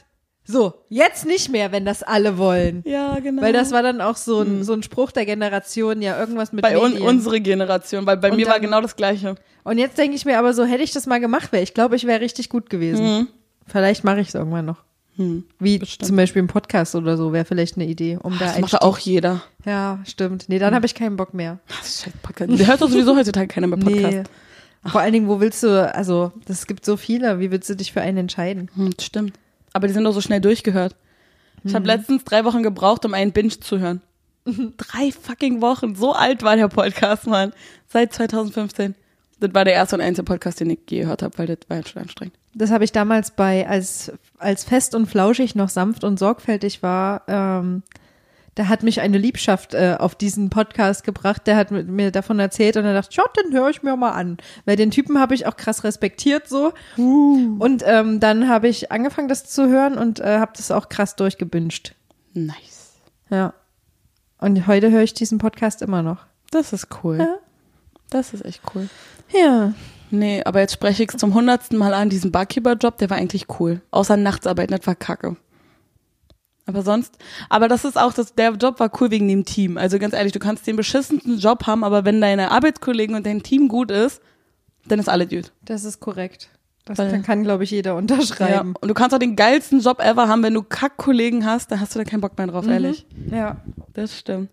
so, 0.50 0.74
jetzt 0.88 1.24
nicht 1.26 1.50
mehr, 1.50 1.72
wenn 1.72 1.84
das 1.84 2.02
alle 2.02 2.36
wollen. 2.38 2.82
Ja, 2.86 3.18
genau. 3.20 3.42
Weil 3.42 3.52
das 3.52 3.70
war 3.72 3.82
dann 3.82 4.00
auch 4.00 4.16
so 4.16 4.40
ein, 4.42 4.64
so 4.64 4.72
ein 4.72 4.82
Spruch 4.82 5.12
der 5.12 5.24
Generation, 5.26 6.02
ja, 6.02 6.18
irgendwas 6.18 6.52
mit 6.52 6.62
bei 6.62 6.78
un 6.78 6.98
unsere 7.00 7.40
Generation, 7.40 8.04
weil 8.06 8.16
bei 8.18 8.30
Und 8.30 8.36
mir 8.36 8.46
war 8.46 8.54
dann- 8.54 8.62
genau 8.62 8.80
das 8.80 8.96
Gleiche. 8.96 9.36
und 9.64 9.78
jetzt 9.78 9.96
denke 9.98 10.16
ich 10.16 10.24
mir 10.24 10.38
aber 10.38 10.52
so, 10.54 10.64
hätte 10.64 10.82
ich 10.82 10.92
das 10.92 11.06
mal 11.06 11.20
gemacht, 11.20 11.52
wäre 11.52 11.62
ich 11.62 11.74
glaube, 11.74 11.96
ich 11.96 12.06
wäre 12.06 12.20
richtig 12.20 12.48
gut 12.48 12.68
gewesen. 12.70 13.28
Vielleicht 13.66 14.04
mache 14.04 14.20
ich 14.20 14.28
es 14.28 14.34
irgendwann 14.34 14.66
noch. 14.66 14.82
Hm. 15.16 15.44
Wie 15.58 15.78
Bestimmt. 15.78 16.06
zum 16.06 16.16
Beispiel 16.16 16.40
ein 16.42 16.46
Podcast 16.46 16.94
oder 16.94 17.16
so 17.16 17.32
wäre 17.32 17.44
vielleicht 17.44 17.76
eine 17.76 17.84
Idee, 17.86 18.18
um 18.22 18.38
da 18.38 18.46
Das 18.46 18.58
macht 18.60 18.72
ja 18.72 18.80
auch 18.82 18.98
jeder. 18.98 19.42
Ja, 19.66 19.98
stimmt. 20.06 20.48
Nee, 20.48 20.58
dann 20.58 20.74
habe 20.74 20.86
ich 20.86 20.94
keinen 20.94 21.16
Bock 21.16 21.34
mehr. 21.34 21.58
Das 21.68 22.06
ist 22.06 22.22
Podcast. 22.22 22.58
Der 22.58 22.66
hört 22.66 22.80
doch 22.80 22.88
sowieso 22.88 23.16
heutzutage 23.16 23.48
keiner 23.48 23.66
mehr 23.66 23.78
Podcast. 23.78 24.16
Nee. 24.16 24.22
Vor 24.90 25.00
allen 25.02 25.12
Dingen, 25.12 25.28
wo 25.28 25.40
willst 25.40 25.62
du, 25.62 25.92
also, 25.94 26.32
das 26.46 26.66
gibt 26.66 26.86
so 26.86 26.96
viele, 26.96 27.38
wie 27.38 27.50
willst 27.50 27.68
du 27.68 27.74
dich 27.76 27.92
für 27.92 28.00
einen 28.00 28.16
entscheiden? 28.16 28.70
Hm, 28.74 28.92
das 28.96 29.04
stimmt. 29.04 29.34
Aber 29.72 29.86
die 29.86 29.92
sind 29.92 30.04
doch 30.04 30.12
so 30.12 30.20
schnell 30.20 30.40
durchgehört. 30.40 30.96
Ich 31.64 31.72
Mhm. 31.72 31.76
habe 31.76 31.86
letztens 31.86 32.24
drei 32.24 32.44
Wochen 32.44 32.62
gebraucht, 32.62 33.04
um 33.04 33.14
einen 33.14 33.32
Binge 33.32 33.50
zu 33.60 33.78
hören. 33.78 34.00
drei 34.46 35.12
fucking 35.12 35.60
Wochen. 35.60 35.94
So 35.94 36.12
alt 36.12 36.42
war 36.42 36.56
der 36.56 36.68
Podcast, 36.68 37.26
Mann. 37.26 37.52
Seit 37.88 38.12
2015. 38.12 38.94
Das 39.40 39.54
war 39.54 39.64
der 39.64 39.74
erste 39.74 39.96
und 39.96 40.02
einzige 40.02 40.24
Podcast, 40.24 40.60
den 40.60 40.70
ich 40.70 40.80
je 40.90 41.00
gehört 41.00 41.22
habe, 41.22 41.36
weil 41.38 41.46
das 41.46 41.58
war 41.68 41.78
ja 41.78 41.86
schon 41.86 42.02
anstrengend. 42.02 42.34
Das 42.54 42.70
habe 42.70 42.84
ich 42.84 42.92
damals 42.92 43.30
bei, 43.30 43.66
als, 43.68 44.12
als 44.38 44.64
fest 44.64 44.94
und 44.94 45.06
flauschig 45.06 45.54
noch 45.54 45.68
sanft 45.68 46.02
und 46.04 46.18
sorgfältig 46.18 46.82
war, 46.82 47.22
ähm, 47.28 47.82
da 48.60 48.68
hat 48.68 48.82
mich 48.82 49.00
eine 49.00 49.16
Liebschaft 49.16 49.72
äh, 49.72 49.96
auf 49.98 50.14
diesen 50.14 50.50
Podcast 50.50 51.02
gebracht, 51.02 51.46
der 51.46 51.56
hat 51.56 51.70
mir 51.70 52.10
davon 52.10 52.38
erzählt 52.38 52.76
und 52.76 52.84
er 52.84 52.92
dachte, 52.92 53.14
ja, 53.16 53.24
den 53.42 53.54
höre 53.54 53.70
ich 53.70 53.82
mir 53.82 53.96
mal 53.96 54.10
an. 54.10 54.36
Weil 54.66 54.76
den 54.76 54.90
Typen 54.90 55.18
habe 55.18 55.34
ich 55.34 55.46
auch 55.46 55.56
krass 55.56 55.82
respektiert 55.82 56.46
so. 56.46 56.74
Und 57.58 57.82
ähm, 57.86 58.20
dann 58.20 58.50
habe 58.50 58.68
ich 58.68 58.92
angefangen, 58.92 59.28
das 59.28 59.44
zu 59.44 59.70
hören 59.70 59.96
und 59.96 60.20
äh, 60.20 60.40
habe 60.40 60.52
das 60.54 60.70
auch 60.70 60.90
krass 60.90 61.16
durchgebünscht. 61.16 61.94
Nice. 62.34 62.96
Ja. 63.30 63.54
Und 64.36 64.66
heute 64.66 64.90
höre 64.90 65.04
ich 65.04 65.14
diesen 65.14 65.38
Podcast 65.38 65.80
immer 65.80 66.02
noch. 66.02 66.26
Das 66.50 66.74
ist 66.74 66.88
cool. 67.02 67.16
Ja. 67.16 67.36
Das 68.10 68.34
ist 68.34 68.44
echt 68.44 68.60
cool. 68.74 68.90
Ja. 69.32 69.72
Nee, 70.10 70.42
aber 70.44 70.60
jetzt 70.60 70.74
spreche 70.74 71.04
ich 71.04 71.08
zum 71.16 71.32
hundertsten 71.32 71.78
Mal 71.78 71.94
an, 71.94 72.10
diesen 72.10 72.30
Barkeeper-Job, 72.30 72.98
der 72.98 73.08
war 73.08 73.16
eigentlich 73.16 73.46
cool. 73.58 73.80
Außer 73.90 74.18
Nachtsarbeit, 74.18 74.70
das 74.70 74.86
war 74.86 74.96
kacke. 74.96 75.36
Aber 76.70 76.82
sonst, 76.82 77.16
aber 77.48 77.68
das 77.68 77.84
ist 77.84 77.98
auch, 77.98 78.12
das, 78.12 78.34
der 78.34 78.52
Job 78.52 78.80
war 78.80 78.90
cool 79.00 79.10
wegen 79.10 79.28
dem 79.28 79.44
Team. 79.44 79.76
Also 79.78 79.98
ganz 79.98 80.14
ehrlich, 80.14 80.32
du 80.32 80.38
kannst 80.38 80.66
den 80.66 80.76
beschissensten 80.76 81.38
Job 81.38 81.66
haben, 81.66 81.84
aber 81.84 82.04
wenn 82.04 82.20
deine 82.20 82.50
Arbeitskollegen 82.50 83.14
und 83.16 83.26
dein 83.26 83.42
Team 83.42 83.68
gut 83.68 83.90
ist, 83.90 84.20
dann 84.86 84.98
ist 84.98 85.08
alles 85.08 85.28
gut. 85.28 85.52
Das 85.64 85.84
ist 85.84 86.00
korrekt. 86.00 86.48
Das 86.86 86.98
Weil- 86.98 87.10
kann, 87.10 87.22
kann 87.22 87.42
glaube 87.42 87.64
ich, 87.64 87.70
jeder 87.70 87.92
Ja. 87.92 87.96
unterschreiben. 87.98 88.74
Und 88.80 88.88
du 88.88 88.94
kannst 88.94 89.14
auch 89.14 89.18
den 89.18 89.36
geilsten 89.36 89.80
Job 89.80 90.00
ever 90.00 90.28
haben, 90.28 90.42
wenn 90.42 90.54
du 90.54 90.62
Kack-Kollegen 90.62 91.44
hast, 91.44 91.70
dann 91.70 91.80
hast 91.80 91.94
du 91.94 91.98
da 91.98 92.04
keinen 92.04 92.20
Bock 92.22 92.36
mehr 92.38 92.46
drauf, 92.46 92.66
ehrlich. 92.66 93.06
Ja. 93.30 93.58
Das 93.92 94.16
stimmt. 94.18 94.48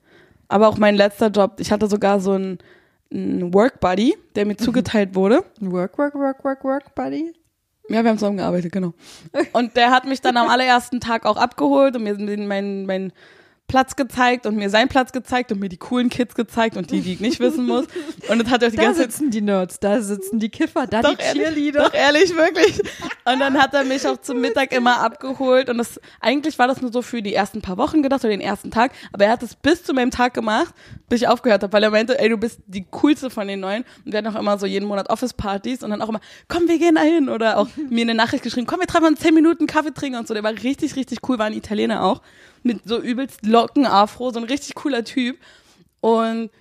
Aber 0.50 0.68
auch 0.68 0.78
mein 0.78 0.96
letzter 0.96 1.28
Job, 1.30 1.56
ich 1.60 1.72
hatte 1.72 1.88
sogar 1.88 2.20
so 2.20 2.34
einen, 2.34 2.58
einen 3.12 3.54
Work-Buddy, 3.54 4.16
der 4.36 4.46
mir 4.46 4.58
zugeteilt 4.58 5.16
wurde. 5.16 5.44
Work, 5.62 5.98
work, 5.98 6.16
work, 6.16 6.44
work, 6.44 6.64
work, 6.64 6.96
buddy. 6.96 7.34
Ja, 7.90 8.04
wir 8.04 8.10
haben 8.10 8.18
zusammengearbeitet, 8.18 8.72
genau. 8.72 8.94
Und 9.54 9.78
der 9.78 9.92
hat 9.92 10.06
mich 10.06 10.22
dann 10.22 10.36
am 10.38 10.50
allerersten 10.50 11.00
Tag 11.00 11.26
auch 11.26 11.38
abgeholt 11.38 11.96
und 11.96 12.04
mir 12.04 12.16
meinen 12.48 12.86
mein 12.86 13.14
Platz 13.68 13.98
gezeigt 13.98 14.46
und 14.46 14.56
mir 14.56 14.70
seinen 14.70 14.88
Platz 14.88 15.12
gezeigt 15.12 15.52
und 15.52 15.60
mir 15.60 15.68
die 15.68 15.78
coolen 15.78 16.10
Kids 16.10 16.36
gezeigt 16.36 16.78
und 16.78 16.90
die, 16.90 17.02
die 17.02 17.14
ich 17.14 17.20
nicht 17.20 17.40
wissen 17.42 17.66
muss. 17.66 17.86
Und 18.30 18.40
das 18.42 18.50
hat 18.50 18.62
er 18.62 18.70
auch 18.70 18.72
die 18.72 18.78
Da 18.78 18.84
ganze 18.84 19.02
Zeit 19.02 19.12
sitzen 19.12 19.30
die 19.30 19.42
Nerds, 19.42 19.80
da 19.80 20.02
sitzen 20.02 20.40
die 20.40 20.50
Kiffer, 20.50 20.88
da 20.88 21.02
doch 21.02 21.16
die 21.16 21.22
ehrlich, 21.22 21.44
Cheerleader. 21.44 21.84
doch 21.84 21.94
ehrlich, 21.94 22.36
wirklich. 22.36 22.80
Und 23.26 23.40
dann 23.40 23.62
hat 23.62 23.74
er 23.74 23.84
mich 23.84 24.08
auch 24.08 24.18
zum 24.22 24.40
Mittag 24.40 24.72
immer 24.72 25.02
abgeholt 25.02 25.70
und 25.70 25.78
das, 25.80 26.00
eigentlich 26.22 26.58
war 26.58 26.68
das 26.68 26.82
nur 26.82 26.94
so 26.94 27.02
für 27.02 27.22
die 27.22 27.34
ersten 27.34 27.62
paar 27.62 27.78
Wochen 27.78 28.02
gedacht 28.02 28.22
oder 28.22 28.32
den 28.32 28.40
ersten 28.40 28.72
Tag, 28.72 28.92
aber 29.12 29.26
er 29.26 29.32
hat 29.32 29.44
es 29.44 29.56
bis 29.56 29.84
zu 29.84 29.94
meinem 29.94 30.12
Tag 30.12 30.34
gemacht, 30.34 30.74
bis 31.10 31.22
ich 31.22 31.28
aufgehört 31.28 31.62
habe, 31.62 31.74
weil 31.74 31.84
er 31.84 31.90
meinte, 31.92 32.18
ey, 32.20 32.30
du 32.30 32.38
bist 32.38 32.62
die 32.68 32.86
coolste 32.90 33.30
von 33.30 33.50
den 33.50 33.60
Neuen 33.60 33.84
und 34.06 34.14
wir 34.14 34.20
hatten 34.20 34.28
auch 34.28 34.40
immer 34.40 34.58
so 34.58 34.66
jeden 34.66 34.88
Monat 34.88 35.10
Office-Partys 35.10 35.84
und 35.84 35.90
dann 35.90 36.02
auch 36.02 36.10
immer, 36.10 36.22
komm, 36.48 36.70
wir 36.70 36.80
gehen 36.80 36.96
da 36.96 37.02
hin 37.02 37.28
oder 37.28 37.58
auch 37.58 37.68
mir 37.90 38.04
eine 38.04 38.16
Nachricht 38.16 38.44
geschrieben, 38.44 38.66
komm, 38.66 38.80
wir 38.80 38.88
treffen 38.88 39.08
uns 39.08 39.20
zehn 39.20 39.34
Minuten 39.34 39.68
Kaffee 39.68 39.94
trinken 39.94 40.20
und 40.20 40.28
so, 40.28 40.34
der 40.34 40.44
war 40.44 40.54
richtig, 40.54 40.96
richtig 40.96 41.20
cool, 41.28 41.38
war 41.38 41.48
ein 41.48 41.54
Italiener 41.54 42.06
auch, 42.06 42.22
mit 42.68 42.82
so 42.86 43.00
übelst 43.00 43.46
Locken, 43.46 43.86
Afro, 43.86 44.30
so 44.32 44.40
ein 44.40 44.46
richtig 44.46 44.76
cooler 44.76 45.04
Typ 45.04 45.38
und 46.02 46.52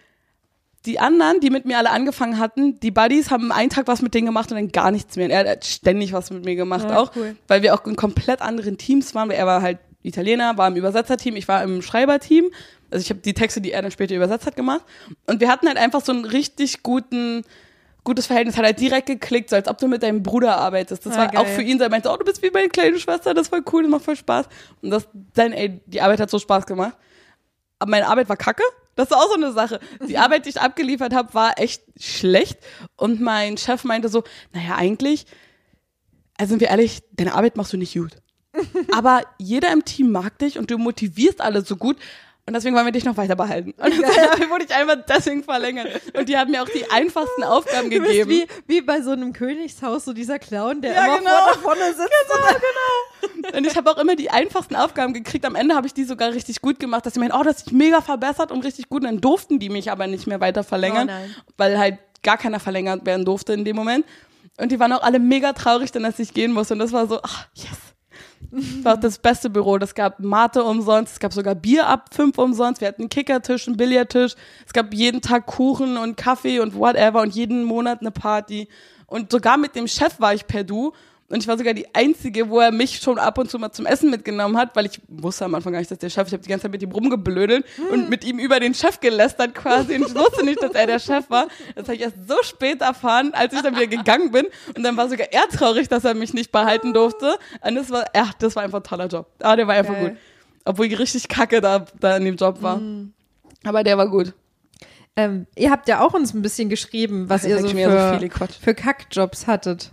die 0.87 1.01
anderen, 1.01 1.41
die 1.41 1.51
mit 1.51 1.65
mir 1.67 1.79
alle 1.79 1.91
angefangen 1.91 2.39
hatten, 2.39 2.79
die 2.81 2.93
Buddies 2.93 3.31
haben 3.31 3.51
einen 3.51 3.71
Tag 3.71 3.89
was 3.89 4.03
mit 4.03 4.15
denen 4.15 4.27
gemacht 4.27 4.51
und 4.51 4.57
dann 4.57 4.71
gar 4.71 4.91
nichts 4.93 5.17
mehr. 5.17 5.27
Und 5.27 5.33
er 5.33 5.51
hat 5.51 5.65
ständig 5.65 6.13
was 6.13 6.31
mit 6.31 6.45
mir 6.45 6.55
gemacht 6.55 6.87
Ja, 6.89 6.99
auch, 6.99 7.11
cool. 7.17 7.37
weil 7.49 7.63
wir 7.63 7.75
auch 7.75 7.85
in 7.87 7.97
komplett 7.97 8.41
anderen 8.41 8.79
Teams 8.79 9.15
waren. 9.15 9.29
Weil 9.29 9.37
er 9.37 9.47
war 9.47 9.63
halt 9.63 9.79
Italiener, 10.03 10.57
war 10.57 10.69
im 10.69 10.77
Übersetzerteam, 10.77 11.35
ich 11.35 11.49
war 11.49 11.63
im 11.65 11.83
Schreiberteam. 11.83 12.51
Also 12.91 13.03
ich 13.03 13.11
habe 13.11 13.19
die 13.19 13.35
Texte, 13.35 13.61
die 13.61 13.73
er 13.73 13.83
dann 13.83 13.91
später 13.91 14.15
übersetzt 14.15 14.47
hat, 14.47 14.55
gemacht. 14.55 14.83
Und 15.27 15.41
wir 15.41 15.49
hatten 15.49 15.67
halt 15.67 15.77
einfach 15.77 16.05
so 16.05 16.13
einen 16.13 16.25
richtig 16.25 16.85
guten 16.85 17.43
gutes 18.07 18.27
Verhältnis, 18.27 18.57
hat 18.57 18.65
halt 18.65 18.81
direkt 18.81 19.07
geklickt, 19.07 19.51
so 19.51 19.57
als 19.57 19.69
ob 19.69 19.77
du 19.77 19.87
mit 19.89 20.03
deinem 20.03 20.23
Bruder 20.23 20.57
arbeitest. 20.57 21.05
Das 21.05 21.15
Ah, 21.15 21.19
war 21.19 21.29
geil. 21.29 21.43
auch 21.43 21.47
für 21.47 21.61
ihn 21.63 21.77
so, 21.77 21.85
er 21.85 21.91
meinte, 21.91 22.09
oh, 22.11 22.17
du 22.17 22.25
bist 22.25 22.43
wie 22.43 22.51
meine 22.51 22.69
kleine 22.71 22.99
Schwester, 22.99 23.35
das 23.35 23.53
war 23.53 23.61
cool, 23.73 23.83
das 23.83 23.91
macht 23.91 24.05
voll 24.05 24.17
Spaß. 24.17 24.47
Und 24.81 24.91
das, 24.91 25.07
dann, 25.35 25.53
ey, 25.53 25.83
die 25.87 26.01
Arbeit 26.01 26.21
hat 26.21 26.31
so 26.31 26.39
Spaß 26.39 26.65
gemacht 26.65 26.97
aber 27.79 27.91
meine 27.91 28.07
Arbeit 28.09 28.31
war 28.31 28.39
kacke. 28.39 28.63
Das 28.95 29.11
ist 29.11 29.15
auch 29.15 29.29
so 29.29 29.35
eine 29.35 29.53
Sache. 29.53 29.81
Die 30.09 30.17
Arbeit, 30.25 30.47
die 30.47 30.49
ich 30.49 30.59
abgeliefert 30.61 31.13
habe, 31.15 31.35
war 31.35 31.59
echt 31.59 31.83
schlecht. 32.01 32.59
Und 32.97 33.21
mein 33.21 33.59
Chef 33.59 33.85
meinte 33.85 34.09
so, 34.09 34.25
naja, 34.55 34.77
eigentlich, 34.77 35.27
also 36.39 36.53
sind 36.53 36.61
wir 36.61 36.69
ehrlich, 36.69 37.03
deine 37.13 37.35
Arbeit 37.35 37.57
machst 37.59 37.75
du 37.75 37.77
nicht 37.77 37.93
gut. 37.95 38.13
Aber 38.93 39.21
jeder 39.39 39.73
im 39.73 39.85
Team 39.85 40.11
mag 40.11 40.39
dich 40.39 40.59
und 40.59 40.71
du 40.71 40.79
motivierst 40.79 41.43
alle 41.43 41.63
so 41.63 41.77
gut. 41.77 41.99
Und 42.49 42.55
deswegen 42.55 42.77
wollen 42.77 42.85
wir 42.87 42.93
dich 42.93 43.05
noch 43.05 43.17
weiter 43.17 43.35
behalten. 43.35 43.73
Und 43.77 43.93
dann 44.01 44.51
wurde 44.51 44.65
ich 44.65 44.73
einfach 44.75 44.99
deswegen 45.09 45.43
verlängert. 45.43 45.89
Und 46.17 46.29
die 46.29 46.37
haben 46.37 46.53
mir 46.53 46.63
auch 46.63 46.69
die 46.69 46.89
einfachsten 46.91 47.43
Aufgaben 47.45 47.91
Du 47.91 47.99
gegeben. 48.01 48.31
wie, 48.31 48.47
wie 48.69 48.81
bei 48.83 49.01
so 49.03 49.11
einem 49.11 49.33
Königshaus, 49.33 50.05
so 50.05 50.13
dieser 50.13 50.39
Clown, 50.39 50.81
der 50.81 50.95
Ja, 50.95 51.07
immer 51.07 51.19
genau. 51.19 51.31
vorne, 51.61 51.81
vorne 51.81 51.95
sitzt. 51.95 53.53
Und 53.57 53.67
ich 53.67 53.77
habe 53.77 53.91
auch 53.91 53.99
immer 53.99 54.15
die 54.15 54.31
einfachsten 54.31 54.77
Aufgaben 54.77 55.13
gekriegt. 55.13 55.45
Am 55.45 55.57
Ende 55.57 55.75
habe 55.75 55.89
ich 55.89 55.95
die 55.95 56.05
sogar 56.05 56.33
richtig 56.33 56.61
gut 56.61 56.79
gemacht, 56.79 57.05
dass 57.05 57.15
sie 57.15 57.21
meinen, 57.21 57.33
oh, 57.33 57.43
das 57.43 57.59
ist 57.59 57.73
mega 57.73 58.01
verbessert 58.01 58.53
und 58.53 58.65
richtig 58.65 58.89
gut. 58.89 59.03
Und 59.03 59.09
dann 59.09 59.21
durften 59.21 59.59
die 59.59 59.69
mich 59.69 59.91
aber 59.91 60.07
nicht 60.07 60.27
mehr 60.29 60.41
weiter 60.41 60.63
verlängern, 60.63 61.11
Oh 61.11 61.41
weil 61.57 61.79
halt 61.79 61.99
gar 62.23 62.37
keiner 62.39 62.61
verlängert 62.61 63.05
werden 63.07 63.25
durfte 63.25 63.55
in 63.55 63.65
dem 63.65 63.75
Moment. 63.77 64.05
Und 64.59 64.71
die 64.71 64.79
waren 64.79 64.93
auch 64.93 65.03
alle 65.03 65.19
mega 65.19 65.53
traurig, 65.53 65.91
dann 65.93 66.05
dass 66.05 66.19
ich 66.21 66.33
gehen 66.33 66.53
musste. 66.53 66.75
Und 66.75 66.81
das 66.81 66.93
war 66.93 67.07
so, 67.09 67.21
ach, 67.23 67.47
yes. 67.55 67.67
Das 68.51 68.85
war 68.85 68.95
auch 68.95 69.01
das 69.01 69.19
beste 69.19 69.51
Büro. 69.51 69.79
Das 69.79 69.95
gab 69.95 70.21
Mate 70.21 70.63
umsonst, 70.63 71.15
es 71.15 71.21
gab 71.21 71.33
sogar 71.33 71.55
Bier 71.55 71.87
ab 71.87 72.11
fünf 72.13 72.39
umsonst. 72.39 72.81
Wir 72.81 72.89
hatten 72.89 73.03
einen 73.03 73.09
Kickertisch, 73.09 73.67
einen 73.67 73.77
Billardtisch. 73.77 74.35
Es 74.67 74.73
gab 74.73 74.93
jeden 74.95 75.21
Tag 75.21 75.47
Kuchen 75.47 75.97
und 75.97 76.17
Kaffee 76.17 76.61
und 76.61 76.75
whatever 76.75 77.23
und 77.23 77.35
jeden 77.35 77.65
Monat 77.65 78.01
eine 78.01 78.11
Party. 78.11 78.69
Und 79.07 79.31
sogar 79.31 79.57
mit 79.57 79.75
dem 79.75 79.87
Chef 79.87 80.21
war 80.21 80.35
ich 80.35 80.47
per 80.47 80.65
Du. 80.65 80.93
Und 81.29 81.43
ich 81.43 81.49
war 81.49 81.59
sogar 81.59 81.75
die 81.75 81.93
Einzige, 81.93 82.49
wo 82.51 82.61
er 82.61 82.71
mich 82.71 83.01
schon 83.01 83.19
ab 83.19 83.37
und 83.39 83.51
zu 83.51 83.59
mal 83.59 83.73
zum 83.73 83.85
Essen 83.85 84.11
mitgenommen 84.11 84.57
hat, 84.57 84.77
weil 84.77 84.87
ich 84.87 85.01
wusste 85.09 85.45
am 85.45 85.57
Anfang 85.57 85.73
gar 85.73 85.81
nicht, 85.81 85.91
dass 85.91 85.99
der 85.99 86.09
Chef, 86.09 86.29
ich 86.29 86.33
habe 86.33 86.43
die 86.43 86.49
ganze 86.49 86.63
Zeit 86.65 86.71
mit 86.71 86.83
ihm 86.83 86.93
rumgeblödelt 86.93 87.65
und 87.91 88.09
mit 88.09 88.25
ihm 88.25 88.39
über 88.39 88.61
den 88.61 88.75
Chef 88.75 89.01
gelästert 89.01 89.55
quasi. 89.57 89.97
Und 89.97 90.03
ich 90.07 90.15
wusste 90.15 90.45
nicht, 90.45 90.63
dass 90.63 90.71
er 90.73 90.87
der 90.87 91.01
Chef 91.01 91.29
war. 91.29 91.49
Das 91.75 91.87
habe 91.87 91.97
ich 91.97 92.03
erst 92.03 92.29
so 92.29 92.37
spät 92.43 92.81
erfahren, 92.81 93.31
als 93.35 93.53
ich 93.55 93.61
dann 93.61 93.75
wieder 93.75 93.89
gegangen 93.89 94.31
bin. 94.31 94.47
Und 94.77 94.85
dann 94.85 94.97
war 94.97 95.09
sogar 95.09 95.27
er 95.33 95.49
traurig, 95.49 95.89
dass 95.89 96.05
er 96.05 96.15
mich 96.15 96.33
nicht 96.33 96.53
behalten 96.53 96.95
durfte. 96.95 97.37
Und 97.61 97.75
das 97.75 97.91
war, 97.91 98.05
ja, 98.15 98.31
das 98.39 98.55
war 98.55 98.63
einfach 98.63 98.79
ein 98.79 98.85
toller 98.85 99.09
Job. 99.09 99.27
Aber 99.41 99.57
der 99.57 99.67
war 99.67 99.75
einfach 99.75 99.95
Geil. 99.95 100.11
gut. 100.11 100.19
Obwohl 100.65 100.87
ich 100.87 100.97
richtig 100.99 101.27
kacke 101.29 101.61
da, 101.61 101.87
da 101.99 102.17
in 102.19 102.25
dem 102.25 102.37
Job 102.37 102.63
war. 102.63 102.81
Aber 103.65 103.83
der 103.83 103.99
war 103.99 104.09
gut. 104.09 104.33
Ähm, 105.17 105.47
ihr 105.57 105.71
habt 105.71 105.89
ja 105.89 106.03
auch 106.03 106.15
uns 106.15 106.35
ein 106.35 106.43
bisschen 106.43 106.69
geschrieben, 106.69 107.29
was 107.29 107.43
Ach, 107.45 107.49
ihr 107.49 107.57
so 107.59 107.69
so 107.69 107.77
für, 107.77 108.15
viele 108.19 108.29
Quatsch. 108.29 108.55
für 108.61 108.75
Kackjobs 108.75 109.47
hattet. 109.47 109.91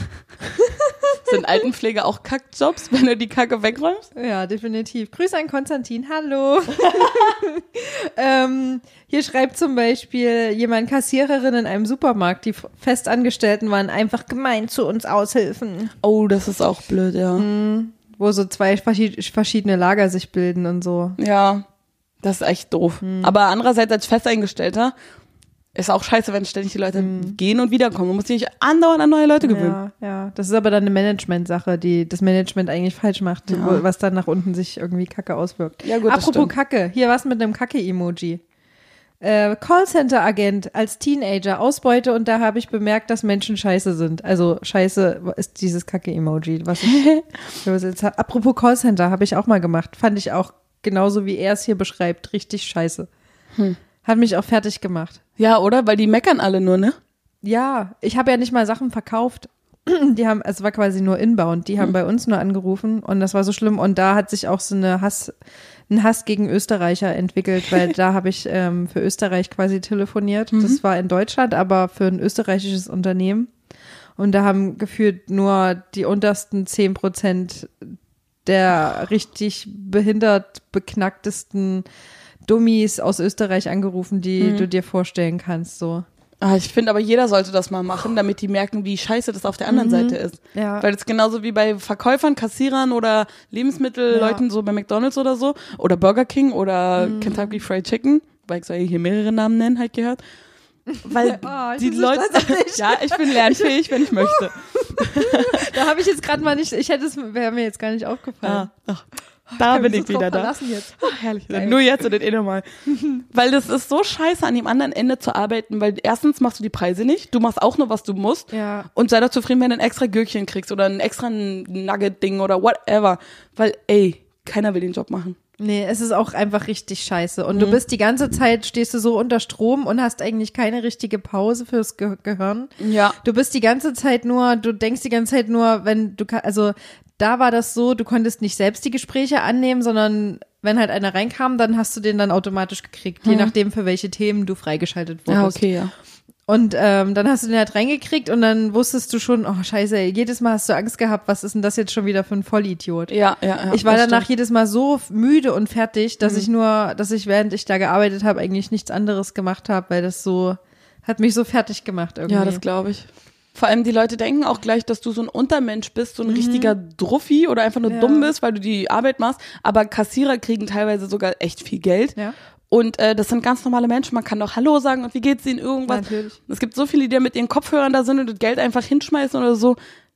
Sind 1.30 1.48
Altenpflege 1.48 2.04
auch 2.04 2.22
Kackjobs, 2.22 2.90
wenn 2.92 3.06
du 3.06 3.16
die 3.16 3.28
Kacke 3.28 3.62
wegräumst? 3.62 4.12
Ja, 4.16 4.46
definitiv. 4.46 5.10
Grüße 5.10 5.36
an 5.38 5.46
Konstantin, 5.48 6.06
hallo. 6.08 6.60
ähm, 8.16 8.80
hier 9.06 9.22
schreibt 9.22 9.56
zum 9.56 9.74
Beispiel 9.74 10.50
jemand 10.50 10.90
Kassiererin 10.90 11.54
in 11.54 11.66
einem 11.66 11.86
Supermarkt, 11.86 12.44
die 12.44 12.54
Festangestellten 12.78 13.70
waren 13.70 13.90
einfach 13.90 14.26
gemein 14.26 14.68
zu 14.68 14.86
uns 14.86 15.04
Aushilfen, 15.06 15.90
Oh, 16.02 16.26
das 16.28 16.48
ist 16.48 16.60
auch 16.62 16.82
blöd, 16.82 17.14
ja. 17.14 17.38
wo 18.18 18.32
so 18.32 18.44
zwei 18.46 18.76
verschied- 18.76 19.22
verschiedene 19.32 19.76
Lager 19.76 20.08
sich 20.08 20.30
bilden 20.32 20.66
und 20.66 20.82
so. 20.82 21.12
Ja, 21.18 21.64
das 22.22 22.40
ist 22.40 22.46
echt 22.46 22.74
doof. 22.74 23.00
Aber 23.22 23.42
andererseits 23.42 23.92
als 23.92 24.06
Festeingestellter 24.06 24.94
ist 25.80 25.90
auch 25.90 26.02
scheiße, 26.04 26.32
wenn 26.32 26.44
ständig 26.44 26.72
die 26.72 26.78
Leute 26.78 27.02
gehen 27.36 27.58
und 27.60 27.70
wiederkommen. 27.70 28.08
Man 28.08 28.16
muss 28.16 28.26
sich 28.26 28.40
nicht 28.42 28.52
andauernd 28.60 29.00
an 29.02 29.10
neue 29.10 29.26
Leute 29.26 29.48
gewöhnen. 29.48 29.92
Ja, 30.00 30.06
ja. 30.06 30.32
Das 30.34 30.48
ist 30.48 30.54
aber 30.54 30.70
dann 30.70 30.82
eine 30.84 30.90
Management-Sache, 30.90 31.78
die 31.78 32.08
das 32.08 32.20
Management 32.20 32.70
eigentlich 32.70 32.94
falsch 32.94 33.20
macht, 33.20 33.50
Ja. 33.50 33.56
wo, 33.64 33.82
was 33.82 33.98
dann 33.98 34.14
nach 34.14 34.26
unten 34.26 34.54
sich 34.54 34.78
irgendwie 34.78 35.06
kacke 35.06 35.34
auswirkt. 35.36 35.84
Ja, 35.84 35.98
gut, 35.98 36.10
das 36.12 36.28
Apropos. 36.28 36.48
Kacke, 36.48 36.90
hier 36.94 37.08
was 37.08 37.24
mit 37.24 37.42
einem 37.42 37.52
Kacke-Emoji. 37.52 38.40
Äh, 39.22 39.54
Callcenter-Agent 39.56 40.74
als 40.74 40.98
Teenager, 40.98 41.60
Ausbeute 41.60 42.14
und 42.14 42.26
da 42.26 42.40
habe 42.40 42.58
ich 42.58 42.68
bemerkt, 42.70 43.10
dass 43.10 43.22
Menschen 43.22 43.56
scheiße 43.58 43.94
sind. 43.94 44.24
Also 44.24 44.58
scheiße 44.62 45.34
ist 45.36 45.60
dieses 45.60 45.84
Kacke-Emoji. 45.84 46.64
Was 46.64 46.82
ich, 46.82 47.06
was 47.66 47.82
jetzt, 47.82 48.02
apropos 48.02 48.54
Callcenter, 48.54 49.10
habe 49.10 49.24
ich 49.24 49.36
auch 49.36 49.46
mal 49.46 49.60
gemacht. 49.60 49.94
Fand 49.96 50.16
ich 50.16 50.32
auch 50.32 50.54
genauso 50.82 51.26
wie 51.26 51.36
er 51.36 51.52
es 51.52 51.64
hier 51.64 51.76
beschreibt, 51.76 52.32
richtig 52.32 52.62
scheiße. 52.62 53.08
Hm. 53.56 53.76
Hat 54.02 54.18
mich 54.18 54.36
auch 54.36 54.44
fertig 54.44 54.80
gemacht. 54.80 55.22
Ja, 55.36 55.58
oder? 55.58 55.86
Weil 55.86 55.96
die 55.96 56.06
meckern 56.06 56.40
alle 56.40 56.60
nur, 56.60 56.76
ne? 56.76 56.92
Ja, 57.42 57.96
ich 58.00 58.16
habe 58.16 58.30
ja 58.30 58.36
nicht 58.36 58.52
mal 58.52 58.66
Sachen 58.66 58.90
verkauft. 58.90 59.48
Die 60.12 60.26
haben, 60.26 60.42
es 60.42 60.62
war 60.62 60.72
quasi 60.72 61.00
nur 61.00 61.18
inbound. 61.18 61.68
Die 61.68 61.80
haben 61.80 61.92
bei 61.92 62.04
uns 62.04 62.26
nur 62.26 62.38
angerufen 62.38 63.00
und 63.00 63.20
das 63.20 63.32
war 63.34 63.44
so 63.44 63.52
schlimm. 63.52 63.78
Und 63.78 63.98
da 63.98 64.14
hat 64.14 64.28
sich 64.28 64.48
auch 64.48 64.60
so 64.60 64.74
eine 64.74 65.00
Hass, 65.00 65.32
ein 65.90 66.02
Hass 66.02 66.26
gegen 66.26 66.50
Österreicher 66.50 67.14
entwickelt, 67.14 67.72
weil 67.72 67.92
da 67.94 68.12
habe 68.12 68.28
ich 68.28 68.46
ähm, 68.50 68.88
für 68.88 69.00
Österreich 69.00 69.48
quasi 69.48 69.80
telefoniert. 69.80 70.52
Das 70.52 70.84
war 70.84 70.98
in 70.98 71.08
Deutschland, 71.08 71.54
aber 71.54 71.88
für 71.88 72.06
ein 72.06 72.20
österreichisches 72.20 72.88
Unternehmen. 72.88 73.48
Und 74.16 74.32
da 74.32 74.44
haben 74.44 74.76
gefühlt 74.76 75.30
nur 75.30 75.82
die 75.94 76.04
untersten 76.04 76.66
zehn 76.66 76.92
Prozent 76.92 77.68
der 78.46 79.08
richtig 79.10 79.68
behindert 79.68 80.62
beknacktesten 80.72 81.84
Dummies 82.50 82.98
aus 83.00 83.20
Österreich 83.20 83.68
angerufen, 83.68 84.20
die 84.20 84.56
du 84.56 84.66
dir 84.66 84.82
vorstellen 84.82 85.38
kannst. 85.38 85.78
So. 85.78 86.04
Ah, 86.40 86.56
ich 86.56 86.72
finde 86.72 86.90
aber 86.90 86.98
jeder 87.00 87.28
sollte 87.28 87.52
das 87.52 87.70
mal 87.70 87.82
machen, 87.82 88.16
damit 88.16 88.40
die 88.40 88.48
merken, 88.48 88.84
wie 88.84 88.96
scheiße 88.96 89.32
das 89.32 89.44
auf 89.44 89.56
der 89.58 89.68
anderen 89.68 89.90
Seite 89.90 90.16
ist. 90.16 90.40
Ja. 90.54 90.82
Weil 90.82 90.94
es 90.94 91.04
genauso 91.04 91.42
wie 91.42 91.52
bei 91.52 91.78
Verkäufern, 91.78 92.34
Kassierern 92.34 92.92
oder 92.92 93.26
Lebensmittelleuten 93.50 94.50
so 94.50 94.62
bei 94.62 94.72
McDonalds 94.72 95.18
oder 95.18 95.36
so 95.36 95.54
oder 95.78 95.96
Burger 95.96 96.24
King 96.24 96.52
oder 96.52 97.06
Mhm. 97.06 97.20
Kentucky 97.20 97.60
Fried 97.60 97.86
Chicken, 97.86 98.22
weil 98.48 98.60
ich 98.60 98.64
soll 98.64 98.78
hier 98.78 98.98
mehrere 98.98 99.32
Namen 99.32 99.58
nennen, 99.58 99.78
halt 99.78 99.92
gehört. 99.92 100.22
Weil 101.04 101.38
Oh, 101.44 101.78
die 101.78 101.92
so 101.92 102.00
Leute, 102.00 102.22
ja, 102.76 102.94
ich 103.04 103.14
bin 103.14 103.30
lernfähig, 103.32 103.90
wenn 103.90 104.02
ich 104.02 104.12
möchte. 104.12 104.50
Da 105.74 105.86
habe 105.86 106.00
ich 106.00 106.06
jetzt 106.06 106.22
gerade 106.22 106.42
mal 106.42 106.56
nicht, 106.56 106.72
ich 106.72 106.88
hätte 106.88 107.04
es, 107.06 107.16
wäre 107.16 107.52
mir 107.52 107.62
jetzt 107.62 107.78
gar 107.78 107.92
nicht 107.92 108.04
aufgefallen. 108.06 108.52
Ah, 108.52 108.70
ach. 108.86 109.04
Da 109.58 109.74
kann 109.74 109.82
bin 109.82 109.94
ich 109.94 110.08
wieder 110.08 110.30
da. 110.30 110.54
jetzt. 110.68 110.94
Ach, 111.02 111.22
herrlich. 111.22 111.48
Nur 111.48 111.80
jetzt 111.80 112.04
und 112.04 112.12
eh 112.12 112.30
nochmal. 112.30 112.62
Weil 113.32 113.50
das 113.50 113.68
ist 113.68 113.88
so 113.88 114.02
scheiße, 114.02 114.46
an 114.46 114.54
dem 114.54 114.66
anderen 114.66 114.92
Ende 114.92 115.18
zu 115.18 115.34
arbeiten, 115.34 115.80
weil 115.80 115.94
erstens 116.02 116.40
machst 116.40 116.58
du 116.58 116.62
die 116.62 116.70
Preise 116.70 117.04
nicht, 117.04 117.34
du 117.34 117.40
machst 117.40 117.60
auch 117.60 117.78
nur, 117.78 117.88
was 117.88 118.02
du 118.02 118.14
musst. 118.14 118.52
Ja. 118.52 118.84
Und 118.94 119.10
sei 119.10 119.20
doch 119.20 119.30
zufrieden, 119.30 119.60
wenn 119.60 119.70
du 119.70 119.76
ein 119.76 119.80
extra 119.80 120.06
Gürkchen 120.06 120.46
kriegst 120.46 120.72
oder 120.72 120.86
ein 120.86 121.00
extra 121.00 121.30
Nugget-Ding 121.30 122.40
oder 122.40 122.62
whatever. 122.62 123.18
Weil, 123.56 123.74
ey, 123.86 124.22
keiner 124.44 124.74
will 124.74 124.80
den 124.80 124.92
Job 124.92 125.10
machen. 125.10 125.36
Nee, 125.62 125.84
es 125.84 126.00
ist 126.00 126.12
auch 126.12 126.32
einfach 126.32 126.68
richtig 126.68 127.04
scheiße. 127.04 127.44
Und 127.44 127.60
du 127.60 127.70
bist 127.70 127.92
die 127.92 127.98
ganze 127.98 128.30
Zeit, 128.30 128.64
stehst 128.64 128.94
du 128.94 128.98
so 128.98 129.18
unter 129.18 129.40
Strom 129.40 129.86
und 129.86 130.00
hast 130.00 130.22
eigentlich 130.22 130.54
keine 130.54 130.82
richtige 130.82 131.18
Pause 131.18 131.66
fürs 131.66 131.98
Ge 131.98 132.16
Gehirn. 132.22 132.70
Ja. 132.78 133.12
Du 133.24 133.34
bist 133.34 133.52
die 133.52 133.60
ganze 133.60 133.92
Zeit 133.92 134.24
nur, 134.24 134.56
du 134.56 134.72
denkst 134.72 135.02
die 135.02 135.10
ganze 135.10 135.34
Zeit 135.34 135.50
nur, 135.50 135.84
wenn 135.84 136.16
du, 136.16 136.24
also 136.42 136.72
da 137.20 137.38
war 137.38 137.50
das 137.50 137.74
so, 137.74 137.94
du 137.94 138.04
konntest 138.04 138.42
nicht 138.42 138.56
selbst 138.56 138.84
die 138.84 138.90
Gespräche 138.90 139.42
annehmen, 139.42 139.82
sondern 139.82 140.40
wenn 140.62 140.78
halt 140.78 140.90
einer 140.90 141.14
reinkam, 141.14 141.58
dann 141.58 141.76
hast 141.76 141.96
du 141.96 142.00
den 142.00 142.18
dann 142.18 142.30
automatisch 142.30 142.82
gekriegt, 142.82 143.26
je 143.26 143.36
nachdem 143.36 143.72
für 143.72 143.84
welche 143.84 144.10
Themen 144.10 144.46
du 144.46 144.54
freigeschaltet 144.54 145.26
wurdest. 145.26 145.62
ja. 145.62 145.90
Und 146.46 146.74
ähm, 146.76 147.14
dann 147.14 147.28
hast 147.28 147.44
du 147.44 147.46
den 147.46 147.58
halt 147.58 147.76
reingekriegt 147.76 148.28
und 148.28 148.40
dann 148.40 148.74
wusstest 148.74 149.12
du 149.12 149.20
schon, 149.20 149.46
oh 149.46 149.62
scheiße, 149.62 149.96
ey, 149.96 150.12
jedes 150.12 150.40
Mal 150.40 150.54
hast 150.54 150.68
du 150.68 150.74
Angst 150.74 150.98
gehabt, 150.98 151.28
was 151.28 151.44
ist 151.44 151.54
denn 151.54 151.62
das 151.62 151.76
jetzt 151.76 151.92
schon 151.92 152.06
wieder 152.06 152.24
für 152.24 152.34
ein 152.34 152.42
Vollidiot? 152.42 153.12
Ja, 153.12 153.36
ja, 153.40 153.48
ja. 153.48 153.72
ich 153.72 153.84
war 153.84 153.96
danach 153.96 154.22
stimmt. 154.22 154.30
jedes 154.30 154.50
Mal 154.50 154.66
so 154.66 155.00
müde 155.10 155.54
und 155.54 155.68
fertig, 155.68 156.18
dass 156.18 156.36
ich 156.36 156.48
nur, 156.48 156.94
dass 156.96 157.12
ich 157.12 157.28
während 157.28 157.52
ich 157.52 157.66
da 157.66 157.78
gearbeitet 157.78 158.24
habe, 158.24 158.40
eigentlich 158.40 158.72
nichts 158.72 158.90
anderes 158.90 159.32
gemacht 159.32 159.68
habe, 159.68 159.86
weil 159.90 160.02
das 160.02 160.24
so, 160.24 160.56
hat 161.04 161.20
mich 161.20 161.34
so 161.34 161.44
fertig 161.44 161.84
gemacht 161.84 162.18
irgendwie. 162.18 162.34
Ja, 162.34 162.44
das 162.44 162.60
glaube 162.60 162.90
ich. 162.90 163.06
Vor 163.52 163.68
allem 163.68 163.84
die 163.84 163.90
Leute 163.90 164.16
denken 164.16 164.44
auch 164.44 164.60
gleich, 164.60 164.84
dass 164.84 165.00
du 165.00 165.10
so 165.12 165.22
ein 165.22 165.28
Untermensch 165.28 165.92
bist, 165.92 166.16
so 166.16 166.22
ein 166.22 166.30
richtiger 166.30 166.74
Druffi 166.74 167.48
oder 167.48 167.62
einfach 167.62 167.80
nur 167.80 167.90
Mhm. 167.90 167.96
Ja. 167.96 168.00
dumm 168.00 168.20
bist, 168.20 168.42
weil 168.42 168.52
du 168.52 168.60
die 168.60 168.90
Arbeit 168.90 169.18
machst. 169.20 169.40
Aber 169.62 169.84
Kassierer 169.84 170.38
kriegen 170.38 170.66
teilweise 170.66 171.06
sogar 171.06 171.34
echt 171.40 171.62
viel 171.66 171.80
Geld. 171.80 172.16
Ja. 172.16 172.32
Und 172.68 173.00
äh, 173.00 173.16
das 173.16 173.28
sind 173.28 173.42
ganz 173.42 173.64
normale 173.64 173.88
Menschen. 173.88 174.14
Man 174.14 174.22
kann 174.22 174.38
doch 174.38 174.54
Hallo 174.54 174.78
sagen 174.78 175.02
und 175.02 175.12
wie 175.14 175.20
geht's 175.20 175.44
ihnen 175.44 175.58
irgendwas. 175.58 176.02
Natürlich. 176.02 176.40
Es 176.48 176.60
gibt 176.60 176.74
so 176.76 176.86
viele, 176.86 177.08
die 177.08 177.18
mit 177.18 177.34
ihren 177.34 177.48
Kopfhörern 177.48 177.92
da 177.92 178.04
sind 178.04 178.20
und 178.20 178.30
das 178.30 178.38
Geld 178.38 178.60
einfach 178.60 178.84
hinschmeißen 178.84 179.38
oder 179.40 179.56
so. 179.56 179.74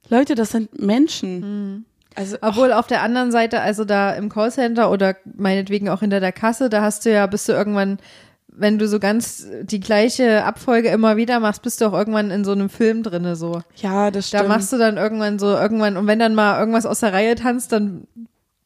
Leute, 0.08 0.36
das 0.36 0.50
sind 0.50 0.80
Menschen. 0.80 1.40
Mhm. 1.40 1.84
Also 2.14 2.36
Obwohl 2.42 2.72
auf 2.72 2.86
der 2.86 3.02
anderen 3.02 3.32
Seite, 3.32 3.60
also 3.60 3.84
da 3.84 4.12
im 4.12 4.28
Callcenter 4.28 4.88
oder 4.92 5.16
meinetwegen 5.36 5.88
auch 5.88 5.98
hinter 5.98 6.20
der 6.20 6.30
Kasse, 6.30 6.70
da 6.70 6.80
hast 6.82 7.04
du 7.04 7.10
ja, 7.12 7.26
bist 7.26 7.48
du 7.48 7.52
irgendwann, 7.52 7.98
wenn 8.56 8.78
du 8.78 8.86
so 8.86 8.98
ganz 9.00 9.46
die 9.62 9.80
gleiche 9.80 10.44
Abfolge 10.44 10.88
immer 10.88 11.16
wieder 11.16 11.40
machst, 11.40 11.62
bist 11.62 11.80
du 11.80 11.86
auch 11.86 11.92
irgendwann 11.92 12.30
in 12.30 12.44
so 12.44 12.52
einem 12.52 12.68
Film 12.70 13.02
drinne 13.02 13.34
so. 13.36 13.62
ja, 13.76 14.10
das 14.10 14.30
Da 14.30 14.38
stimmt. 14.38 14.48
machst 14.48 14.72
du 14.72 14.78
dann 14.78 14.96
irgendwann 14.96 15.38
so, 15.38 15.46
irgendwann, 15.48 15.96
und 15.96 16.06
wenn 16.06 16.18
dann 16.20 16.34
mal 16.34 16.58
irgendwas 16.60 16.86
aus 16.86 17.00
der 17.00 17.12
Reihe 17.12 17.34
tanzt, 17.34 17.72
dann, 17.72 18.06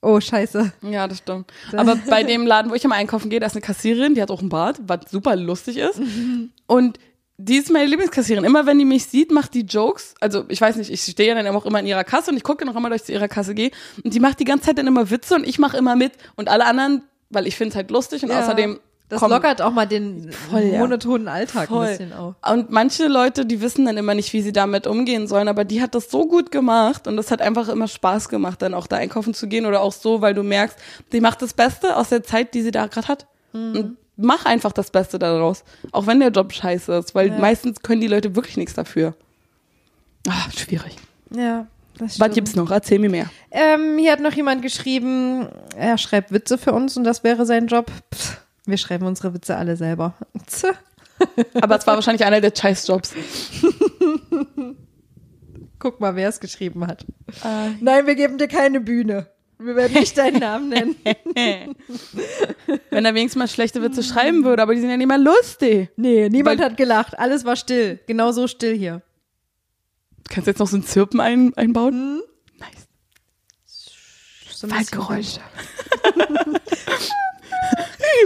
oh 0.02 0.20
scheiße. 0.20 0.72
Ja, 0.82 1.08
das 1.08 1.18
stimmt. 1.18 1.50
Aber 1.76 1.96
bei 2.08 2.22
dem 2.22 2.46
Laden, 2.46 2.70
wo 2.70 2.74
ich 2.74 2.84
immer 2.84 2.96
einkaufen 2.96 3.30
gehe, 3.30 3.40
da 3.40 3.46
ist 3.46 3.52
eine 3.54 3.62
Kassiererin, 3.62 4.14
die 4.14 4.20
hat 4.22 4.30
auch 4.30 4.40
einen 4.40 4.50
Bart, 4.50 4.78
was 4.86 5.10
super 5.10 5.36
lustig 5.36 5.78
ist. 5.78 6.00
Und 6.66 6.98
die 7.40 7.56
ist 7.56 7.70
meine 7.70 7.86
Lieblingskassiererin. 7.86 8.44
Immer 8.44 8.66
wenn 8.66 8.78
die 8.80 8.84
mich 8.84 9.06
sieht, 9.06 9.30
macht 9.30 9.54
die 9.54 9.60
Jokes. 9.62 10.14
Also 10.20 10.44
ich 10.48 10.60
weiß 10.60 10.74
nicht, 10.76 10.90
ich 10.90 11.00
stehe 11.02 11.28
ja 11.34 11.40
dann 11.40 11.54
auch 11.54 11.64
immer 11.66 11.78
in 11.78 11.86
ihrer 11.86 12.02
Kasse 12.02 12.32
und 12.32 12.36
ich 12.36 12.42
gucke 12.42 12.68
auch 12.68 12.74
immer, 12.74 12.90
dass 12.90 13.02
ich 13.02 13.06
zu 13.06 13.12
ihrer 13.12 13.28
Kasse 13.28 13.54
gehe. 13.54 13.70
Und 14.02 14.12
die 14.12 14.18
macht 14.18 14.40
die 14.40 14.44
ganze 14.44 14.66
Zeit 14.66 14.78
dann 14.78 14.88
immer 14.88 15.08
Witze 15.10 15.36
und 15.36 15.46
ich 15.46 15.58
mache 15.60 15.76
immer 15.76 15.94
mit. 15.94 16.12
Und 16.34 16.48
alle 16.48 16.66
anderen, 16.66 17.02
weil 17.30 17.46
ich 17.46 17.54
finde 17.56 17.70
es 17.70 17.76
halt 17.76 17.92
lustig 17.92 18.24
und 18.24 18.30
Ja. 18.30 18.40
außerdem 18.40 18.80
Das 19.08 19.20
kommen- 19.20 19.32
lockert 19.32 19.62
auch 19.62 19.72
mal 19.72 19.86
den 19.86 20.30
Voll, 20.32 20.64
ja. 20.64 20.78
monotonen 20.80 21.28
Alltag 21.28 21.68
Voll. 21.68 21.86
ein 21.86 21.90
bisschen 21.96 22.12
auf. 22.12 22.34
Und 22.46 22.70
manche 22.70 23.06
Leute, 23.08 23.46
die 23.46 23.60
wissen 23.62 23.86
dann 23.86 23.96
immer 23.96 24.14
nicht, 24.14 24.32
wie 24.34 24.42
sie 24.42 24.52
damit 24.52 24.86
umgehen 24.86 25.26
sollen, 25.26 25.48
aber 25.48 25.64
die 25.64 25.80
hat 25.80 25.94
das 25.94 26.10
so 26.10 26.26
gut 26.26 26.50
gemacht 26.50 27.06
und 27.06 27.16
das 27.16 27.30
hat 27.30 27.40
einfach 27.40 27.68
immer 27.68 27.88
Spaß 27.88 28.28
gemacht, 28.28 28.60
dann 28.60 28.74
auch 28.74 28.86
da 28.86 28.96
einkaufen 28.96 29.32
zu 29.32 29.46
gehen 29.48 29.64
oder 29.64 29.80
auch 29.80 29.92
so, 29.92 30.20
weil 30.20 30.34
du 30.34 30.42
merkst, 30.42 30.76
die 31.12 31.20
macht 31.20 31.40
das 31.40 31.54
Beste 31.54 31.96
aus 31.96 32.10
der 32.10 32.22
Zeit, 32.22 32.52
die 32.52 32.62
sie 32.62 32.70
da 32.70 32.86
gerade 32.86 33.08
hat. 33.08 33.26
Und 33.54 33.96
mach 34.16 34.44
einfach 34.44 34.72
das 34.72 34.90
Beste 34.90 35.18
daraus, 35.18 35.64
auch 35.92 36.06
wenn 36.06 36.20
der 36.20 36.28
Job 36.30 36.52
scheiße 36.52 36.92
ist, 36.92 37.14
weil 37.14 37.28
Ja. 37.28 37.38
meistens 37.38 37.80
können 37.82 38.00
die 38.02 38.08
Leute 38.08 38.36
wirklich 38.36 38.56
nichts 38.58 38.74
dafür. 38.74 39.14
Ah, 40.28 40.50
schwierig. 40.54 40.96
Ja, 41.34 41.66
das 41.98 42.20
Was 42.20 42.34
gibt's 42.34 42.54
noch? 42.54 42.70
Erzähl 42.70 42.98
mir 42.98 43.08
mehr. 43.08 43.30
Ähm, 43.50 43.96
hier 43.98 44.12
hat 44.12 44.20
noch 44.20 44.32
jemand 44.34 44.60
geschrieben, 44.62 45.48
er 45.76 45.96
schreibt 45.96 46.30
Witze 46.32 46.58
für 46.58 46.72
uns 46.72 46.96
und 46.96 47.04
das 47.04 47.24
wäre 47.24 47.46
sein 47.46 47.68
Job. 47.68 47.90
Pff, 48.14 48.38
wir 48.68 48.76
schreiben 48.78 49.06
unsere 49.06 49.34
Witze 49.34 49.56
alle 49.56 49.76
selber. 49.76 50.14
Aber 51.60 51.76
es 51.76 51.86
war 51.86 51.94
wahrscheinlich 51.96 52.24
einer 52.24 52.40
der 52.40 52.52
Scheißjobs. 52.54 53.12
Guck 55.78 56.00
mal, 56.00 56.14
wer 56.16 56.28
es 56.28 56.40
geschrieben 56.40 56.86
hat. 56.86 57.04
Nein, 57.80 58.06
wir 58.06 58.14
geben 58.14 58.38
dir 58.38 58.48
keine 58.48 58.80
Bühne. 58.80 59.26
Wir 59.60 59.74
werden 59.74 59.94
nicht 59.94 60.16
deinen 60.16 60.38
Namen 60.38 60.68
nennen. 60.68 60.94
Wenn 62.90 63.04
er 63.04 63.14
wenigstens 63.14 63.36
mal 63.38 63.48
schlechte 63.48 63.82
Witze 63.82 64.04
schreiben 64.04 64.44
würde, 64.44 64.62
aber 64.62 64.74
die 64.74 64.80
sind 64.80 64.90
ja 64.90 64.96
nicht 64.96 65.08
mal 65.08 65.20
lustig. 65.20 65.90
Nee, 65.96 66.28
niemand 66.28 66.60
Weil- 66.60 66.66
hat 66.66 66.76
gelacht. 66.76 67.18
Alles 67.18 67.44
war 67.44 67.56
still. 67.56 67.98
Genau 68.06 68.30
so 68.30 68.46
still 68.46 68.76
hier. 68.78 69.02
Kannst 70.28 70.46
du 70.46 70.50
jetzt 70.52 70.58
noch 70.58 70.68
so 70.68 70.76
ein 70.76 70.84
Zirpen 70.84 71.18
ein, 71.20 71.54
einbauen? 71.56 72.20
Nice. 72.58 72.86
So 73.66 74.68
ein 74.68 74.78
bisschen- 74.78 75.40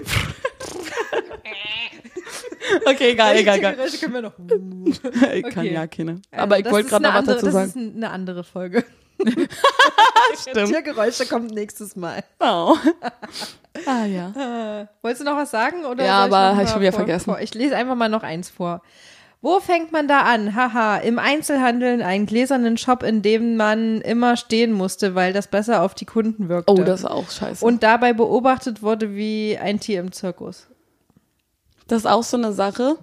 Waldgeräusche. 0.01 0.33
okay, 2.87 3.11
egal, 3.13 3.37
egal, 3.37 3.59
egal. 3.59 3.75
Geräusche 3.75 3.99
können 3.99 4.15
wir 4.15 4.23
noch. 4.23 4.33
Ich 4.89 5.43
kann 5.55 5.65
Okay. 5.65 5.73
ja 5.75 5.87
keine. 5.87 6.23
Aber 6.31 6.59
ich 6.59 6.65
Das 6.65 6.73
wollte 6.73 6.89
gerade 6.89 7.03
noch 7.05 7.15
was 7.15 7.25
dazu 7.27 7.47
Das 7.47 7.55
sagen. 7.55 7.69
ist 7.69 7.77
eine 7.97 8.11
andere 8.11 8.45
Folge. 8.45 8.85
Stimmt. 10.41 10.69
Tiergeräusche 10.69 11.27
kommt 11.27 11.53
nächstes 11.53 11.95
Mal. 11.97 12.25
Oh. 12.41 12.75
Ah 13.87 14.05
ja. 14.07 14.81
Äh, 14.83 14.87
wolltest 15.03 15.21
du 15.21 15.25
noch 15.25 15.37
was 15.37 15.51
sagen? 15.51 15.85
Oder 15.85 16.05
Ja, 16.05 16.25
aber 16.25 16.51
noch 16.51 16.57
hab 16.57 16.65
ich 16.65 16.71
schon 16.71 16.81
wieder 16.81 16.93
vor- 16.93 17.01
vergessen. 17.01 17.25
Vor? 17.27 17.41
Ich 17.41 17.55
lese 17.55 17.77
einfach 17.77 17.95
mal 17.95 18.09
noch 18.09 18.23
eins 18.23 18.51
vor. 18.51 18.83
Wo 19.43 19.59
fängt 19.59 19.91
man 19.91 20.07
da 20.07 20.21
an? 20.21 20.55
Haha, 20.55 20.99
im 20.99 21.19
Einzelhandel 21.19 22.01
einen 22.01 22.27
gläsernen 22.27 22.79
Shop, 22.79 23.03
in 23.03 23.23
dem 23.23 23.57
man 23.57 24.01
immer 24.01 24.37
stehen 24.37 24.73
musste, 24.73 25.17
weil 25.17 25.33
das 25.33 25.49
besser 25.49 25.83
auf 25.83 25.95
die 25.97 26.05
Kunden 26.05 26.49
wirkte. 26.49 26.73
Oh, 26.73 26.77
das 26.77 27.01
ist 27.01 27.07
auch 27.07 27.29
scheiße. 27.29 27.65
Und 27.65 27.83
dabei 27.83 28.13
beobachtet 28.13 28.83
wurde 28.83 29.17
wie 29.17 29.59
ein 29.61 29.81
Tier 29.81 29.99
im 29.99 30.13
Zirkus. 30.13 30.69
das 31.89 32.03
ist 32.03 32.07
auch 32.07 32.23
so 32.23 32.37
eine 32.37 32.53
Sache. 32.53 32.97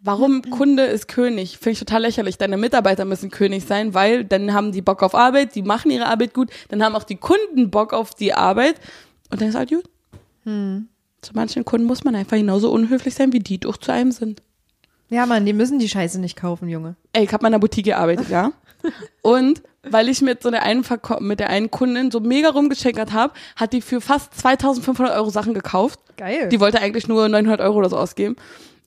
Warum 0.00 0.42
Kunde 0.42 0.84
ist 0.84 1.08
König? 1.08 1.56
Finde 1.56 1.70
ich 1.70 1.78
total 1.80 2.02
lächerlich. 2.02 2.36
Deine 2.38 2.56
Mitarbeiter 2.58 3.04
müssen 3.06 3.30
König 3.30 3.64
sein, 3.64 3.94
weil 3.94 4.24
dann 4.24 4.52
haben 4.52 4.72
die 4.72 4.82
Bock 4.82 5.02
auf 5.02 5.14
Arbeit, 5.14 5.54
die 5.54 5.62
machen 5.62 5.90
ihre 5.90 6.06
Arbeit 6.06 6.34
gut, 6.34 6.50
dann 6.68 6.84
haben 6.84 6.94
auch 6.94 7.02
die 7.02 7.16
Kunden 7.16 7.70
Bock 7.70 7.92
auf 7.94 8.14
die 8.14 8.32
Arbeit 8.34 8.76
und 9.30 9.40
dann 9.40 9.48
ist 9.48 9.54
halt 9.56 9.70
gut. 9.70 9.84
Zu 11.22 11.32
manchen 11.34 11.64
Kunden 11.64 11.86
muss 11.86 12.04
man 12.04 12.14
einfach 12.14 12.36
genauso 12.36 12.70
unhöflich 12.70 13.14
sein, 13.14 13.32
wie 13.32 13.40
die 13.40 13.58
doch 13.58 13.76
zu 13.78 13.90
einem 13.90 14.12
sind. 14.12 14.40
Ja, 15.08 15.26
Mann, 15.26 15.46
die 15.46 15.52
müssen 15.52 15.78
die 15.78 15.88
Scheiße 15.88 16.20
nicht 16.20 16.36
kaufen, 16.36 16.68
Junge. 16.68 16.96
Ey, 17.12 17.24
ich 17.24 17.32
habe 17.32 17.42
mal 17.42 17.48
in 17.48 17.52
der 17.52 17.58
Boutique 17.58 17.84
gearbeitet, 17.84 18.28
ja. 18.28 18.52
Und 19.22 19.62
weil 19.82 20.08
ich 20.08 20.20
mit 20.20 20.42
so 20.42 20.50
der 20.50 20.62
einen 20.62 20.84
Verkäu 20.84 21.18
mit 21.20 21.40
der 21.40 21.50
einen 21.50 21.70
Kundin 21.70 22.10
so 22.10 22.20
mega 22.20 22.50
rumgeschenkert 22.50 23.12
habe, 23.12 23.32
hat 23.56 23.72
die 23.72 23.80
für 23.80 24.00
fast 24.00 24.38
2500 24.38 25.16
Euro 25.16 25.30
Sachen 25.30 25.54
gekauft. 25.54 26.00
Geil. 26.16 26.48
Die 26.48 26.60
wollte 26.60 26.80
eigentlich 26.80 27.08
nur 27.08 27.28
900 27.28 27.60
Euro 27.60 27.78
oder 27.78 27.90
so 27.90 27.96
ausgeben. 27.96 28.36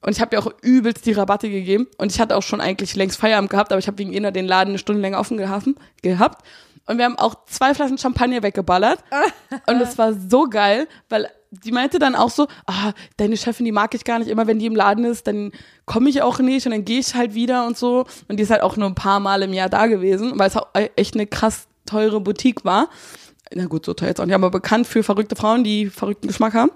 Und 0.02 0.14
ich 0.14 0.22
habe 0.22 0.36
ihr 0.36 0.40
auch 0.40 0.52
übelst 0.62 1.06
die 1.06 1.12
Rabatte 1.12 1.50
gegeben. 1.50 1.88
Und 1.98 2.12
ich 2.12 2.20
hatte 2.20 2.36
auch 2.36 2.44
schon 2.44 2.62
eigentlich 2.62 2.96
längst 2.96 3.20
Feierabend 3.20 3.50
gehabt, 3.50 3.72
aber 3.72 3.80
ich 3.80 3.88
habe 3.88 3.98
wegen 4.00 4.14
ihr 4.14 4.32
den 4.32 4.46
Laden 4.46 4.70
eine 4.72 4.80
Stunde 4.80 5.02
länger 5.02 5.20
offen 5.20 5.38
gehabt. 5.38 6.44
Und 6.88 6.98
wir 6.98 7.06
haben 7.06 7.18
auch 7.18 7.46
zwei 7.46 7.74
Flaschen 7.74 7.98
Champagner 7.98 8.44
weggeballert. 8.44 9.00
und 9.68 9.82
es 9.82 9.98
war 9.98 10.14
so 10.14 10.46
geil, 10.46 10.88
weil 11.10 11.30
die 11.52 11.72
meinte 11.74 12.00
dann 12.00 12.16
auch 12.16 12.30
so, 12.30 12.48
ah, 12.66 12.94
deine 13.18 13.36
Chefin, 13.36 13.66
die 13.66 13.74
mag 13.74 13.94
ich 13.94 14.06
gar 14.06 14.20
nicht. 14.20 14.30
Immer 14.30 14.48
wenn 14.48 14.58
die 14.58 14.66
im 14.66 14.76
Laden 14.76 15.04
ist, 15.04 15.28
dann 15.28 15.52
komme 15.86 16.10
ich 16.10 16.22
auch 16.22 16.40
nicht 16.40 16.66
und 16.66 16.72
dann 16.72 16.86
gehe 16.86 17.00
ich 17.00 17.14
halt 17.14 17.36
wieder 17.36 17.68
und 17.68 17.78
so. 17.78 18.06
Und 18.30 18.38
die 18.38 18.44
ist 18.44 18.52
halt 18.52 18.62
auch 18.62 18.78
nur 18.78 18.88
ein 18.88 18.96
paar 18.96 19.20
Mal 19.20 19.44
im 19.44 19.54
Jahr 19.54 19.70
da 19.70 19.88
gewesen, 19.88 20.40
weil 20.40 20.48
es 20.48 20.56
auch 20.56 20.68
echt 20.96 21.16
eine 21.16 21.28
krass 21.28 21.68
teure 21.86 22.22
Boutique 22.22 22.64
war. 22.64 22.90
Na 23.54 23.66
gut, 23.66 23.86
so 23.86 23.94
teuer 23.94 24.08
jetzt 24.08 24.22
auch 24.22 24.26
nicht, 24.26 24.36
aber 24.36 24.50
bekannt 24.50 24.88
für 24.88 25.04
verrückte 25.04 25.36
Frauen, 25.36 25.66
die 25.66 25.88
verrückten 25.88 26.28
Geschmack 26.28 26.54
haben. 26.54 26.72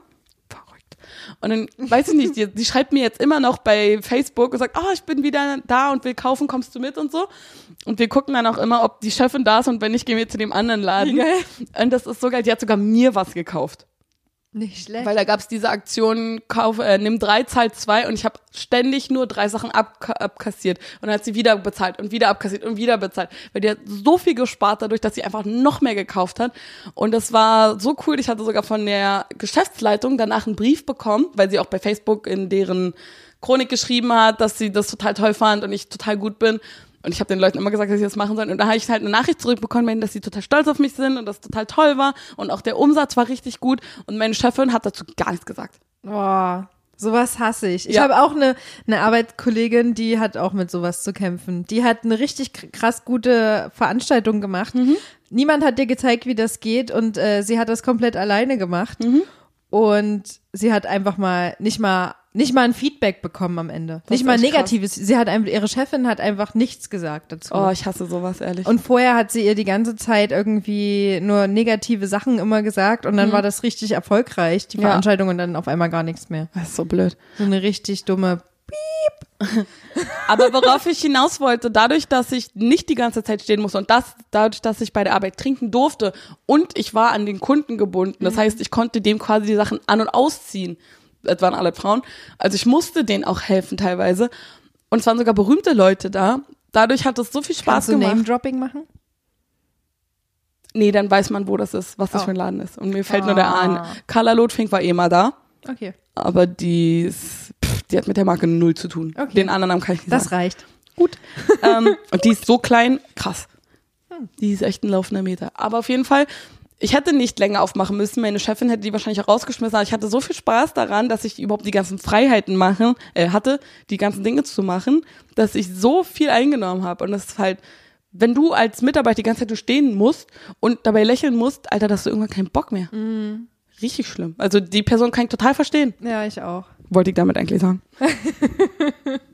Verrückt. 0.49 0.97
Und 1.39 1.49
dann, 1.51 1.67
weiß 1.77 2.09
ich 2.09 2.15
nicht, 2.15 2.35
die, 2.35 2.47
die 2.47 2.65
schreibt 2.65 2.91
mir 2.91 3.01
jetzt 3.01 3.21
immer 3.21 3.39
noch 3.39 3.59
bei 3.59 3.99
Facebook 4.01 4.51
und 4.51 4.59
sagt, 4.59 4.75
ah, 4.75 4.91
ich 4.93 5.03
bin 5.03 5.23
wieder 5.23 5.57
da 5.65 5.93
und 5.93 6.03
will 6.03 6.15
kaufen, 6.15 6.47
kommst 6.47 6.75
du 6.75 6.79
mit 6.79 6.97
und 6.97 7.13
so. 7.13 7.27
Und 7.85 7.99
wir 7.99 8.09
gucken 8.09 8.33
dann 8.33 8.45
auch 8.45 8.57
immer, 8.57 8.83
ob 8.83 8.99
die 8.99 9.11
Chefin 9.11 9.45
da 9.45 9.59
ist 9.59 9.69
und 9.69 9.79
wenn 9.79 9.93
nicht, 9.93 10.05
gehen 10.05 10.17
wir 10.17 10.27
zu 10.27 10.37
dem 10.37 10.51
anderen 10.51 10.81
Laden. 10.81 11.21
Und 11.79 11.93
das 11.93 12.05
ist 12.05 12.19
so 12.19 12.29
geil, 12.29 12.43
die 12.43 12.51
hat 12.51 12.59
sogar 12.59 12.75
mir 12.75 13.15
was 13.15 13.33
gekauft. 13.33 13.87
Nicht 14.57 14.85
schlecht. 14.85 15.05
Weil 15.05 15.17
da 15.17 15.25
gab's 15.25 15.49
diese 15.49 15.67
Aktion, 15.67 16.39
kauf, 16.47 16.79
äh, 16.79 16.97
nimm 16.97 17.19
drei, 17.19 17.43
zahl 17.43 17.73
zwei 17.73 18.07
und 18.07 18.13
ich 18.13 18.23
habe 18.23 18.39
ständig 18.53 19.09
nur 19.09 19.27
drei 19.27 19.49
Sachen 19.49 19.69
abka 19.69 20.13
abkassiert. 20.13 20.79
Und 21.01 21.07
dann 21.07 21.15
hat 21.15 21.25
sie 21.25 21.35
wieder 21.35 21.57
bezahlt 21.57 21.99
und 21.99 22.11
wieder 22.11 22.29
abkassiert 22.29 22.63
und 22.63 22.77
wieder 22.77 22.97
bezahlt. 22.97 23.29
Weil 23.51 23.59
die 23.59 23.71
hat 23.71 23.79
so 23.85 24.17
viel 24.17 24.33
gespart 24.33 24.81
dadurch, 24.81 25.01
dass 25.01 25.13
sie 25.13 25.25
einfach 25.25 25.43
noch 25.43 25.81
mehr 25.81 25.93
gekauft 25.93 26.39
hat. 26.39 26.53
Und 26.93 27.11
das 27.11 27.33
war 27.33 27.81
so 27.81 27.97
cool. 28.07 28.17
Ich 28.17 28.29
hatte 28.29 28.45
sogar 28.45 28.63
von 28.63 28.85
der 28.85 29.25
Geschäftsleitung 29.37 30.17
danach 30.17 30.47
einen 30.47 30.55
Brief 30.55 30.85
bekommen, 30.85 31.27
weil 31.33 31.49
sie 31.49 31.59
auch 31.59 31.65
bei 31.65 31.77
Facebook 31.79 32.25
in 32.25 32.47
deren 32.47 32.93
Chronik 33.41 33.67
geschrieben 33.67 34.13
hat, 34.13 34.39
dass 34.39 34.57
sie 34.57 34.71
das 34.71 34.87
total 34.87 35.15
toll 35.15 35.33
fand 35.33 35.65
und 35.65 35.73
ich 35.73 35.89
total 35.89 36.15
gut 36.15 36.39
bin. 36.39 36.61
Und 37.05 37.11
ich 37.13 37.19
habe 37.19 37.27
den 37.27 37.39
Leuten 37.39 37.57
immer 37.59 37.71
gesagt, 37.71 37.91
dass 37.91 37.97
sie 37.99 38.03
das 38.03 38.15
machen 38.15 38.35
sollen. 38.35 38.49
Und 38.49 38.57
da 38.57 38.65
habe 38.65 38.77
ich 38.77 38.89
halt 38.89 39.01
eine 39.01 39.09
Nachricht 39.11 39.39
zurückbekommen, 39.41 40.01
dass 40.01 40.11
sie 40.13 40.21
total 40.21 40.41
stolz 40.41 40.67
auf 40.67 40.79
mich 40.79 40.93
sind 40.93 41.17
und 41.17 41.25
das 41.25 41.39
total 41.39 41.65
toll 41.67 41.97
war. 41.97 42.15
Und 42.35 42.49
auch 42.51 42.61
der 42.61 42.77
Umsatz 42.79 43.15
war 43.15 43.27
richtig 43.29 43.59
gut. 43.59 43.81
Und 44.07 44.17
meine 44.17 44.33
Chefin 44.33 44.73
hat 44.73 44.85
dazu 44.85 45.03
gar 45.15 45.29
nichts 45.31 45.45
gesagt. 45.45 45.75
Boah, 46.01 46.67
sowas 46.97 47.37
hasse 47.39 47.67
ich. 47.67 47.87
Ich 47.87 47.95
Ja. 47.95 48.03
habe 48.03 48.21
auch 48.21 48.35
eine, 48.35 48.55
eine 48.87 49.01
Arbeitskollegin, 49.01 49.93
die 49.93 50.19
hat 50.19 50.35
auch 50.37 50.53
mit 50.53 50.71
sowas 50.71 51.03
zu 51.03 51.13
kämpfen. 51.13 51.65
Die 51.67 51.83
hat 51.83 52.03
eine 52.05 52.17
richtig 52.19 52.49
kr- 52.49 52.71
krass 52.71 53.05
gute 53.05 53.71
Veranstaltung 53.75 54.41
gemacht. 54.41 54.73
Niemand 55.29 55.63
hat 55.63 55.77
dir 55.77 55.85
gezeigt, 55.85 56.25
wie 56.25 56.35
das 56.35 56.59
geht 56.59 56.89
und 56.91 57.17
äh, 57.17 57.41
sie 57.43 57.59
hat 57.59 57.69
das 57.69 57.83
komplett 57.83 58.15
alleine 58.17 58.57
gemacht. 58.57 58.97
Und 59.69 60.23
sie 60.53 60.71
hat 60.73 60.85
einfach 60.85 61.17
mal 61.17 61.55
nicht 61.59 61.79
mal 61.79 62.15
nicht 62.35 62.53
mal 62.53 62.61
ein 62.63 62.73
Feedback 62.73 63.21
bekommen 63.21 63.57
am 63.59 63.69
Ende. 63.69 64.01
Das 64.05 64.11
nicht 64.11 64.25
mal 64.25 64.33
echt 64.33 64.43
krass. 64.43 64.51
negatives. 64.51 64.95
Sie 64.95 65.17
hat 65.17 65.27
einfach, 65.29 65.49
ihre 65.51 65.67
Chefin 65.67 66.05
hat 66.07 66.19
einfach 66.19 66.53
nichts 66.53 66.89
gesagt 66.89 67.31
dazu. 67.31 67.53
Oh, 67.55 67.69
ich 67.71 67.85
hasse 67.85 68.05
sowas, 68.05 68.41
ehrlich. 68.41 68.67
Und 68.67 68.79
vorher 68.79 69.15
hat 69.15 69.31
sie 69.31 69.45
ihr 69.45 69.55
die 69.55 69.63
ganze 69.65 69.95
Zeit 69.95 70.31
irgendwie 70.31 71.19
nur 71.21 71.47
negative 71.47 72.07
Sachen 72.07 72.37
immer 72.39 72.61
gesagt 72.61 73.05
und 73.05 73.17
dann 73.17 73.31
war 73.31 73.41
das 73.41 73.63
richtig 73.63 73.91
erfolgreich, 73.93 74.67
die 74.67 74.77
Mhm. 74.77 74.83
Ja. 74.83 74.89
Veranstaltung 74.89 75.29
und 75.29 75.37
dann 75.37 75.55
auf 75.55 75.67
einmal 75.67 75.89
gar 75.89 76.03
nichts 76.03 76.29
mehr. 76.29 76.49
das 76.53 76.69
ist 76.69 76.75
so 76.75 76.85
blöd. 76.85 77.17
So 77.37 77.43
eine 77.45 77.61
richtig 77.63 78.03
dumme. 78.05 78.41
Aber 80.27 80.53
worauf 80.53 80.85
ich 80.85 80.99
hinaus 80.99 81.39
wollte, 81.39 81.69
dadurch, 81.71 82.07
dass 82.07 82.31
ich 82.31 82.55
nicht 82.55 82.89
die 82.89 82.95
ganze 82.95 83.23
Zeit 83.23 83.41
stehen 83.41 83.61
musste 83.61 83.77
und 83.77 83.89
das, 83.89 84.15
dadurch, 84.31 84.61
dass 84.61 84.81
ich 84.81 84.93
bei 84.93 85.03
der 85.03 85.13
Arbeit 85.13 85.37
trinken 85.37 85.71
durfte 85.71 86.13
und 86.45 86.77
ich 86.77 86.93
war 86.93 87.11
an 87.11 87.25
den 87.25 87.39
Kunden 87.39 87.77
gebunden, 87.77 88.23
das 88.23 88.37
heißt, 88.37 88.59
ich 88.61 88.71
konnte 88.71 89.01
dem 89.01 89.19
quasi 89.19 89.47
die 89.47 89.55
Sachen 89.55 89.79
an- 89.87 90.01
und 90.01 90.09
ausziehen. 90.09 90.77
Das 91.25 91.41
waren 91.41 91.53
alle 91.53 91.73
Frauen. 91.73 92.01
Also 92.37 92.55
ich 92.55 92.65
musste 92.65 93.03
denen 93.03 93.23
auch 93.23 93.41
helfen 93.41 93.77
teilweise. 93.77 94.29
Und 94.89 94.99
es 94.99 95.05
waren 95.05 95.17
sogar 95.17 95.33
berühmte 95.33 95.73
Leute 95.73 96.09
da. 96.09 96.39
Dadurch 96.71 97.05
hat 97.05 97.17
es 97.19 97.31
so 97.31 97.41
viel 97.41 97.55
Spaß 97.55 97.65
Kannst 97.65 97.87
du 97.89 97.93
gemacht. 97.93 98.09
Name-Dropping 98.11 98.59
machen? 98.59 98.83
Nee, 100.73 100.91
dann 100.91 101.09
weiß 101.09 101.29
man, 101.29 101.47
wo 101.47 101.55
das 101.57 101.73
ist, 101.73 101.97
was 101.97 102.11
das 102.11 102.23
Oh. 102.23 102.25
für 102.25 102.31
ein 102.31 102.35
Laden 102.37 102.59
ist. 102.59 102.77
Und 102.77 102.89
mir 102.89 103.03
fällt 103.05 103.25
nur 103.25 103.35
der 103.35 103.47
Ah. 103.47 103.61
ein. 103.61 103.79
Carla 104.07 104.33
Lotfink 104.33 104.71
war 104.71 104.81
eh 104.81 104.91
mal 104.91 105.07
da, 105.07 105.33
Okay. 105.69 105.93
aber 106.15 106.45
die, 106.47 107.03
ist, 107.03 107.53
pff, 107.63 107.81
die 107.83 107.97
hat 107.97 108.07
mit 108.07 108.17
der 108.17 108.25
Marke 108.25 108.45
null 108.45 108.73
zu 108.75 108.89
tun. 108.89 109.13
Okay. 109.17 109.33
Den 109.35 109.47
anderen 109.49 109.69
Namen 109.69 109.81
kann 109.81 109.95
ich 109.95 110.01
nicht 110.01 110.11
Das 110.11 110.25
sagen. 110.25 110.35
reicht. 110.35 110.65
Gut. 110.97 111.17
ähm, 111.63 111.95
und 112.11 112.23
die 112.25 112.29
ist 112.29 112.45
so 112.45 112.57
klein, 112.57 112.99
krass. 113.15 113.47
Die 114.39 114.51
ist 114.51 114.61
echt 114.63 114.83
ein 114.83 114.89
laufender 114.89 115.23
Meter. 115.23 115.51
Aber 115.55 115.79
auf 115.79 115.87
jeden 115.89 116.05
Fall, 116.05 116.25
ich 116.79 116.93
hätte 116.93 117.13
nicht 117.13 117.39
länger 117.39 117.61
aufmachen 117.61 117.97
müssen. 117.97 118.21
Meine 118.21 118.39
Chefin 118.39 118.69
hätte 118.69 118.81
die 118.81 118.91
wahrscheinlich 118.93 119.21
auch 119.21 119.27
rausgeschmissen. 119.27 119.75
Aber 119.75 119.83
ich 119.83 119.93
hatte 119.93 120.07
so 120.07 120.19
viel 120.21 120.35
Spaß 120.35 120.73
daran, 120.73 121.09
dass 121.09 121.23
ich 121.23 121.39
überhaupt 121.39 121.65
die 121.65 121.71
ganzen 121.71 121.97
Freiheiten 121.97 122.55
machen, 122.55 122.95
äh, 123.13 123.29
hatte, 123.29 123.59
die 123.89 123.97
ganzen 123.97 124.23
Dinge 124.23 124.43
zu 124.43 124.61
machen, 124.63 125.05
dass 125.35 125.55
ich 125.55 125.73
so 125.73 126.03
viel 126.03 126.29
eingenommen 126.29 126.83
habe. 126.83 127.03
Und 127.03 127.11
das 127.11 127.25
ist 127.25 127.39
halt, 127.39 127.59
wenn 128.11 128.33
du 128.33 128.51
als 128.51 128.81
Mitarbeiter 128.81 129.15
die 129.15 129.23
ganze 129.23 129.41
Zeit 129.41 129.49
nur 129.49 129.57
stehen 129.57 129.95
musst 129.95 130.29
und 130.59 130.79
dabei 130.83 131.03
lächeln 131.03 131.35
musst, 131.35 131.71
Alter, 131.71 131.87
dass 131.87 132.03
du 132.03 132.09
irgendwann 132.09 132.29
keinen 132.29 132.49
Bock 132.49 132.71
mehr. 132.71 132.89
Richtig 133.81 134.07
schlimm. 134.07 134.35
Also 134.37 134.59
die 134.59 134.83
Person 134.83 135.11
kann 135.11 135.25
ich 135.25 135.29
total 135.29 135.53
verstehen. 135.53 135.93
Ja, 136.01 136.25
ich 136.25 136.41
auch. 136.41 136.65
Wollte 136.89 137.11
ich 137.11 137.15
damit 137.15 137.37
eigentlich 137.37 137.61
sagen. 137.61 137.81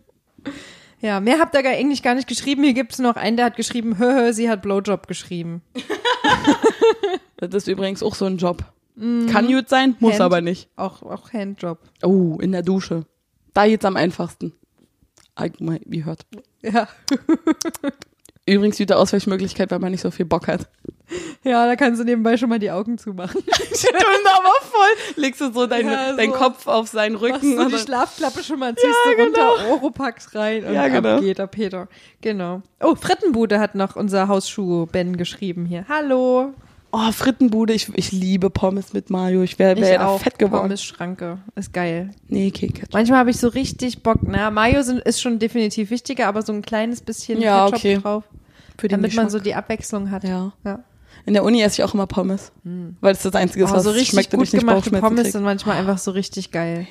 Ja, 1.01 1.19
mehr 1.19 1.39
habt 1.39 1.55
ihr 1.55 1.63
gar 1.63 1.73
eigentlich 1.73 2.03
gar 2.03 2.13
nicht 2.13 2.27
geschrieben. 2.27 2.63
Hier 2.63 2.73
gibt's 2.73 2.99
noch 2.99 3.15
einen, 3.15 3.35
der 3.35 3.47
hat 3.47 3.55
geschrieben, 3.55 3.97
hö, 3.97 4.13
hö, 4.13 4.33
sie 4.33 4.49
hat 4.49 4.61
Blowjob 4.61 5.07
geschrieben. 5.07 5.63
Das 7.37 7.53
ist 7.55 7.67
übrigens 7.67 8.03
auch 8.03 8.13
so 8.15 8.25
ein 8.25 8.37
Job. 8.37 8.63
Kann 9.31 9.47
gut 9.47 9.67
sein, 9.67 9.95
muss 9.99 10.13
Hand. 10.13 10.21
aber 10.21 10.41
nicht. 10.41 10.69
Auch, 10.75 11.01
auch 11.01 11.33
Handjob. 11.33 11.79
Oh, 12.03 12.37
in 12.39 12.51
der 12.51 12.61
Dusche. 12.61 13.05
Da 13.53 13.65
geht's 13.65 13.83
am 13.85 13.95
einfachsten. 13.95 14.53
Allgemein, 15.33 15.79
wie 15.85 16.05
hört. 16.05 16.25
Ja. 16.61 16.87
Übrigens 18.45 18.79
wieder 18.79 18.97
Ausweichmöglichkeit, 18.99 19.71
weil 19.71 19.79
man 19.79 19.91
nicht 19.91 20.01
so 20.01 20.11
viel 20.11 20.25
Bock 20.25 20.47
hat. 20.47 20.67
Ja, 21.43 21.65
da 21.67 21.75
kannst 21.75 21.99
du 22.01 22.05
nebenbei 22.05 22.37
schon 22.37 22.49
mal 22.49 22.59
die 22.59 22.71
Augen 22.71 22.97
zumachen. 22.97 23.41
Stimmt 23.73 23.95
aber 24.33 24.53
voll. 24.61 25.13
Legst 25.15 25.41
du 25.41 25.51
so, 25.51 25.67
deine, 25.67 25.91
Ja, 25.91 26.09
so. 26.11 26.17
deinen 26.17 26.33
Kopf 26.33 26.67
auf 26.67 26.87
seinen 26.89 27.13
Machst 27.13 27.23
Rücken. 27.43 27.55
du 27.55 27.63
und 27.63 27.71
die 27.71 27.77
Schlafklappe 27.77 28.43
schon 28.43 28.59
mal, 28.59 28.75
ziehst 28.75 28.95
du 29.05 29.21
runter, 29.23 29.69
Oropax 29.71 30.35
rein 30.35 30.65
und 30.65 30.73
Ja, 30.73 30.87
genau. 30.87 31.15
ab 31.17 31.21
geht 31.21 31.37
der 31.37 31.47
Peter. 31.47 31.87
Genau. 32.21 32.61
Oh, 32.81 32.95
Frittenbude 32.95 33.59
hat 33.59 33.75
noch 33.75 33.95
unser 33.95 34.27
Hausschuh 34.27 34.85
Ben 34.87 35.17
geschrieben 35.17 35.65
hier. 35.65 35.85
Hallo. 35.87 36.53
Oh, 36.91 37.11
Frittenbude. 37.11 37.73
Ich, 37.73 37.89
ich 37.95 38.11
liebe 38.11 38.49
Pommes 38.49 38.93
mit 38.93 39.09
Mayo. 39.09 39.41
Ich 39.43 39.59
wäre 39.59 39.79
wär 39.79 39.93
ja 39.93 40.07
auch. 40.07 40.21
fett 40.21 40.37
geworden. 40.39 40.63
Pommes 40.63 40.83
Schranke. 40.83 41.39
Ist 41.55 41.73
geil. 41.73 42.11
Nee, 42.27 42.51
Keke. 42.51 42.85
Manchmal 42.93 43.19
habe 43.19 43.29
ich 43.31 43.37
so 43.37 43.47
richtig 43.47 44.03
Bock. 44.03 44.19
Na, 44.23 44.51
Mayo 44.51 44.81
sind, 44.83 44.99
ist 45.01 45.21
schon 45.21 45.39
definitiv 45.39 45.89
wichtiger, 45.89 46.27
aber 46.27 46.41
so 46.41 46.53
ein 46.53 46.61
kleines 46.61 47.01
bisschen 47.01 47.41
Ja, 47.41 47.65
Ketchup 47.65 47.75
okay. 47.79 47.97
drauf, 47.99 48.23
Für 48.77 48.87
den 48.87 48.97
damit 49.01 49.15
man 49.15 49.29
so 49.29 49.39
die 49.39 49.55
Abwechslung 49.55 50.11
hat. 50.11 50.23
Ja. 50.23 50.53
ja. 50.65 50.83
In 51.25 51.33
der 51.33 51.43
Uni 51.43 51.61
esse 51.61 51.81
ich 51.81 51.83
auch 51.87 51.93
immer 51.93 52.07
Pommes. 52.07 52.51
Weil 52.63 53.13
es 53.13 53.21
das 53.21 53.35
Einzige 53.35 53.65
ist, 53.65 53.71
Oh, 53.71 53.75
was 53.75 53.83
so 53.83 53.91
richtig 53.91 54.09
schmeckt 54.09 54.33
und 54.33 54.39
gut 54.39 54.47
ich 54.47 54.53
nicht 54.53 54.61
gemachte 54.67 54.89
Pommes 54.91 55.23
krieg. 55.23 55.31
sind 55.33 55.43
manchmal 55.43 55.77
einfach 55.77 55.97
so 55.99 56.11
richtig 56.11 56.51
geil. 56.51 56.87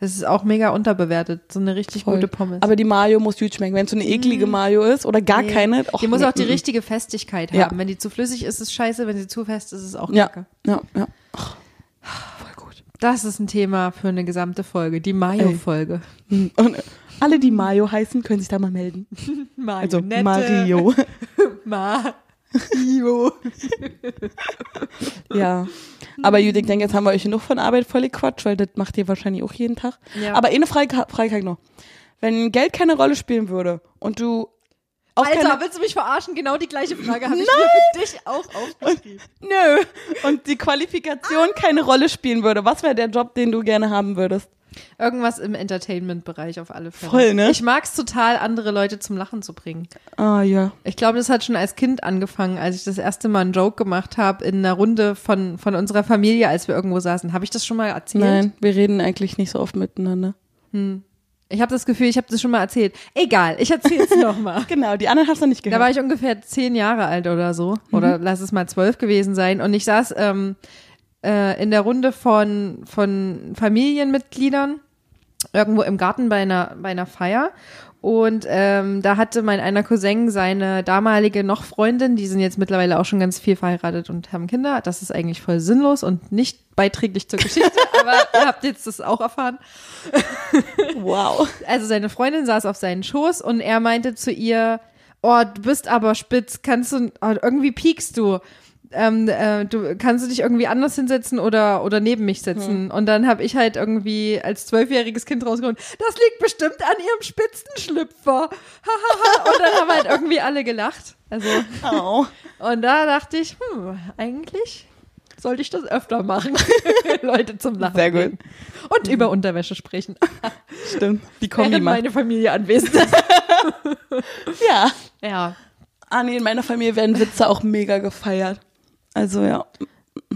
Das 0.00 0.14
ist 0.14 0.24
auch 0.26 0.44
mega 0.44 0.70
unterbewertet. 0.70 1.50
So 1.52 1.58
eine 1.58 1.74
richtig 1.74 2.04
Voll. 2.04 2.14
gute 2.16 2.28
Pommes. 2.28 2.62
Aber 2.62 2.76
die 2.76 2.84
Mayo 2.84 3.18
muss 3.18 3.38
gut 3.38 3.52
schmecken. 3.54 3.74
Wenn 3.74 3.84
es 3.86 3.90
so 3.90 3.96
eine 3.96 4.06
eklige 4.06 4.46
Mayo 4.46 4.82
ist 4.84 5.04
oder 5.06 5.20
gar 5.20 5.42
Nee. 5.42 5.52
keine. 5.52 5.84
och, 5.92 6.00
die 6.00 6.06
muss 6.08 6.22
auch 6.22 6.32
die 6.32 6.42
mm, 6.42 6.46
mm. 6.46 6.50
richtige 6.50 6.82
Festigkeit 6.82 7.52
Ja. 7.52 7.64
haben. 7.66 7.78
Wenn 7.78 7.88
die 7.88 7.98
zu 7.98 8.08
flüssig 8.08 8.44
ist, 8.44 8.56
ist 8.56 8.68
es 8.68 8.72
scheiße. 8.72 9.06
Wenn 9.08 9.16
sie 9.16 9.26
zu 9.26 9.44
fest 9.44 9.72
ist, 9.72 9.80
ist 9.80 9.86
es 9.88 9.96
auch 9.96 10.12
Ja, 10.12 10.28
kacke. 10.28 10.46
ja, 10.66 10.80
ja. 10.94 11.08
Ach, 11.32 11.56
voll 12.38 12.64
gut. 12.64 12.84
Das 13.00 13.24
ist 13.24 13.40
ein 13.40 13.48
Thema 13.48 13.90
für 13.90 14.08
eine 14.08 14.24
gesamte 14.24 14.62
Folge. 14.62 15.00
Die 15.00 15.12
Mayo-Folge. 15.12 16.00
Hm. 16.28 16.50
Und 16.56 16.76
alle, 17.20 17.40
die 17.40 17.50
Mayo 17.50 17.90
heißen, 17.90 18.22
können 18.22 18.38
sich 18.38 18.48
da 18.48 18.58
mal 18.60 18.70
melden. 18.70 19.06
Also. 19.66 20.00
Mario. 20.00 20.94
Mario. 21.64 22.14
ja. 25.34 25.66
Aber 26.22 26.38
Judith, 26.38 26.62
ich 26.62 26.66
denke, 26.66 26.84
jetzt 26.84 26.94
haben 26.94 27.04
wir 27.04 27.10
euch 27.10 27.22
genug 27.22 27.42
von 27.42 27.58
Arbeit 27.58 27.86
voll 27.86 28.08
Quatsch, 28.08 28.44
weil 28.44 28.56
das 28.56 28.68
macht 28.74 28.96
ihr 28.98 29.06
wahrscheinlich 29.08 29.42
auch 29.42 29.52
jeden 29.52 29.76
Tag. 29.76 29.98
Ja. 30.20 30.34
Aber 30.34 30.48
eine 30.48 30.66
Frage, 30.66 31.06
Frage 31.08 31.44
noch. 31.44 31.58
Wenn 32.20 32.50
Geld 32.50 32.72
keine 32.72 32.96
Rolle 32.96 33.14
spielen 33.14 33.48
würde 33.48 33.80
und 34.00 34.20
du 34.20 34.48
auch 35.14 35.26
Alter, 35.26 35.40
keine, 35.40 35.60
willst 35.60 35.76
du 35.76 35.82
mich 35.82 35.92
verarschen? 35.92 36.34
Genau 36.36 36.56
die 36.56 36.68
gleiche 36.68 36.96
Frage 36.96 37.26
habe 37.26 37.40
ich 37.40 37.48
für 37.48 38.00
dich 38.00 38.20
auch 38.24 38.44
aufgeschrieben. 38.54 39.20
nö, 39.40 39.82
und 40.22 40.46
die 40.46 40.56
Qualifikation 40.56 41.48
keine 41.56 41.82
Rolle 41.82 42.08
spielen 42.08 42.44
würde, 42.44 42.64
was 42.64 42.84
wäre 42.84 42.94
der 42.94 43.06
Job, 43.06 43.34
den 43.34 43.50
du 43.50 43.62
gerne 43.62 43.90
haben 43.90 44.16
würdest? 44.16 44.48
Irgendwas 44.98 45.38
im 45.38 45.54
Entertainment-Bereich 45.54 46.60
auf 46.60 46.74
alle 46.74 46.90
Fälle. 46.90 47.10
Voll, 47.10 47.34
ne? 47.34 47.50
Ich 47.50 47.62
mag 47.62 47.84
es 47.84 47.94
total, 47.94 48.36
andere 48.36 48.70
Leute 48.70 48.98
zum 48.98 49.16
Lachen 49.16 49.42
zu 49.42 49.52
bringen. 49.54 49.88
Ah, 50.16 50.42
ja. 50.42 50.72
Ich 50.84 50.96
glaube, 50.96 51.18
das 51.18 51.28
hat 51.28 51.44
schon 51.44 51.56
als 51.56 51.76
Kind 51.76 52.04
angefangen, 52.04 52.58
als 52.58 52.76
ich 52.76 52.84
das 52.84 52.98
erste 52.98 53.28
Mal 53.28 53.40
einen 53.40 53.52
Joke 53.52 53.76
gemacht 53.82 54.16
habe 54.16 54.44
in 54.44 54.56
einer 54.58 54.72
Runde 54.72 55.14
von, 55.14 55.58
von 55.58 55.74
unserer 55.74 56.04
Familie, 56.04 56.48
als 56.48 56.68
wir 56.68 56.74
irgendwo 56.74 57.00
saßen. 57.00 57.32
Habe 57.32 57.44
ich 57.44 57.50
das 57.50 57.64
schon 57.64 57.76
mal 57.76 57.88
erzählt? 57.88 58.24
Nein, 58.24 58.52
wir 58.60 58.74
reden 58.74 59.00
eigentlich 59.00 59.38
nicht 59.38 59.50
so 59.50 59.60
oft 59.60 59.76
miteinander. 59.76 60.34
Ich 61.50 61.62
habe 61.62 61.70
das 61.72 61.86
Gefühl, 61.86 62.08
ich 62.08 62.16
habe 62.18 62.26
das 62.30 62.42
schon 62.42 62.50
mal 62.50 62.60
erzählt. 62.60 62.94
Egal, 63.14 63.56
ich 63.58 63.70
erzähle 63.70 64.04
es 64.04 64.14
nochmal. 64.22 64.64
Genau, 64.68 64.96
die 64.96 65.08
anderen 65.08 65.28
hast 65.28 65.40
du 65.40 65.46
nicht 65.46 65.64
Da 65.64 65.70
gehört. 65.70 65.82
war 65.82 65.90
ich 65.90 65.98
ungefähr 65.98 66.42
zehn 66.42 66.74
Jahre 66.74 67.06
alt 67.06 67.26
oder 67.26 67.54
so. 67.54 67.78
Oder 67.90 68.18
lass 68.18 68.40
es 68.40 68.52
mal 68.52 68.68
zwölf 68.68 68.98
gewesen 68.98 69.34
sein. 69.34 69.62
Und 69.62 69.72
ich 69.72 69.84
saß 69.86 70.14
ähm, 70.18 70.56
äh, 71.28 71.62
in 71.62 71.70
der 71.70 71.82
Runde 71.82 72.12
von, 72.12 72.84
von 72.86 73.52
Familienmitgliedern 73.54 74.80
irgendwo 75.52 75.82
im 75.82 75.98
Garten 75.98 76.28
bei 76.28 76.36
einer, 76.36 76.74
bei 76.80 76.88
einer 76.88 77.06
Feier. 77.06 77.50
Und 78.00 78.46
ähm, 78.48 79.02
da 79.02 79.16
hatte 79.16 79.42
mein 79.42 79.60
einer 79.60 79.82
Cousin 79.82 80.30
seine 80.30 80.84
damalige 80.84 81.42
noch 81.42 81.64
Freundin, 81.64 82.14
die 82.14 82.28
sind 82.28 82.38
jetzt 82.38 82.56
mittlerweile 82.56 82.98
auch 82.98 83.04
schon 83.04 83.18
ganz 83.18 83.40
viel 83.40 83.56
verheiratet 83.56 84.08
und 84.08 84.32
haben 84.32 84.46
Kinder. 84.46 84.80
Das 84.80 85.02
ist 85.02 85.12
eigentlich 85.12 85.42
voll 85.42 85.58
sinnlos 85.58 86.04
und 86.04 86.30
nicht 86.30 86.76
beiträglich 86.76 87.28
zur 87.28 87.40
Geschichte, 87.40 87.72
aber 88.00 88.14
ihr 88.34 88.46
habt 88.46 88.62
jetzt 88.62 88.86
das 88.86 89.00
auch 89.00 89.20
erfahren. 89.20 89.58
wow. 90.96 91.48
Also 91.66 91.86
seine 91.86 92.08
Freundin 92.08 92.46
saß 92.46 92.66
auf 92.66 92.76
seinen 92.76 93.02
Schoß 93.02 93.42
und 93.42 93.60
er 93.60 93.80
meinte 93.80 94.14
zu 94.14 94.30
ihr, 94.30 94.80
oh, 95.20 95.42
du 95.52 95.62
bist 95.62 95.88
aber 95.88 96.14
spitz, 96.14 96.62
kannst 96.62 96.92
du, 96.92 97.10
oh, 97.20 97.34
irgendwie 97.42 97.72
piekst 97.72 98.16
du. 98.16 98.38
Ähm, 98.90 99.28
äh, 99.28 99.64
du 99.66 99.96
kannst 99.96 100.24
du 100.24 100.28
dich 100.30 100.40
irgendwie 100.40 100.66
anders 100.66 100.94
hinsetzen 100.94 101.38
oder 101.38 101.84
oder 101.84 102.00
neben 102.00 102.24
mich 102.24 102.40
setzen 102.42 102.90
und 102.90 103.04
dann 103.06 103.26
habe 103.26 103.42
ich 103.42 103.54
halt 103.54 103.76
irgendwie 103.76 104.40
als 104.42 104.66
zwölfjähriges 104.66 105.26
Kind 105.26 105.44
rausgekommen 105.44 105.76
das 105.76 106.14
liegt 106.16 106.38
bestimmt 106.40 106.76
an 106.82 106.96
ihrem 106.98 107.20
Spitzenschlüpfer 107.22 108.44
und 108.48 109.60
dann 109.60 109.72
haben 109.80 109.90
halt 109.90 110.06
irgendwie 110.06 110.40
alle 110.40 110.64
gelacht 110.64 111.16
also 111.28 111.46
Oh. 111.84 112.24
und 112.60 112.80
da 112.82 113.04
dachte 113.04 113.36
ich 113.36 113.56
hm, 113.74 113.98
eigentlich 114.16 114.86
sollte 115.40 115.60
ich 115.62 115.68
das 115.70 115.84
öfter 115.84 116.22
machen 116.22 116.54
Leute 117.22 117.58
zum 117.58 117.74
Lachen 117.78 117.94
Sehr 117.96 118.10
gut. 118.10 118.20
bringen. 118.22 118.38
und 118.88 119.08
über 119.08 119.28
Unterwäsche 119.28 119.74
sprechen 119.74 120.16
Stimmt. 120.96 121.22
Die 121.42 121.48
Kombi 121.50 121.72
während 121.72 121.84
macht. 121.84 121.94
meine 121.96 122.10
Familie 122.10 122.52
anwesend 122.52 122.94
ist 122.94 123.14
Ja. 124.68 124.90
ja 125.22 125.56
Ah, 126.10 126.22
nee, 126.22 126.38
in 126.38 126.42
meiner 126.42 126.62
Familie 126.62 126.96
werden 126.96 127.18
Witze 127.20 127.46
auch 127.46 127.62
mega 127.62 127.98
gefeiert. 127.98 128.58
Also, 129.18 129.42
ja. 129.42 129.66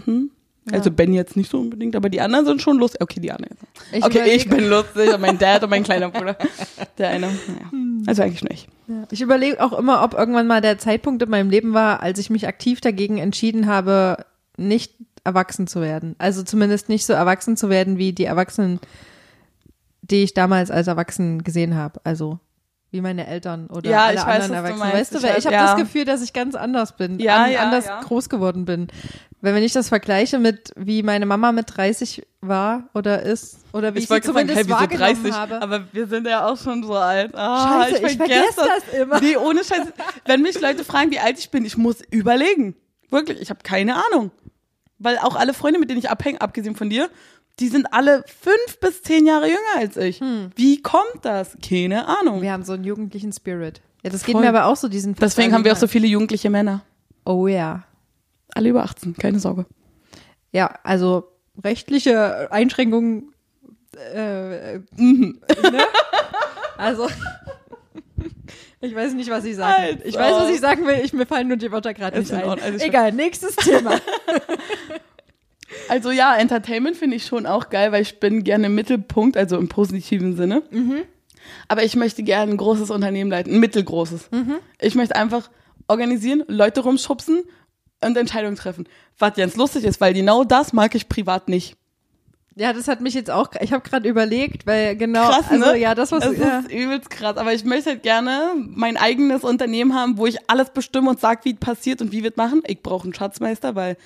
Mhm. 0.07 0.31
Also 0.71 0.93
Ben 0.93 1.13
jetzt 1.13 1.37
nicht 1.37 1.51
so 1.51 1.59
unbedingt, 1.59 1.97
aber 1.97 2.09
die 2.09 2.21
anderen 2.21 2.47
sind 2.47 2.63
schon 2.63 2.79
lustig. 2.79 3.01
Okay, 3.01 3.19
die 3.19 3.33
anderen. 3.33 3.57
Ich 3.93 4.05
okay, 4.05 4.19
überlege- 4.19 4.37
ich 4.37 4.49
bin 4.49 4.69
lustig 4.69 5.13
und 5.13 5.21
mein 5.21 5.37
Dad 5.37 5.65
und 5.65 5.71
mein 5.71 5.83
kleiner 5.83 6.09
Bruder. 6.11 6.37
Der 6.99 7.09
eine, 7.09 7.27
naja. 7.27 7.71
Also 8.07 8.23
eigentlich 8.23 8.43
nur 8.43 8.53
ich. 8.53 8.69
Ich 9.11 9.21
überlege 9.23 9.61
auch 9.61 9.77
immer, 9.77 10.05
ob 10.05 10.15
irgendwann 10.15 10.47
mal 10.47 10.61
der 10.61 10.79
Zeitpunkt 10.79 11.21
in 11.23 11.31
meinem 11.31 11.51
Leben 11.51 11.73
war, 11.73 12.01
als 12.01 12.19
ich 12.21 12.31
mich 12.31 12.47
aktiv 12.47 12.81
dagegen 12.81 13.19
entschieden 13.19 13.67
habe, 13.67 14.25
nicht 14.57 14.95
erwachsen 15.25 15.67
zu 15.67 15.81
werden. 15.81 16.15
Also 16.19 16.43
zumindest 16.45 16.89
nicht 16.89 17.07
so 17.07 17.13
erwachsen 17.13 17.57
zu 17.57 17.69
werden 17.69 17.99
wie 17.99 18.13
die 18.13 18.25
Erwachsenen, 18.25 18.79
die 20.03 20.23
ich 20.23 20.35
damals 20.35 20.71
als 20.71 20.87
erwachsen 20.87 21.43
gesehen 21.43 21.75
habe. 21.75 22.01
Also 22.05 22.39
wie 22.93 23.01
meine 23.01 23.27
Eltern 23.27 23.67
oder 23.69 23.91
Ja, 23.91 24.05
alle 24.05 24.15
ich 24.15 24.21
weiß, 24.21 24.27
anderen 24.45 24.51
du 24.51 24.57
Erwachsenen. 24.59 24.79
meinst. 24.79 24.97
Weißt 24.97 25.13
du, 25.15 25.17
Ich 25.19 25.23
weil 25.25 25.31
weiß- 25.33 25.39
ich 25.39 25.47
habe 25.47 25.55
ja. 25.57 25.67
das 25.67 25.77
Gefühl, 25.77 26.05
dass 26.05 26.23
ich 26.23 26.33
ganz 26.33 26.55
anders 26.55 26.97
bin, 26.97 27.19
Ja, 27.19 27.45
an, 27.45 27.51
ja, 27.53 27.61
anders 27.61 27.87
groß 28.05 28.29
geworden 28.29 28.65
bin. 28.65 28.87
Wenn 29.41 29.57
ich 29.63 29.73
das 29.73 29.89
vergleiche 29.89 30.39
mit 30.39 30.73
wie 30.77 31.03
meine 31.03 31.27
Mama 31.27 31.51
mit 31.51 31.77
30 31.77 32.25
war 32.43 32.85
oder 32.95 33.23
ist 33.23 33.59
oder 33.73 33.93
wie 33.95 33.99
ich, 33.99 34.05
Ich 34.05 34.09
sie 34.09 34.15
wollte 34.15 34.27
sagen, 34.29 34.37
zumindest 34.39 34.59
hey, 34.59 34.67
wieso 34.67 34.79
wahrgenommen 34.79 35.15
30? 35.23 35.33
habe. 35.33 35.63
Aber 35.63 35.81
wir 35.91 36.07
sind 36.07 36.27
ja 36.29 36.47
auch 36.47 36.57
schon 36.57 36.85
so 36.85 36.95
alt. 36.95 37.35
Ah, 37.35 37.83
Scheiße, 37.89 38.07
ich 38.07 38.17
vergesse 38.19 38.57
das 38.57 39.01
immer. 39.01 39.21
Nee, 39.21 39.37
ohne 39.37 39.65
Scheiß. 39.65 39.89
Wenn 40.27 40.43
mich 40.43 40.61
Leute 40.61 40.85
fragen, 40.85 41.11
wie 41.11 41.19
alt 41.19 41.39
ich 41.41 41.51
bin, 41.51 41.65
ich 41.65 41.77
muss 41.77 42.03
überlegen. 42.11 42.77
Wirklich, 43.11 43.41
ich 43.41 43.51
habe 43.51 43.61
keine 43.65 43.97
Ahnung. 44.13 44.31
Weil 44.99 45.19
auch 45.19 45.35
alle 45.35 45.55
Freunde, 45.55 45.81
mit 45.81 45.91
denen 45.91 45.99
ich 45.99 46.09
abhänge, 46.11 46.41
abgesehen 46.41 46.77
von 46.77 46.89
dir, 46.89 47.11
die 47.61 47.69
sind 47.69 47.93
alle 47.93 48.25
fünf 48.41 48.81
bis 48.81 49.03
zehn 49.03 49.27
Jahre 49.27 49.47
jünger 49.47 49.61
als 49.79 49.97
ich. 49.97 50.21
Wie 50.57 50.81
kommt 50.83 51.21
das? 51.23 51.57
Keine 51.67 52.07
Ahnung. 52.09 52.43
Wir 52.43 52.53
haben 52.53 52.65
so 52.65 52.73
einen 52.73 52.85
jugendlichen 52.85 53.33
Spirit. 53.33 53.81
Ja, 54.03 54.11
das 54.11 54.25
geht 54.25 54.33
Voll. 54.33 54.43
mir 54.43 54.49
aber 54.49 54.67
auch 54.67 54.77
so, 54.77 54.89
diesen 54.89 55.15
Deswegen 55.15 55.53
haben 55.55 55.65
wir 55.65 55.73
auch 55.73 55.77
so 55.77 55.87
viele 55.87 56.07
jugendliche 56.07 56.51
Männer. 56.51 56.83
Oh 57.25 57.47
ja. 57.47 57.85
Alle 58.55 58.69
über 58.71 58.83
18, 58.83 59.15
keine 59.17 59.39
Sorge. 59.39 59.67
Ja, 60.51 60.79
also 60.83 61.29
rechtliche 61.63 62.51
Einschränkungen. 62.51 63.33
Äh, 64.15 64.79
Mhm. 64.97 65.41
ne? 65.63 65.83
Also. 66.79 67.07
Ich 68.81 68.95
weiß 68.95 69.13
nicht, 69.15 69.31
was 69.31 69.45
ich 69.45 69.55
sagen 69.55 69.85
will. 69.85 70.03
Ich 70.05 70.17
weiß, 70.17 70.33
was 70.35 70.51
ich 70.51 70.61
sagen 70.61 70.85
will. 70.87 71.01
Ich, 71.05 71.13
mir 71.13 71.27
fallen 71.27 71.47
nur 71.47 71.57
die 71.57 71.71
Wörter 71.71 71.95
gerade 71.95 72.19
nicht 72.19 72.31
in 72.33 72.39
ein. 72.39 72.61
Also 72.61 72.85
Egal, 72.85 73.13
nächstes 73.13 73.55
Thema. 73.55 74.01
Also 75.93 76.11
ja, 76.11 76.35
Entertainment 76.37 76.97
finde 76.97 77.17
ich 77.17 77.27
schon 77.27 77.45
auch 77.45 77.69
geil, 77.69 77.93
weil 77.93 78.01
ich 78.01 78.19
bin 78.19 78.45
gerne 78.45 78.69
im 78.69 78.75
Mittelpunkt, 78.75 79.37
also 79.37 79.59
im 79.59 79.69
positiven 79.69 80.37
Sinne. 80.37 80.63
Aber 81.69 81.85
ich 81.85 81.97
möchte 81.97 82.23
gerne 82.23 82.51
ein 82.51 82.57
großes 82.57 82.89
Unternehmen 82.91 83.31
leiten, 83.31 83.53
ein 83.53 83.61
mittelgroßes. 83.61 84.31
Ich 84.81 84.95
möchte 84.95 85.15
einfach 85.17 85.51
organisieren, 85.89 86.45
Leute 86.49 86.81
rumschubsen 86.81 87.43
und 88.03 88.17
Entscheidungen 88.17 88.57
treffen. 88.57 88.89
Was 89.19 89.35
ganz 89.35 89.55
lustig 89.57 89.85
ist, 89.85 90.01
weil 90.01 90.15
genau 90.15 90.45
das 90.45 90.73
mag 90.73 90.95
ich 90.95 91.11
privat 91.11 91.51
nicht. 91.51 91.77
Ja, 92.55 92.73
das 92.73 92.89
hat 92.89 93.03
mich 93.03 93.13
jetzt 93.13 93.31
auch. 93.31 93.51
Ich 93.61 93.75
habe 93.75 93.87
gerade 93.87 94.09
überlegt, 94.09 94.67
weil 94.67 94.97
genau. 94.97 95.29
Krass, 95.29 95.51
also, 95.51 95.73
ne? 95.73 95.79
Ja, 95.79 95.95
das 95.95 96.11
was. 96.11 96.25
Das 96.25 96.39
ja. 96.39 96.59
ist 96.61 96.73
übelst 96.73 97.11
krass. 97.11 97.37
Aber 97.37 97.53
ich 97.53 97.65
möchte 97.65 97.91
halt 97.91 98.03
gerne 98.03 98.55
mein 98.57 98.97
eigenes 98.97 99.45
Unternehmen 99.45 99.95
haben, 99.95 100.17
wo 100.17 100.27
ich 100.27 100.39
alles 100.49 100.71
bestimme 100.71 101.11
und 101.11 101.21
sag, 101.21 101.45
wie 101.45 101.53
es 101.53 101.61
passiert 101.61 102.01
und 102.01 102.13
wie 102.13 102.23
wir 102.23 102.31
es 102.31 102.37
machen. 102.37 102.63
Ich 102.67 102.83
brauche 102.83 103.05
einen 103.05 103.15
Schatzmeister, 103.15 103.75
weil 103.75 103.97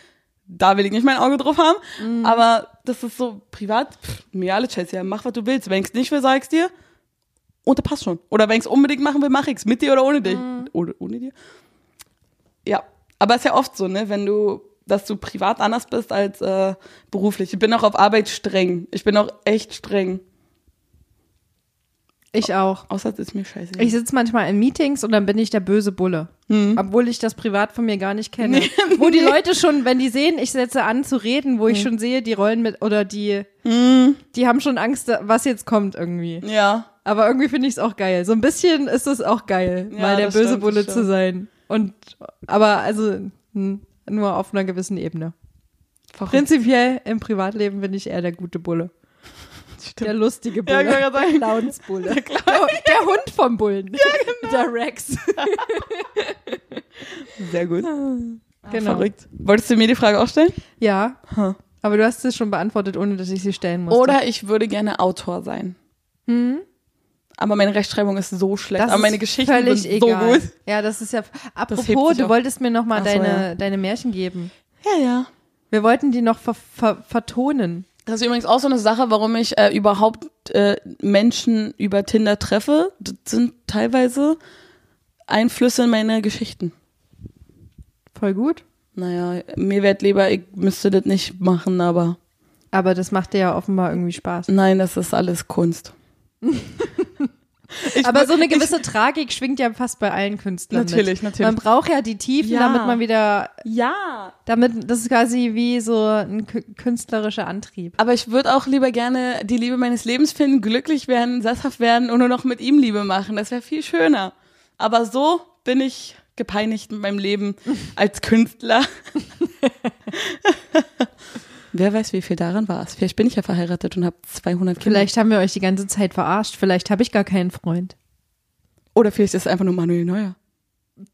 da 0.49 0.77
will 0.77 0.87
ich 0.87 0.93
nicht 0.93 1.05
mein 1.05 1.19
Auge 1.19 1.37
drauf 1.37 1.59
haben. 1.59 1.79
Mhm. 2.03 2.25
Aber 2.25 2.69
das 2.85 3.03
ist 3.03 3.17
so 3.17 3.43
privat, 3.51 3.95
pff, 3.95 4.25
mir 4.33 4.55
alle 4.55 4.69
Chess, 4.69 4.93
ja, 4.93 5.03
mach 5.03 5.25
was 5.25 5.33
du 5.33 5.47
willst. 5.47 5.71
Wenn 5.71 5.81
ich 5.81 5.89
es 5.89 5.95
nicht 5.95 6.11
will, 6.11 6.23
sag 6.23 6.39
ich's 6.39 6.49
dir. 6.49 6.71
Und 7.65 7.79
das 7.79 7.83
passt 7.83 8.05
schon. 8.05 8.19
Oder 8.29 8.49
wenn 8.49 8.57
ich 8.57 8.65
es 8.65 8.67
unbedingt 8.67 9.03
machen 9.03 9.21
will, 9.23 9.29
mach 9.29 9.47
ich's. 9.47 9.65
Mit 9.65 9.83
dir 9.83 9.93
oder 9.93 10.05
ohne 10.05 10.23
dich. 10.23 10.37
Mhm. 10.37 10.69
Oder 10.73 10.95
ohne 10.99 11.19
dir. 11.19 11.33
Ja. 12.67 12.85
Aber 13.19 13.35
ist 13.35 13.45
ja 13.45 13.55
oft 13.55 13.77
so, 13.77 13.89
ne, 13.89 14.09
wenn 14.09 14.27
du, 14.27 14.61
dass 14.87 15.05
du 15.05 15.17
privat 15.17 15.61
anders 15.61 15.87
bist 15.87 16.13
als 16.13 16.41
äh, 16.41 16.75
beruflich. 17.11 17.53
Ich 17.53 17.59
bin 17.59 17.73
auch 17.73 17.83
auf 17.83 17.99
Arbeit 17.99 18.29
streng. 18.29 18.87
Ich 18.93 19.05
bin 19.05 19.17
auch 19.17 19.29
echt 19.45 19.75
streng. 19.75 20.21
Ich 22.37 22.55
auch. 22.55 22.85
Außer 22.91 23.11
es 23.11 23.19
ist 23.19 23.35
mir 23.35 23.45
scheiße. 23.45 23.73
Ich 23.79 23.93
sitze 23.93 24.15
manchmal 24.15 24.49
in 24.51 24.59
Meetings 24.59 25.03
und 25.05 25.13
dann 25.13 25.27
bin 25.27 25.39
ich 25.39 25.51
der 25.51 25.61
böse 25.61 25.93
Bulle. 25.93 26.29
Obwohl 26.49 27.09
ich 27.09 27.19
das 27.19 27.35
privat 27.35 27.73
von 27.73 27.85
mir 27.87 27.97
gar 27.97 28.15
nicht 28.15 28.33
kenne. 28.33 28.61
Wo 28.99 29.11
die 29.11 29.19
Leute 29.21 29.55
schon, 29.55 29.85
wenn 29.85 29.99
die 29.99 30.11
sehen, 30.11 30.39
ich 30.39 30.53
setze 30.53 30.85
an 30.85 31.03
zu 31.03 31.17
reden, 31.17 31.59
wo 31.59 31.67
ich 31.67 31.83
schon 31.83 31.99
sehe, 31.99 32.23
die 32.23 32.35
rollen 32.35 32.63
mit, 32.63 32.83
oder 32.83 33.05
die, 33.05 33.43
die 33.65 34.47
haben 34.47 34.61
schon 34.61 34.79
Angst, 34.79 35.11
was 35.23 35.45
jetzt 35.45 35.67
kommt 35.67 35.95
irgendwie. 35.97 36.41
ja. 36.45 36.87
Aber 37.05 37.29
irgendwie 37.29 37.49
finde 37.49 37.69
ich 37.69 37.75
es 37.75 37.79
auch 37.79 37.95
geil. 37.95 38.25
So 38.25 38.33
ein 38.33 38.41
bisschen 38.41 38.89
ist 38.89 39.07
es 39.07 39.21
auch 39.21 39.47
geil, 39.47 39.91
Ja, 39.93 40.01
mal 40.01 40.17
der 40.17 40.27
böse 40.27 40.47
stimmt, 40.49 40.61
Bulle 40.61 40.85
zu 40.89 41.05
sein. 41.05 41.47
Und, 41.69 41.95
aber 42.49 42.79
also, 42.79 43.21
hm, 43.55 43.81
nur 44.11 44.35
auf 44.37 44.53
einer 44.53 44.65
gewissen 44.65 44.97
Ebene. 44.97 45.33
Verrückt. 46.13 46.33
Prinzipiell 46.33 47.01
im 47.05 47.21
Privatleben 47.21 47.81
bin 47.81 47.95
ich 47.95 48.09
eher 48.09 48.23
der 48.23 48.33
gute 48.33 48.59
Bulle. 48.59 48.91
Der 50.01 50.15
lustige 50.15 50.63
Bulle. 50.63 50.77
Ja, 50.77 50.83
gerade 50.83 51.13
sagen. 51.17 51.31
der 51.31 51.49
Clownsbulle. 51.49 52.15
Der, 52.15 52.23
der 52.23 53.01
Hund 53.07 53.31
vom 53.35 53.57
Bullen. 53.57 53.87
genau. 53.87 54.53
Der 54.53 54.73
Rex. 54.73 55.09
Sehr 57.53 57.67
gut. 57.67 57.85
Genau. 58.71 58.91
Verrückt. 58.93 59.29
Wolltest 59.33 59.71
du 59.71 59.77
mir 59.77 59.87
die 59.89 59.95
Frage 59.95 60.21
auch 60.21 60.29
stellen? 60.29 60.53
Ja. 60.79 61.17
Huh. 61.37 61.55
Aber 61.83 61.97
du 61.97 62.05
hast 62.05 62.25
es 62.25 62.37
schon 62.37 62.51
beantwortet, 62.51 62.97
ohne 62.97 63.17
dass 63.17 63.31
ich 63.31 63.43
sie 63.43 63.53
stellen 63.53 63.85
musste. 63.85 64.01
Oder 64.01 64.27
ich 64.27 64.49
würde 64.49 64.67
gerne 64.67 64.99
Autor 64.99 65.43
sein. 65.43 65.77
Aber 67.37 67.55
meine 67.55 67.75
Rechtschreibung 67.75 68.17
ist 68.17 68.31
so 68.31 68.57
schlecht. 68.57 68.85
das 68.85 68.91
aber 68.91 69.03
meine 69.03 69.17
ist 69.17 69.21
Geschichten 69.21 69.53
völlig 69.53 69.83
sind 69.83 69.93
egal. 69.93 70.35
so 70.35 70.41
gut. 70.41 70.51
Ja, 70.67 70.83
das 70.83 71.03
ist 71.03 71.13
ja. 71.13 71.23
Apropos, 71.55 72.17
du 72.17 72.29
wolltest 72.29 72.61
mir 72.61 72.71
noch 72.71 72.85
mal 72.87 73.03
Ach 73.03 73.07
so, 73.07 73.19
deine, 73.19 73.49
ja. 73.49 73.55
deine 73.55 73.77
Märchen 73.77 74.11
geben. 74.13 74.51
Ja, 74.85 75.03
ja. 75.05 75.27
Wir 75.71 75.83
wollten 75.83 76.13
die 76.13 76.23
noch 76.23 76.39
ver 76.39 76.55
ver 76.55 77.05
vertonen. 77.07 77.85
Das 78.07 78.21
ist 78.21 78.27
übrigens 78.27 78.47
auch 78.47 78.61
so 78.61 78.69
eine 78.69 78.79
Sache, 78.79 79.11
warum 79.11 79.35
ich 79.37 79.59
äh, 79.59 79.77
überhaupt 79.77 80.27
äh, 80.51 80.77
Menschen 81.03 81.75
über 81.77 82.07
Tinder 82.07 82.39
treffe. 82.39 82.93
Das 83.01 83.15
sind 83.27 83.53
teilweise 83.67 84.39
Einflüsse 85.27 85.85
in 85.85 85.91
meine 85.91 86.23
Geschichten. 86.23 86.73
Voll 88.19 88.33
gut. 88.33 88.63
Naja, 88.95 89.43
mir 89.57 89.83
wäre 89.83 89.99
lieber, 90.01 90.31
ich 90.31 90.43
müsste 90.55 90.91
das 90.91 91.05
nicht 91.05 91.41
machen, 91.41 91.81
aber 91.83 92.17
Aber 92.71 92.95
das 92.95 93.13
macht 93.13 93.35
dir 93.35 93.39
ja 93.41 93.57
offenbar 93.57 93.91
irgendwie 93.91 94.13
Spaß. 94.13 94.49
nein, 94.49 94.79
das 94.79 94.97
ist 94.97 95.13
alles 95.13 95.49
Kunst. 95.49 95.93
Ich 97.95 98.07
Aber 98.07 98.27
so 98.27 98.35
eine 98.35 98.49
gewisse 98.49 98.81
Tragik 98.83 99.33
schwingt 99.33 99.59
ja 99.59 99.73
fast 99.73 99.99
bei 99.99 100.11
allen 100.11 100.39
Künstlern. 100.39 100.85
Natürlich, 100.85 101.23
mit. 101.23 101.33
natürlich. 101.33 101.47
Man 101.47 101.55
braucht 101.57 101.89
ja 101.89 102.01
die 102.03 102.17
Tiefen, 102.17 102.53
Ja. 102.53 102.61
damit 102.61 102.87
man 102.87 102.99
wieder, 103.01 103.51
Ja, 103.65 104.33
damit, 104.45 104.89
das 104.91 104.99
ist 105.01 105.09
quasi 105.09 105.51
wie 105.55 105.81
so 105.81 106.05
ein 106.07 106.47
kü- 106.47 106.65
künstlerischer 106.77 107.47
Antrieb. 107.47 107.95
Aber 107.97 108.13
ich 108.15 108.31
würde 108.31 108.55
auch 108.55 108.67
lieber 108.67 108.91
gerne 108.93 109.41
die 109.45 109.57
Liebe 109.57 109.77
meines 109.77 110.05
Lebens 110.05 110.33
finden, 110.33 110.61
glücklich 110.61 111.09
werden, 111.09 111.43
sesshaft 111.43 111.81
werden 111.81 112.11
und 112.11 112.19
nur 112.19 112.29
noch 112.29 112.45
mit 112.45 112.61
ihm 112.61 112.79
Liebe 112.79 113.05
machen. 113.05 113.37
Das 113.37 113.51
wäre 113.51 113.63
viel 113.63 113.83
schöner. 113.83 114.33
Aber 114.79 115.05
so 115.07 115.41
bin 115.65 115.81
ich 115.81 116.17
gepeinigt 116.37 116.93
mit 116.93 117.01
meinem 117.01 117.19
Leben 117.19 117.57
als 117.97 118.21
Künstler. 118.21 118.83
Wer 121.79 121.93
weiß, 121.93 122.13
wie 122.13 122.23
viel 122.23 122.37
daran 122.37 122.69
war 122.69 122.83
es. 122.83 122.95
Vielleicht 122.95 123.17
bin 123.17 123.27
ich 123.27 123.35
ja 123.35 123.43
verheiratet 123.43 123.97
und 123.97 124.05
habe 124.05 124.17
200 124.27 124.79
Kinder. 124.81 124.83
Vielleicht 124.99 125.17
haben 125.17 125.31
wir 125.31 125.39
euch 125.39 125.53
die 125.53 125.61
ganze 125.61 125.87
Zeit 125.87 126.15
verarscht. 126.15 126.57
Vielleicht 126.57 126.91
habe 126.91 127.03
ich 127.03 127.13
gar 127.13 127.25
keinen 127.25 127.51
Freund. 127.51 127.97
Oder 128.95 129.13
vielleicht 129.13 129.35
ist 129.35 129.43
es 129.43 129.47
einfach 129.47 129.65
nur 129.65 129.75
Manuel 129.75 130.05
Neuer. 130.05 130.37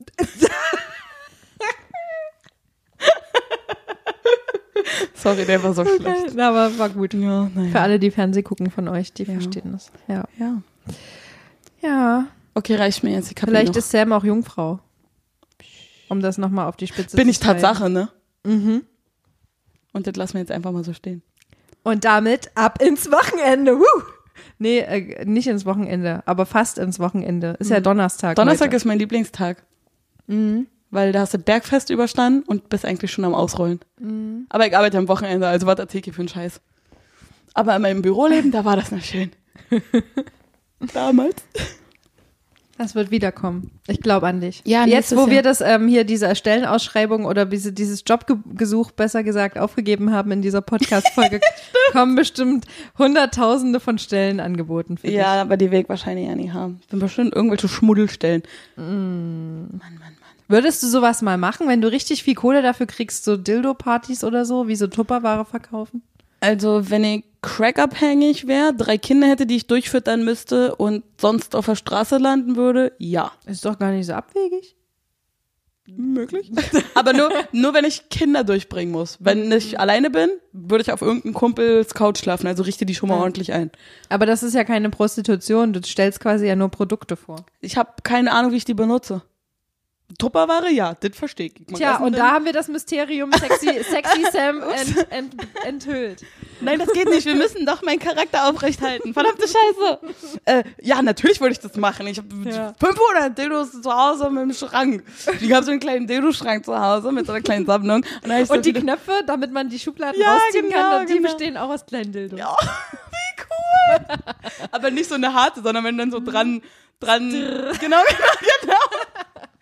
Sorry, 5.15 5.45
der 5.45 5.63
war 5.63 5.73
so 5.73 5.85
schlecht. 5.85 6.33
Na, 6.35 6.49
aber 6.49 6.79
war 6.79 6.89
gut. 6.89 7.15
Ja, 7.15 7.47
Für 7.53 7.59
naja. 7.61 7.81
alle, 7.81 7.99
die 7.99 8.11
Fernseh 8.11 8.43
gucken 8.43 8.71
von 8.71 8.89
euch, 8.89 9.13
die 9.13 9.25
Ja. 9.25 9.35
verstehen 9.35 9.73
das. 9.73 9.91
Ja. 10.09 10.25
Ja. 10.39 10.63
Ja. 11.81 12.27
Okay, 12.55 12.75
reicht 12.77 13.03
mir 13.05 13.13
jetzt. 13.13 13.31
Ich 13.31 13.39
Vielleicht 13.41 13.77
ist 13.77 13.91
Sam 13.91 14.13
auch 14.13 14.25
Jungfrau. 14.25 14.81
Um 16.09 16.21
das 16.21 16.39
nochmal 16.39 16.67
auf 16.69 16.77
die 16.77 16.87
Spitze 16.87 17.17
bin 17.17 17.27
zu 17.27 17.31
ich 17.31 17.41
treiben. 17.41 17.61
Tatsache, 17.63 17.89
ne? 17.89 18.09
Mhm. 18.45 18.83
Und 19.93 20.07
das 20.07 20.17
lassen 20.17 20.35
wir 20.35 20.41
jetzt 20.41 20.53
einfach 20.53 20.73
mal 20.73 20.85
so 20.85 20.93
stehen. 20.93 21.23
Und 21.83 22.05
damit 22.05 22.51
ab 22.55 22.81
ins 22.81 23.11
Wochenende. 23.11 23.79
Woo! 23.79 24.03
Nee, 24.59 24.79
äh, 24.79 25.25
nicht 25.25 25.47
ins 25.49 25.67
Wochenende, 25.67 26.23
aber 26.27 26.47
fast 26.47 26.79
ins 26.79 26.99
Wochenende. 26.99 27.57
Ist 27.59 27.71
ja 27.71 27.81
Donnerstag. 27.81 28.37
Donnerstag 28.37 28.69
heute. 28.69 28.77
ist 28.77 28.85
mein 28.85 28.99
Lieblingstag. 28.99 29.65
Weil 30.91 31.13
da 31.13 31.21
hast 31.21 31.35
du 31.35 31.39
Bergfest 31.39 31.91
überstanden 31.91 32.43
und 32.47 32.69
bist 32.69 32.85
eigentlich 32.85 33.11
schon 33.11 33.25
am 33.25 33.35
Ausrollen. 33.35 33.81
Aber 34.49 34.67
ich 34.67 34.77
arbeite 34.77 34.99
am 34.99 35.09
Wochenende, 35.09 35.47
also 35.49 35.67
was 35.67 35.79
erzähl 35.79 36.03
ich 36.05 36.15
für 36.15 36.21
einen 36.21 36.29
Scheiß. 36.29 36.61
Aber 37.55 37.77
in 37.77 37.83
meinem 37.83 38.03
Büroleben, 38.03 38.51
da 38.51 38.65
war 38.65 38.77
das 38.77 38.93
noch 38.93 39.03
schön. 39.03 39.31
Damals. 40.95 41.37
Das 42.79 42.95
wird 42.95 43.11
wiederkommen. 43.11 43.71
Ich 43.87 44.01
glaube 44.01 44.27
an 44.27 44.41
dich. 44.41 44.63
Ja, 44.65 44.87
Jetzt, 44.87 45.15
wo 45.15 45.21
Jahr. 45.21 45.31
wir 45.31 45.43
das 45.43 45.61
ähm, 45.61 45.89
hier, 45.89 46.05
diese 46.05 46.35
Stellenausschreibung 46.35 47.27
oder 47.27 47.45
diese, 47.45 47.73
dieses 47.73 48.03
Jobgesuch, 48.07 48.91
besser 48.93 49.23
gesagt, 49.23 49.59
aufgegeben 49.59 50.11
haben 50.13 50.33
in 50.33 50.43
dieser 50.43 50.63
Podcast-Folge, 50.63 51.41
kommen 51.93 52.17
bestimmt 52.17 52.65
Hunderttausende 52.99 53.79
von 53.79 53.99
Stellen 53.99 54.41
angeboten 54.41 54.97
für 54.97 55.09
dich. 55.09 55.17
Ja, 55.17 55.43
aber 55.43 55.57
die 55.57 55.71
Weg 55.71 55.89
wahrscheinlich 55.89 56.27
ja 56.27 56.35
nicht 56.35 56.55
haben. 56.55 56.81
Sind 56.91 57.01
bestimmt 57.01 57.35
irgendwelche 57.35 57.69
Schmuddelstellen. 57.69 58.43
Würdest 60.49 60.83
du 60.83 60.87
sowas 60.87 61.23
mal 61.23 61.37
machen, 61.39 61.69
wenn 61.69 61.81
du 61.83 61.91
richtig 61.91 62.23
viel 62.23 62.35
Kohle 62.35 62.63
dafür 62.63 62.87
kriegst, 62.87 63.25
so 63.25 63.37
Dildo-Partys 63.37 64.25
oder 64.25 64.45
so, 64.45 64.67
wie 64.69 64.77
so 64.77 64.87
Tupperware 64.87 65.45
verkaufen? 65.45 66.03
Also, 66.41 66.91
wenn 66.91 67.05
ich 67.05 67.25
crackabhängig 67.43 68.47
wäre, 68.47 68.73
drei 68.75 68.99
Kinder 68.99 69.27
hätte, 69.29 69.47
die 69.47 69.57
ich 69.57 69.67
durchfüttern 69.67 70.25
müsste 70.25 70.75
und 70.77 71.03
sonst 71.21 71.55
auf 71.57 71.67
der 71.67 71.77
Straße 71.77 72.19
landen 72.19 72.57
würde, 72.57 72.93
ja. 72.99 73.33
Ist 73.47 73.65
doch 73.65 73.79
gar 73.79 73.91
nicht 73.91 74.07
so 74.07 74.15
abwegig. 74.15 74.77
Möglich. 75.89 76.51
Aber 76.95 77.13
nur, 77.13 77.29
nur 77.51 77.75
wenn 77.75 77.85
ich 77.85 78.09
Kinder 78.09 78.45
durchbringen 78.45 78.93
muss. 78.93 79.19
Wenn 79.21 79.51
ich 79.51 79.81
alleine 79.81 80.11
bin, 80.11 80.31
würde 80.53 80.83
ich 80.83 80.93
auf 80.93 81.03
irgendeinem 81.03 81.35
Kumpels 81.35 81.93
Couch 81.95 82.19
schlafen, 82.19 82.47
also 82.47 82.63
richte 82.63 82.87
die 82.87 82.95
schon 82.95 83.09
mal 83.09 83.17
Ja. 83.17 83.23
ordentlich 83.23 83.53
ein. 83.53 83.71
Aber 84.09 84.25
das 84.25 84.45
ist 84.45 84.55
ja 84.55 84.63
keine 84.63 84.91
Prostitution. 84.91 85.73
Du 85.73 85.83
stellst 85.83 86.21
quasi 86.21 86.47
ja 86.47 86.55
nur 86.55 86.69
Produkte 86.69 87.17
vor. 87.17 87.45
Ich 87.61 87.77
habe 87.77 87.91
keine 88.05 88.33
Ahnung, 88.33 88.53
wie 88.53 88.57
ich 88.59 88.65
die 88.65 88.75
benutze. 88.75 89.23
Tupperware, 90.19 90.71
ja, 90.71 90.95
das 90.99 91.17
verstehe 91.17 91.47
ich. 91.47 91.55
Man 91.69 91.77
Tja, 91.77 91.97
und 91.99 92.17
da 92.17 92.33
haben 92.33 92.45
wir 92.45 92.53
das 92.53 92.69
Mysterium 92.69 93.33
Sexy, 93.33 93.83
Sexy 93.85 94.25
Sam 94.33 94.63
ent, 94.63 95.07
ent, 95.11 95.35
enthüllt. 95.65 96.25
Nein, 96.61 96.79
das 96.79 96.93
geht 96.93 97.09
nicht. 97.09 97.27
Wir 97.27 97.35
müssen 97.35 97.67
doch 97.67 97.83
meinen 97.83 97.99
Charakter 97.99 98.49
aufrechthalten. 98.49 99.13
Verdammte 99.15 99.43
Scheiße. 99.49 99.99
Äh, 100.45 100.65
ja, 100.81 101.03
natürlich 101.03 101.41
würde 101.41 101.53
ich 101.53 101.61
das 101.61 101.75
machen. 101.77 102.07
Ich 102.07 102.19
habe 102.19 102.29
Ja. 102.49 102.73
500 102.79 103.37
Dildos 103.37 103.83
zu 103.83 103.93
Hause 103.93 104.31
mit 104.31 104.43
dem 104.43 104.53
Schrank. 104.55 105.03
Ich 105.41 105.53
habe 105.53 105.65
so 105.65 105.73
einen 105.73 105.81
kleinen 105.81 106.07
Dildo-Schrank 106.07 106.65
zu 106.65 106.79
Hause 106.79 107.11
mit 107.11 107.27
so 107.27 107.33
einer 107.33 107.43
kleinen 107.43 107.67
Sammlung. 107.67 108.05
Und, 108.23 108.31
ich 108.31 108.47
so 108.47 108.55
Und 108.55 108.65
die 108.65 108.73
Knöpfe, 108.73 109.23
damit 109.27 109.51
man 109.53 109.69
die 109.69 109.79
Schubladen 109.79 110.21
Ja, 110.21 110.35
rausziehen 110.35 110.69
genau, 110.69 110.81
kann, 110.81 111.01
und 111.01 111.09
die 111.09 111.15
genau. 111.15 111.29
bestehen 111.29 111.57
auch 111.57 111.69
aus 111.71 111.85
kleinen 111.85 112.13
Dildos. 112.13 112.39
Ja, 112.39 112.55
wie 113.11 113.43
cool. 113.43 114.07
Aber 114.71 114.91
nicht 114.91 115.09
so 115.09 115.17
eine 115.17 115.33
harte, 115.35 115.63
sondern 115.63 115.83
wenn 115.85 115.99
dann 115.99 116.11
so 116.13 116.21
dran, 116.21 116.63
dran, 117.01 117.31
genau, 117.31 117.73
genau, 117.81 118.03
genau. 118.63 118.75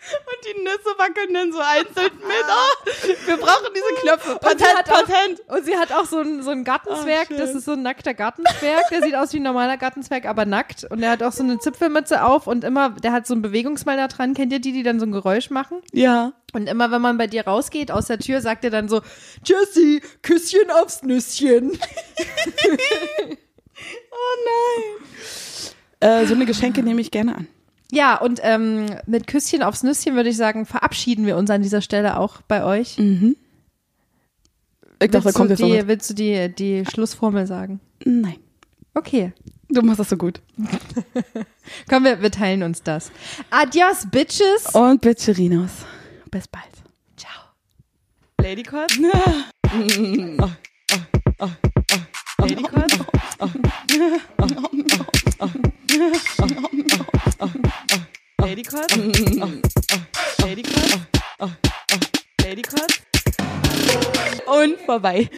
Und 0.02 0.44
die 0.46 0.62
Nüsse 0.62 0.96
wackeln 0.96 1.34
dann 1.34 1.52
so 1.52 1.58
einzeln 1.58 2.10
mit. 2.26 2.46
Oh, 2.48 3.26
wir 3.26 3.36
brauchen 3.36 3.66
diese 3.74 4.00
Knöpfe. 4.00 4.32
Und 4.32 4.40
sie 4.40 4.64
Patent, 4.64 4.78
hat 4.78 4.90
auch- 4.90 5.04
Patent. 5.06 5.40
Und 5.48 5.64
sie 5.66 5.76
hat 5.76 5.92
auch 5.92 6.06
so 6.06 6.18
einen, 6.18 6.42
so 6.42 6.50
einen 6.50 6.64
Gartenzwerg, 6.64 7.28
schön. 7.28 7.36
das 7.38 7.54
ist 7.54 7.66
so 7.66 7.72
ein 7.72 7.82
nackter 7.82 8.14
Gartenzwerg, 8.14 8.88
der 8.90 9.02
sieht 9.02 9.14
aus 9.14 9.32
wie 9.34 9.40
ein 9.40 9.42
normaler 9.42 9.76
Gartenzwerg, 9.76 10.24
aber 10.24 10.46
nackt. 10.46 10.84
Und 10.84 11.02
der 11.02 11.10
hat 11.10 11.22
auch 11.22 11.32
so 11.32 11.42
eine 11.42 11.58
Zipfelmütze 11.58 12.24
auf 12.24 12.46
und 12.46 12.64
immer, 12.64 12.90
der 12.90 13.12
hat 13.12 13.26
so 13.26 13.34
ein 13.34 13.42
Bewegungsmelder 13.42 14.08
dran. 14.08 14.32
Kennt 14.34 14.52
ihr 14.52 14.60
die, 14.60 14.72
die 14.72 14.82
dann 14.82 14.98
so 15.00 15.06
ein 15.06 15.12
Geräusch 15.12 15.50
machen? 15.50 15.82
Ja. 15.92 16.32
Und 16.54 16.66
immer, 16.66 16.90
wenn 16.90 17.02
man 17.02 17.18
bei 17.18 17.26
dir 17.26 17.46
rausgeht 17.46 17.90
aus 17.90 18.06
der 18.06 18.18
Tür, 18.18 18.40
sagt 18.40 18.64
er 18.64 18.70
dann 18.70 18.88
so, 18.88 19.02
Jessie, 19.44 20.02
Küsschen 20.22 20.70
aufs 20.70 21.02
Nüsschen. 21.02 21.78
Äh, 26.02 26.24
so 26.26 26.34
eine 26.34 26.46
Geschenke 26.46 26.82
nehme 26.82 27.00
ich 27.02 27.10
gerne 27.10 27.36
an. 27.36 27.48
Ja, 27.92 28.20
und 28.20 28.40
ähm, 28.42 28.86
mit 29.06 29.26
Küsschen 29.26 29.62
aufs 29.62 29.82
Nüsschen 29.82 30.14
würde 30.14 30.28
ich 30.28 30.36
sagen, 30.36 30.66
verabschieden 30.66 31.26
wir 31.26 31.36
uns 31.36 31.50
an 31.50 31.62
dieser 31.62 31.80
Stelle 31.80 32.18
auch 32.18 32.40
bei 32.42 32.64
euch. 32.64 32.98
Ich 35.02 35.10
dachte, 35.10 35.18
da 35.18 35.24
willst, 35.24 35.36
kommt 35.36 35.50
du 35.50 35.54
jetzt 35.54 35.62
die, 35.62 35.88
willst 35.88 36.10
du 36.10 36.14
die, 36.14 36.54
die 36.54 36.84
Schlussformel 36.86 37.46
sagen? 37.46 37.80
Nein. 38.04 38.36
Okay. 38.94 39.32
Du 39.68 39.82
machst 39.82 40.00
das 40.00 40.08
so 40.08 40.16
gut. 40.16 40.40
Komm, 41.88 42.04
wir, 42.04 42.20
wir 42.20 42.30
teilen 42.30 42.62
uns 42.64 42.82
das. 42.82 43.10
Adios, 43.50 44.06
Bitches. 44.10 44.74
Und 44.74 45.00
Bitcherinos. 45.00 45.70
Bis 46.30 46.48
bald. 46.48 46.64
Ciao. 47.16 47.30
Ladycord? 56.00 56.40
Ladycord? 58.40 58.90
Ladycord? 60.40 61.06
Ladycord? 61.42 62.10
Ladycord? 62.40 62.92
Und 64.46 64.80
vorbei. 64.86 65.28